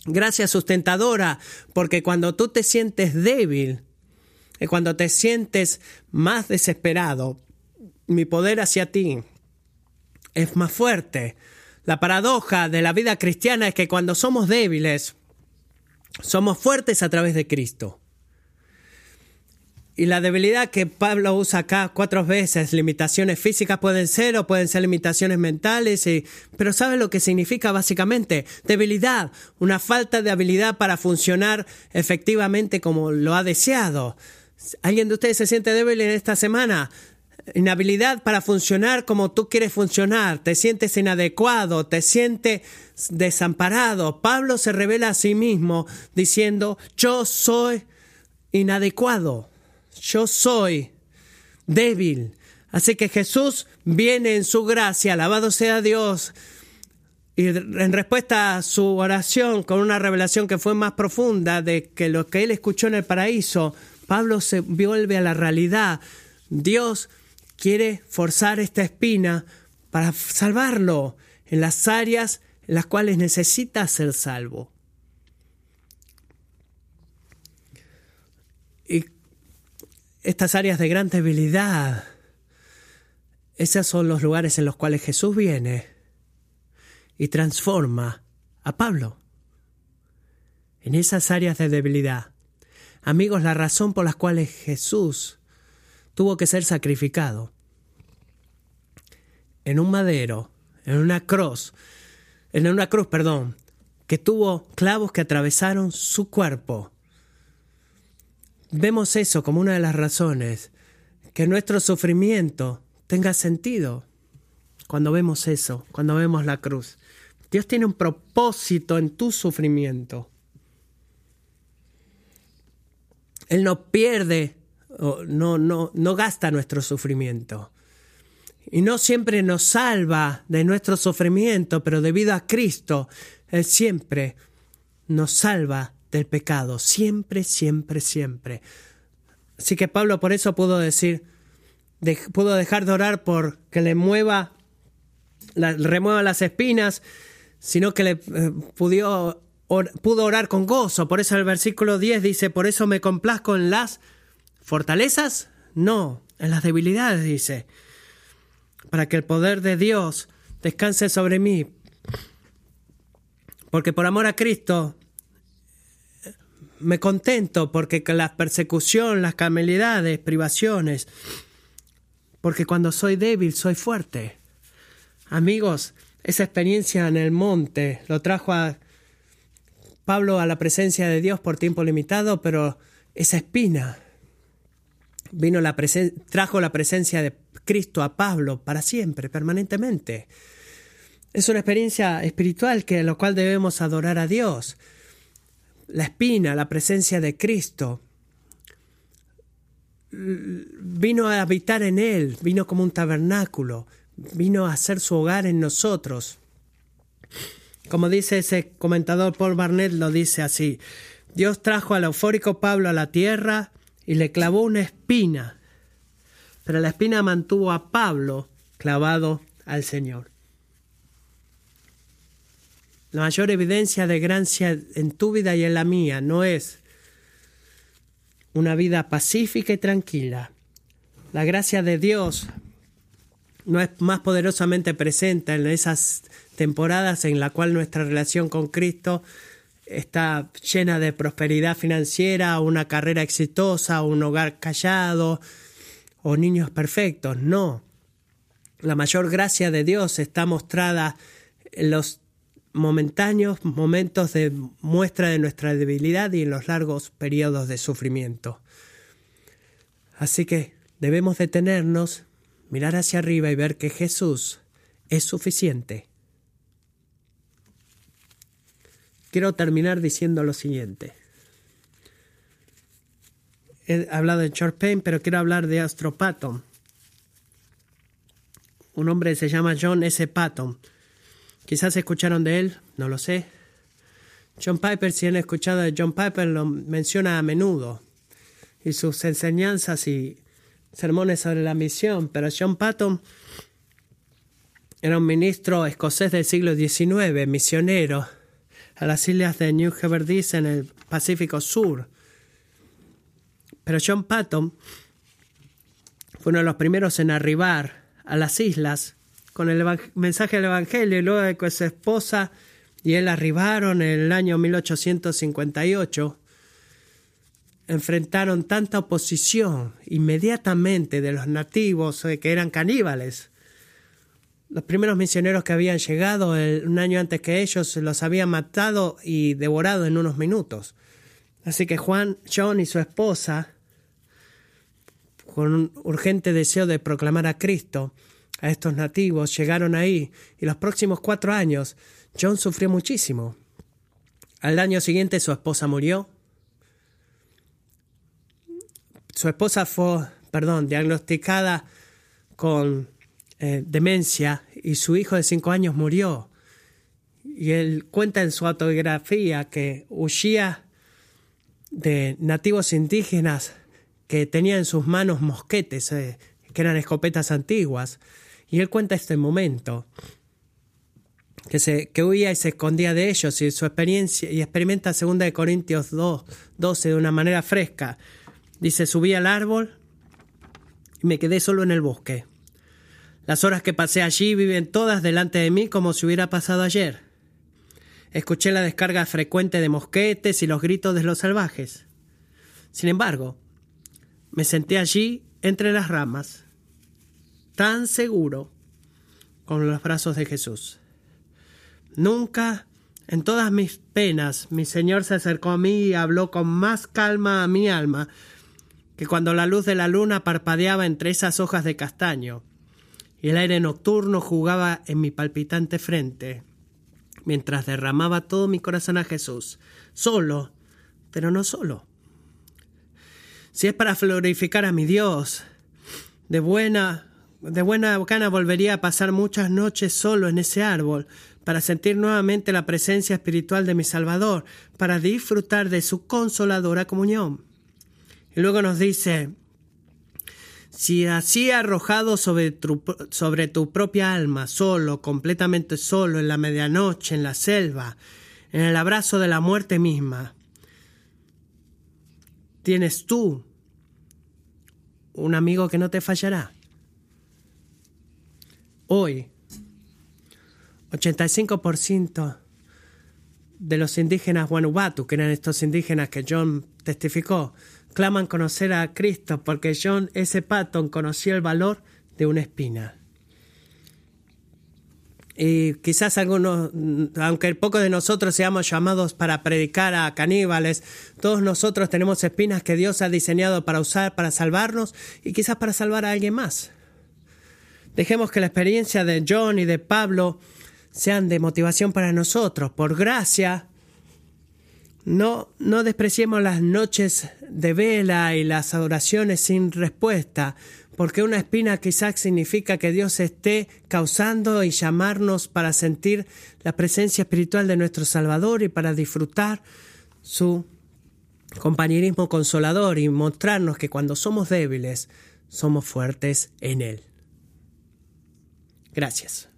gracia 0.05 0.49
sustentadora, 0.49 1.39
porque 1.73 2.03
cuando 2.03 2.35
tú 2.35 2.49
te 2.49 2.63
sientes 2.63 3.15
débil, 3.15 3.83
y 4.61 4.67
cuando 4.67 4.95
te 4.95 5.09
sientes 5.09 5.81
más 6.13 6.49
desesperado, 6.49 7.41
mi 8.07 8.27
poder 8.27 8.61
hacia 8.61 8.93
ti 8.93 9.21
es 10.35 10.55
más 10.55 10.71
fuerte. 10.71 11.37
La 11.85 11.99
paradoja 11.99 12.69
de 12.69 12.83
la 12.83 12.93
vida 12.93 13.17
cristiana 13.17 13.69
es 13.69 13.75
que 13.75 13.89
cuando 13.89 14.15
somos 14.15 14.49
débiles, 14.49 15.17
somos 16.23 16.59
fuertes 16.59 17.03
a 17.03 17.09
través 17.09 17.35
de 17.35 17.47
Cristo. 17.47 18.01
Y 19.97 20.07
la 20.07 20.23
debilidad 20.23 20.71
que 20.71 20.87
Pablo 20.87 21.35
usa 21.35 21.59
acá 21.59 21.91
cuatro 21.93 22.25
veces, 22.25 22.73
limitaciones 22.73 23.39
físicas 23.39 23.81
pueden 23.81 24.09
ser 24.09 24.35
o 24.39 24.47
pueden 24.47 24.67
ser 24.67 24.81
limitaciones 24.81 25.37
mentales, 25.37 26.09
pero 26.57 26.73
¿sabe 26.73 26.97
lo 26.97 27.11
que 27.11 27.21
significa 27.21 27.71
básicamente? 27.71 28.47
Debilidad, 28.65 29.31
una 29.59 29.79
falta 29.79 30.23
de 30.23 30.31
habilidad 30.31 30.79
para 30.79 30.97
funcionar 30.97 31.67
efectivamente 31.93 32.81
como 32.81 33.13
lo 33.13 33.35
ha 33.35 33.45
deseado. 33.45 34.17
¿Alguien 34.81 35.09
de 35.09 35.15
ustedes 35.15 35.37
se 35.37 35.47
siente 35.47 35.73
débil 35.73 36.01
en 36.01 36.11
esta 36.11 36.35
semana? 36.35 36.91
Inhabilidad 37.55 38.23
para 38.23 38.41
funcionar 38.41 39.05
como 39.05 39.31
tú 39.31 39.49
quieres 39.49 39.73
funcionar, 39.73 40.39
te 40.39 40.55
sientes 40.55 40.97
inadecuado, 40.97 41.87
te 41.87 42.03
sientes 42.03 42.63
desamparado. 43.09 44.21
Pablo 44.21 44.59
se 44.59 44.73
revela 44.73 45.09
a 45.09 45.15
sí 45.15 45.35
mismo 45.35 45.87
diciendo, 46.15 46.79
yo 46.97 47.25
soy 47.25 47.85
inadecuado, 48.53 49.51
yo 50.01 50.27
soy 50.27 50.91
débil. 51.67 52.37
Así 52.71 52.95
que 52.95 53.09
Jesús 53.09 53.67
viene 53.85 54.37
en 54.37 54.45
su 54.45 54.65
gracia, 54.65 55.15
alabado 55.15 55.51
sea 55.51 55.83
Dios, 55.83 56.35
y 57.37 57.47
en 57.49 57.93
respuesta 57.93 58.57
a 58.57 58.63
su 58.63 58.99
oración 58.99 59.63
con 59.63 59.81
una 59.81 59.99
revelación 59.99 60.47
que 60.47 60.59
fue 60.59 60.75
más 60.75 60.93
profunda 60.93 61.63
de 61.63 61.91
que 61.95 62.09
lo 62.09 62.27
que 62.27 62.43
él 62.43 62.51
escuchó 62.51 62.87
en 62.87 62.95
el 62.95 63.05
paraíso, 63.05 63.75
Pablo 64.07 64.41
se 64.41 64.61
vuelve 64.61 65.17
a 65.17 65.21
la 65.21 65.33
realidad. 65.33 66.01
Dios 66.51 67.09
quiere 67.61 68.03
forzar 68.09 68.59
esta 68.59 68.83
espina 68.83 69.45
para 69.91 70.13
salvarlo 70.13 71.17
en 71.45 71.61
las 71.61 71.87
áreas 71.89 72.41
en 72.67 72.75
las 72.75 72.87
cuales 72.87 73.19
necesita 73.19 73.87
ser 73.87 74.15
salvo. 74.15 74.73
Y 78.89 79.05
estas 80.23 80.55
áreas 80.55 80.79
de 80.79 80.89
gran 80.89 81.11
debilidad, 81.11 82.05
esos 83.57 83.87
son 83.87 84.09
los 84.09 84.23
lugares 84.23 84.59
en 84.59 84.65
los 84.65 84.77
cuales 84.77 85.03
Jesús 85.03 85.37
viene 85.37 85.87
y 87.19 87.29
transforma 87.29 88.23
a 88.63 88.77
Pablo. 88.79 89.19
En 90.81 90.95
esas 90.95 91.31
áreas 91.31 91.59
de 91.59 91.69
debilidad. 91.69 92.33
Amigos, 93.03 93.43
la 93.43 93.53
razón 93.53 93.93
por 93.93 94.07
las 94.07 94.17
cuales 94.17 94.49
Jesús 94.49 95.40
tuvo 96.15 96.37
que 96.37 96.47
ser 96.47 96.65
sacrificado 96.65 97.53
en 99.65 99.79
un 99.79 99.91
madero, 99.91 100.51
en 100.85 100.99
una 100.99 101.21
cruz, 101.27 101.73
en 102.53 102.67
una 102.67 102.89
cruz, 102.89 103.07
perdón, 103.07 103.57
que 104.07 104.19
tuvo 104.19 104.67
clavos 104.75 105.13
que 105.13 105.21
atravesaron 105.21 105.93
su 105.93 106.31
cuerpo. 106.31 106.91
Vemos 108.73 109.17
eso 109.17 109.43
como 109.43 109.61
una 109.61 109.75
de 109.75 109.81
las 109.81 109.95
razones 109.95 110.71
que 111.33 111.47
nuestro 111.47 111.81
sufrimiento 111.81 112.83
tenga 113.07 113.35
sentido 113.35 114.05
cuando 114.87 115.13
vemos 115.13 115.47
eso, 115.47 115.87
cuando 115.93 116.17
vemos 116.17 116.45
la 116.45 116.61
cruz. 116.61 116.99
Dios 117.51 117.67
tiene 117.67 117.87
un 117.87 117.93
propósito 117.93 118.99
en 118.99 119.11
tu 119.11 119.33
sufrimiento. 119.33 120.29
Él 123.49 123.65
no 123.65 123.91
pierde 123.91 124.57
no, 124.99 125.59
no, 125.59 125.91
no 125.95 126.17
gasta 126.17 126.51
nuestro 126.51 126.83
sufrimiento. 126.83 127.73
Y 128.71 128.83
no 128.83 128.99
siempre 128.99 129.43
nos 129.43 129.63
salva 129.63 130.45
de 130.49 130.65
nuestro 130.65 130.97
sufrimiento, 130.97 131.83
pero 131.83 132.01
debido 132.01 132.35
a 132.35 132.47
Cristo, 132.47 133.09
Él 133.49 133.65
siempre 133.65 134.37
nos 135.09 135.33
salva 135.33 135.95
del 136.11 136.27
pecado. 136.27 136.79
Siempre, 136.79 137.45
siempre, 137.45 138.01
siempre. 138.01 138.63
Así 139.59 139.77
que 139.77 139.89
Pablo 139.89 140.21
por 140.21 140.33
eso 140.33 140.55
pudo 140.55 140.79
decir, 140.79 141.25
pudo 142.33 142.55
dejar 142.55 142.85
de 142.85 142.93
orar 142.93 143.25
por 143.25 143.59
que 143.71 143.81
le 143.81 143.95
mueva, 143.95 144.53
remueva 145.55 146.23
las 146.23 146.43
espinas, 146.43 147.03
sino 147.59 147.93
que 147.93 148.05
le 148.05 148.11
eh, 148.11 148.53
pudo, 148.75 149.43
pudo 150.03 150.25
orar 150.25 150.49
con 150.49 150.67
gozo. 150.67 151.09
Por 151.09 151.21
eso 151.21 151.37
el 151.37 151.45
versículo 151.45 151.99
10 151.99 152.23
dice, 152.23 152.51
por 152.51 152.67
eso 152.67 152.87
me 152.87 153.01
complazco 153.01 153.57
en 153.57 153.71
las 153.71 154.01
¿Fortalezas? 154.63 155.49
No, 155.75 156.23
en 156.39 156.51
las 156.51 156.63
debilidades, 156.63 157.25
dice, 157.25 157.67
para 158.91 159.09
que 159.09 159.17
el 159.17 159.25
poder 159.25 159.61
de 159.61 159.77
Dios 159.77 160.29
descanse 160.63 161.09
sobre 161.09 161.39
mí. 161.39 161.67
Porque 163.71 163.93
por 163.93 164.07
amor 164.07 164.27
a 164.27 164.35
Cristo 164.35 164.97
me 166.81 166.99
contento, 166.99 167.73
porque 167.73 168.03
la 168.07 168.37
persecución, 168.37 169.23
las 169.23 169.35
camelidades, 169.35 170.19
privaciones, 170.19 171.09
porque 172.41 172.65
cuando 172.65 172.91
soy 172.91 173.17
débil 173.17 173.55
soy 173.55 173.75
fuerte. 173.75 174.39
Amigos, 175.27 175.95
esa 176.25 176.43
experiencia 176.43 177.07
en 177.07 177.17
el 177.17 177.31
monte 177.31 178.03
lo 178.09 178.23
trajo 178.23 178.53
a 178.53 178.79
Pablo 180.05 180.41
a 180.41 180.47
la 180.47 180.59
presencia 180.59 181.09
de 181.09 181.21
Dios 181.21 181.39
por 181.39 181.57
tiempo 181.57 181.85
limitado, 181.85 182.43
pero 182.43 182.79
esa 183.15 183.37
espina 183.37 183.99
vino 185.33 185.61
la 185.61 185.77
trajo 186.31 186.61
la 186.61 186.73
presencia 186.73 187.23
de 187.23 187.37
Cristo 187.65 188.03
a 188.03 188.17
Pablo 188.17 188.63
para 188.63 188.83
siempre, 188.83 189.29
permanentemente. 189.29 190.29
Es 191.33 191.49
una 191.49 191.61
experiencia 191.61 192.23
espiritual 192.25 192.85
que 192.85 193.03
lo 193.03 193.17
cual 193.17 193.35
debemos 193.35 193.81
adorar 193.81 194.19
a 194.19 194.27
Dios. 194.27 194.77
La 195.87 196.05
espina, 196.05 196.55
la 196.55 196.69
presencia 196.69 197.21
de 197.21 197.37
Cristo, 197.37 198.01
vino 200.13 201.29
a 201.29 201.41
habitar 201.41 201.83
en 201.83 201.99
él, 201.99 202.37
vino 202.43 202.67
como 202.67 202.83
un 202.83 202.91
tabernáculo, 202.91 203.87
vino 204.17 204.67
a 204.67 204.73
hacer 204.73 205.01
su 205.01 205.17
hogar 205.17 205.47
en 205.47 205.61
nosotros. 205.61 206.39
Como 207.89 208.09
dice 208.09 208.39
ese 208.39 208.73
comentador 208.79 209.37
Paul 209.37 209.55
Barnett, 209.55 209.93
lo 209.93 210.11
dice 210.11 210.43
así, 210.43 210.81
Dios 211.35 211.63
trajo 211.63 211.95
al 211.95 212.05
eufórico 212.05 212.61
Pablo 212.61 212.89
a 212.89 212.93
la 212.93 213.13
tierra 213.13 213.73
y 214.11 214.17
le 214.17 214.33
clavó 214.33 214.63
una 214.63 214.81
espina, 214.81 215.57
pero 216.65 216.81
la 216.81 216.89
espina 216.89 217.23
mantuvo 217.23 217.71
a 217.71 217.93
Pablo 217.93 218.49
clavado 218.77 219.41
al 219.67 219.85
Señor. 219.85 220.33
La 223.13 223.21
mayor 223.21 223.53
evidencia 223.53 224.09
de 224.09 224.19
gracia 224.19 224.77
en 224.97 225.13
tu 225.13 225.31
vida 225.31 225.55
y 225.55 225.63
en 225.63 225.75
la 225.75 225.85
mía 225.85 226.21
no 226.21 226.43
es 226.43 226.81
una 228.53 228.75
vida 228.75 229.09
pacífica 229.09 229.75
y 229.75 229.79
tranquila. 229.79 230.51
La 231.33 231.45
gracia 231.45 231.85
de 231.85 231.97
Dios 231.97 232.49
no 233.65 233.81
es 233.81 233.91
más 234.01 234.19
poderosamente 234.19 234.93
presente 234.93 235.55
en 235.55 235.69
esas 235.69 236.25
temporadas 236.57 237.25
en 237.27 237.39
la 237.39 237.51
cual 237.51 237.73
nuestra 237.73 238.03
relación 238.03 238.49
con 238.49 238.67
Cristo 238.67 239.23
está 239.91 240.51
llena 240.73 240.99
de 240.99 241.13
prosperidad 241.13 241.77
financiera, 241.77 242.61
una 242.61 242.87
carrera 242.87 243.23
exitosa, 243.23 244.03
un 244.03 244.23
hogar 244.23 244.61
callado 244.61 245.41
o 246.23 246.37
niños 246.37 246.71
perfectos. 246.71 247.37
No. 247.37 247.83
La 248.79 248.95
mayor 248.95 249.31
gracia 249.31 249.71
de 249.71 249.85
Dios 249.85 250.19
está 250.19 250.47
mostrada 250.47 251.17
en 251.73 251.91
los 251.91 252.21
momentáneos 252.73 253.65
momentos 253.65 254.33
de 254.33 254.53
muestra 254.81 255.29
de 255.29 255.41
nuestra 255.41 255.75
debilidad 255.75 256.33
y 256.33 256.43
en 256.43 256.51
los 256.51 256.69
largos 256.69 257.11
periodos 257.11 257.67
de 257.67 257.79
sufrimiento. 257.79 258.61
Así 260.17 260.45
que 260.45 260.75
debemos 261.01 261.39
detenernos, 261.39 262.25
mirar 262.71 262.95
hacia 262.95 263.19
arriba 263.19 263.51
y 263.51 263.57
ver 263.57 263.77
que 263.77 263.91
Jesús 263.91 264.61
es 265.09 265.25
suficiente. 265.25 266.10
Quiero 269.31 269.55
terminar 269.55 270.01
diciendo 270.01 270.43
lo 270.43 270.53
siguiente. 270.53 271.13
He 273.87 274.09
hablado 274.11 274.41
de 274.41 274.51
Short 274.51 274.77
Pain, 274.77 275.01
pero 275.01 275.21
quiero 275.21 275.39
hablar 275.39 275.67
de 275.67 275.81
Astro 275.81 276.17
Patton. 276.17 276.63
Un 278.95 279.09
hombre 279.09 279.35
se 279.37 279.49
llama 279.49 279.77
John 279.81 280.03
S. 280.03 280.27
Patton 280.27 280.79
Quizás 281.71 281.97
escucharon 281.97 282.43
de 282.43 282.59
él, 282.59 282.77
no 282.97 283.09
lo 283.09 283.17
sé. 283.17 283.47
John 284.63 284.79
Piper, 284.79 285.13
si 285.13 285.29
han 285.29 285.37
escuchado 285.37 285.81
de 285.81 285.95
John 285.97 286.13
Piper, 286.13 286.49
lo 286.49 286.65
menciona 286.67 287.39
a 287.39 287.43
menudo. 287.43 288.03
Y 288.85 288.93
sus 288.93 289.25
enseñanzas 289.25 290.09
y 290.09 290.39
sermones 290.93 291.39
sobre 291.39 291.63
la 291.63 291.75
misión. 291.75 292.29
Pero 292.29 292.49
John 292.51 292.75
Patton 292.75 293.23
era 295.01 295.19
un 295.19 295.27
ministro 295.27 295.87
escocés 295.87 296.33
del 296.33 296.45
siglo 296.45 296.75
XIX, 296.75 297.47
misionero, 297.47 298.27
a 299.01 299.07
las 299.07 299.27
islas 299.29 299.59
de 299.59 299.73
New 299.73 299.93
Hebrides 300.01 300.53
en 300.53 300.67
el 300.67 300.85
Pacífico 301.09 301.63
Sur. 301.63 302.07
Pero 303.83 303.99
John 304.07 304.25
Patton 304.25 304.75
fue 306.39 306.51
uno 306.51 306.59
de 306.59 306.67
los 306.67 306.77
primeros 306.77 307.19
en 307.19 307.31
arribar 307.31 308.05
a 308.27 308.37
las 308.37 308.61
islas 308.61 309.17
con 309.55 309.71
el 309.71 309.85
mensaje 310.15 310.57
del 310.57 310.67
Evangelio 310.67 311.19
y 311.19 311.23
luego 311.23 311.41
de 311.41 311.57
que 311.57 311.71
su 311.71 311.85
esposa 311.85 312.53
y 313.03 313.15
él 313.15 313.29
arribaron 313.29 314.03
en 314.03 314.21
el 314.21 314.33
año 314.33 314.59
1858, 314.59 316.39
enfrentaron 317.89 318.65
tanta 318.65 318.99
oposición 318.99 319.95
inmediatamente 320.07 321.23
de 321.23 321.33
los 321.33 321.47
nativos 321.47 322.23
eh, 322.27 322.39
que 322.39 322.53
eran 322.53 322.69
caníbales. 322.69 323.50
Los 324.71 324.85
primeros 324.85 325.17
misioneros 325.17 325.65
que 325.65 325.73
habían 325.73 325.99
llegado 325.99 326.53
un 326.53 326.99
año 326.99 327.19
antes 327.19 327.41
que 327.41 327.61
ellos 327.61 327.97
los 327.97 328.23
habían 328.23 328.49
matado 328.49 329.17
y 329.25 329.55
devorado 329.55 330.07
en 330.07 330.17
unos 330.17 330.39
minutos. 330.39 330.95
Así 331.65 331.87
que 331.87 331.97
Juan, 331.97 332.39
John 332.53 332.79
y 332.79 332.87
su 332.87 333.01
esposa, 333.01 333.73
con 335.53 335.75
un 335.75 335.93
urgente 336.05 336.53
deseo 336.53 336.87
de 336.87 337.01
proclamar 337.01 337.47
a 337.47 337.59
Cristo, 337.59 338.15
a 338.61 338.71
estos 338.71 338.95
nativos, 338.95 339.57
llegaron 339.57 339.95
ahí 339.95 340.31
y 340.59 340.67
los 340.67 340.77
próximos 340.77 341.21
cuatro 341.21 341.53
años 341.53 341.97
John 342.41 342.57
sufrió 342.57 342.89
muchísimo. 342.89 343.57
Al 344.61 344.79
año 344.79 345.01
siguiente 345.01 345.41
su 345.41 345.51
esposa 345.53 345.87
murió. 345.87 346.29
Su 349.35 349.49
esposa 349.49 349.87
fue, 349.87 350.27
perdón, 350.51 350.87
diagnosticada 350.87 351.85
con 352.57 353.09
eh, 353.63 353.85
demencia 353.87 354.65
y 354.75 354.95
su 354.95 355.17
hijo 355.17 355.37
de 355.37 355.43
cinco 355.43 355.71
años 355.71 355.95
murió. 355.95 356.49
Y 357.45 357.73
él 357.73 358.07
cuenta 358.11 358.41
en 358.43 358.53
su 358.53 358.67
autobiografía 358.67 359.69
que 359.69 360.07
huía 360.09 360.85
de 361.91 362.37
nativos 362.39 362.95
indígenas 362.95 363.75
que 364.29 364.47
tenían 364.47 364.79
en 364.79 364.85
sus 364.87 365.07
manos 365.07 365.43
mosquetes, 365.43 366.11
eh, 366.13 366.39
que 366.73 366.81
eran 366.81 366.97
escopetas 366.97 367.51
antiguas, 367.51 368.19
y 368.69 368.81
él 368.81 368.89
cuenta 368.89 369.15
este 369.15 369.37
momento, 369.37 370.07
que, 371.69 371.79
se, 371.79 372.09
que 372.09 372.25
huía 372.25 372.51
y 372.51 372.57
se 372.57 372.71
escondía 372.71 373.13
de 373.13 373.29
ellos 373.29 373.61
y 373.61 373.71
su 373.73 373.85
experiencia, 373.85 374.51
y 374.51 374.63
experimenta 374.63 375.13
2 375.13 375.39
de 375.39 375.53
Corintios 375.53 376.11
2, 376.13 376.45
12 376.79 377.09
de 377.11 377.15
una 377.15 377.31
manera 377.31 377.63
fresca. 377.63 378.17
Dice, 378.79 379.05
subí 379.05 379.35
al 379.35 379.47
árbol 379.47 379.99
y 381.23 381.27
me 381.27 381.39
quedé 381.39 381.61
solo 381.61 381.83
en 381.83 381.91
el 381.91 382.01
bosque. 382.01 382.47
Las 383.51 383.65
horas 383.65 383.83
que 383.83 383.93
pasé 383.93 384.23
allí 384.23 384.55
viven 384.55 384.87
todas 384.87 385.25
delante 385.25 385.59
de 385.59 385.73
mí 385.73 385.89
como 385.89 386.13
si 386.13 386.25
hubiera 386.25 386.49
pasado 386.51 386.83
ayer. 386.83 387.19
Escuché 388.31 388.71
la 388.71 388.81
descarga 388.81 389.27
frecuente 389.27 389.81
de 389.81 389.89
mosquetes 389.89 390.63
y 390.63 390.69
los 390.69 390.81
gritos 390.81 391.17
de 391.17 391.25
los 391.25 391.39
salvajes. 391.39 392.07
Sin 392.93 393.09
embargo, 393.09 393.59
me 394.53 394.63
senté 394.63 394.99
allí 394.99 395.43
entre 395.63 395.93
las 395.93 396.07
ramas, 396.07 396.65
tan 397.75 398.07
seguro 398.07 398.71
con 399.65 399.85
los 399.85 400.01
brazos 400.01 400.37
de 400.37 400.47
Jesús. 400.47 401.01
Nunca 402.15 402.87
en 403.27 403.43
todas 403.43 403.73
mis 403.73 403.99
penas 404.13 404.69
mi 404.71 404.85
Señor 404.85 405.25
se 405.25 405.35
acercó 405.35 405.71
a 405.71 405.77
mí 405.77 406.03
y 406.03 406.15
habló 406.15 406.53
con 406.53 406.69
más 406.69 407.09
calma 407.09 407.65
a 407.65 407.67
mi 407.67 407.89
alma 407.89 408.29
que 409.17 409.27
cuando 409.27 409.55
la 409.55 409.67
luz 409.67 409.87
de 409.87 409.97
la 409.97 410.07
luna 410.07 410.45
parpadeaba 410.45 411.05
entre 411.05 411.31
esas 411.31 411.59
hojas 411.59 411.83
de 411.83 411.97
castaño 411.97 412.63
y 413.43 413.51
el 413.51 413.57
aire 413.57 413.81
nocturno 413.81 414.41
jugaba 414.41 415.03
en 415.07 415.21
mi 415.21 415.31
palpitante 415.31 415.99
frente, 415.99 416.63
mientras 417.45 417.87
derramaba 417.87 418.43
todo 418.43 418.69
mi 418.69 418.81
corazón 418.81 419.17
a 419.17 419.25
Jesús, 419.25 419.79
solo, 420.13 420.73
pero 421.31 421.51
no 421.51 421.65
solo. 421.65 422.07
Si 423.73 423.87
es 423.87 423.95
para 423.95 424.15
glorificar 424.15 424.85
a 424.85 424.93
mi 424.93 425.05
Dios, 425.05 425.65
de 426.49 426.61
buena 426.61 427.27
de 427.61 427.83
buena 427.83 428.19
gana 428.25 428.49
volvería 428.49 428.95
a 428.95 429.01
pasar 429.03 429.33
muchas 429.33 429.71
noches 429.71 430.15
solo 430.15 430.49
en 430.49 430.59
ese 430.59 430.83
árbol, 430.83 431.27
para 431.65 431.83
sentir 431.83 432.17
nuevamente 432.17 432.73
la 432.73 432.87
presencia 432.87 433.35
espiritual 433.35 433.85
de 433.85 433.95
mi 433.95 434.03
Salvador, 434.03 434.65
para 434.97 435.19
disfrutar 435.19 435.91
de 435.91 436.01
su 436.01 436.27
consoladora 436.27 437.07
comunión. 437.07 437.63
Y 438.57 438.61
luego 438.61 438.81
nos 438.81 438.99
dice, 438.99 439.51
si 441.01 441.25
así 441.25 441.71
arrojado 441.71 442.37
sobre 442.37 442.73
tu, 442.73 443.91
propia 443.91 444.35
alma, 444.35 444.67
solo, 444.67 445.23
completamente 445.23 445.97
solo, 445.97 446.39
en 446.39 446.47
la 446.47 446.59
medianoche, 446.59 447.35
en 447.35 447.43
la 447.43 447.55
selva, 447.55 448.19
en 448.71 448.83
el 448.83 448.95
abrazo 448.95 449.39
de 449.39 449.49
la 449.49 449.61
muerte 449.61 449.99
misma, 449.99 450.53
tienes 452.83 453.25
tú 453.25 453.65
un 455.33 455.55
amigo 455.55 455.89
que 455.89 455.97
no 455.97 456.11
te 456.11 456.21
fallará. 456.21 456.75
Hoy, 459.07 459.47
85% 461.13 462.59
de 463.79 463.97
los 463.97 464.19
indígenas 464.19 464.71
Wanubatu, 464.71 465.27
que 465.27 465.37
eran 465.37 465.49
estos 465.49 465.83
indígenas 465.83 466.29
que 466.29 466.45
John 466.47 466.85
testificó, 467.05 467.73
claman 468.15 468.47
conocer 468.47 468.93
a 468.93 469.13
Cristo 469.15 469.63
porque 469.63 469.97
John 470.01 470.31
S. 470.35 470.63
Patton 470.63 471.09
conoció 471.09 471.55
el 471.55 471.61
valor 471.61 472.03
de 472.37 472.47
una 472.47 472.61
espina. 472.61 473.17
Y 475.63 475.95
quizás 475.97 476.39
algunos, 476.39 476.91
aunque 477.37 477.75
pocos 477.75 478.01
de 478.01 478.09
nosotros 478.09 478.55
seamos 478.55 478.89
llamados 478.89 479.35
para 479.35 479.63
predicar 479.63 480.15
a 480.15 480.35
caníbales, 480.35 481.03
todos 481.39 481.61
nosotros 481.61 482.09
tenemos 482.09 482.43
espinas 482.43 482.83
que 482.83 482.97
Dios 482.97 483.21
ha 483.21 483.29
diseñado 483.29 483.85
para 483.85 484.01
usar 484.01 484.35
para 484.35 484.53
salvarnos 484.53 485.15
y 485.45 485.53
quizás 485.53 485.77
para 485.77 485.93
salvar 485.93 486.25
a 486.25 486.31
alguien 486.31 486.55
más. 486.55 486.93
Dejemos 488.17 488.51
que 488.51 488.61
la 488.61 488.67
experiencia 488.69 489.27
de 489.27 489.45
John 489.47 489.79
y 489.79 489.85
de 489.85 489.99
Pablo 489.99 490.59
sean 491.11 491.51
de 491.51 491.59
motivación 491.59 492.15
para 492.15 492.33
nosotros. 492.33 492.91
Por 492.93 493.15
gracia, 493.15 493.90
no, 495.25 495.69
no 495.79 496.03
despreciemos 496.03 496.63
las 496.63 496.81
noches 496.81 497.51
de 497.69 497.93
vela 497.93 498.57
y 498.57 498.65
las 498.65 498.95
adoraciones 498.95 499.61
sin 499.61 499.93
respuesta, 499.93 500.77
porque 501.17 501.43
una 501.43 501.59
espina 501.59 501.99
quizás 501.99 502.41
significa 502.41 502.97
que 502.97 503.13
Dios 503.13 503.41
esté 503.41 503.89
causando 504.09 504.83
y 504.83 504.91
llamarnos 504.91 505.69
para 505.69 505.93
sentir 505.93 506.47
la 506.83 506.93
presencia 506.93 507.43
espiritual 507.43 507.87
de 507.87 507.97
nuestro 507.97 508.25
Salvador 508.25 508.83
y 508.83 508.89
para 508.89 509.13
disfrutar 509.13 509.83
su 510.43 510.87
compañerismo 511.79 512.49
consolador 512.49 513.19
y 513.19 513.29
mostrarnos 513.29 513.99
que 513.99 514.09
cuando 514.09 514.35
somos 514.35 514.69
débiles, 514.69 515.29
somos 515.69 516.05
fuertes 516.05 516.71
en 516.81 517.03
Él. 517.03 517.23
Gracias. 519.13 519.70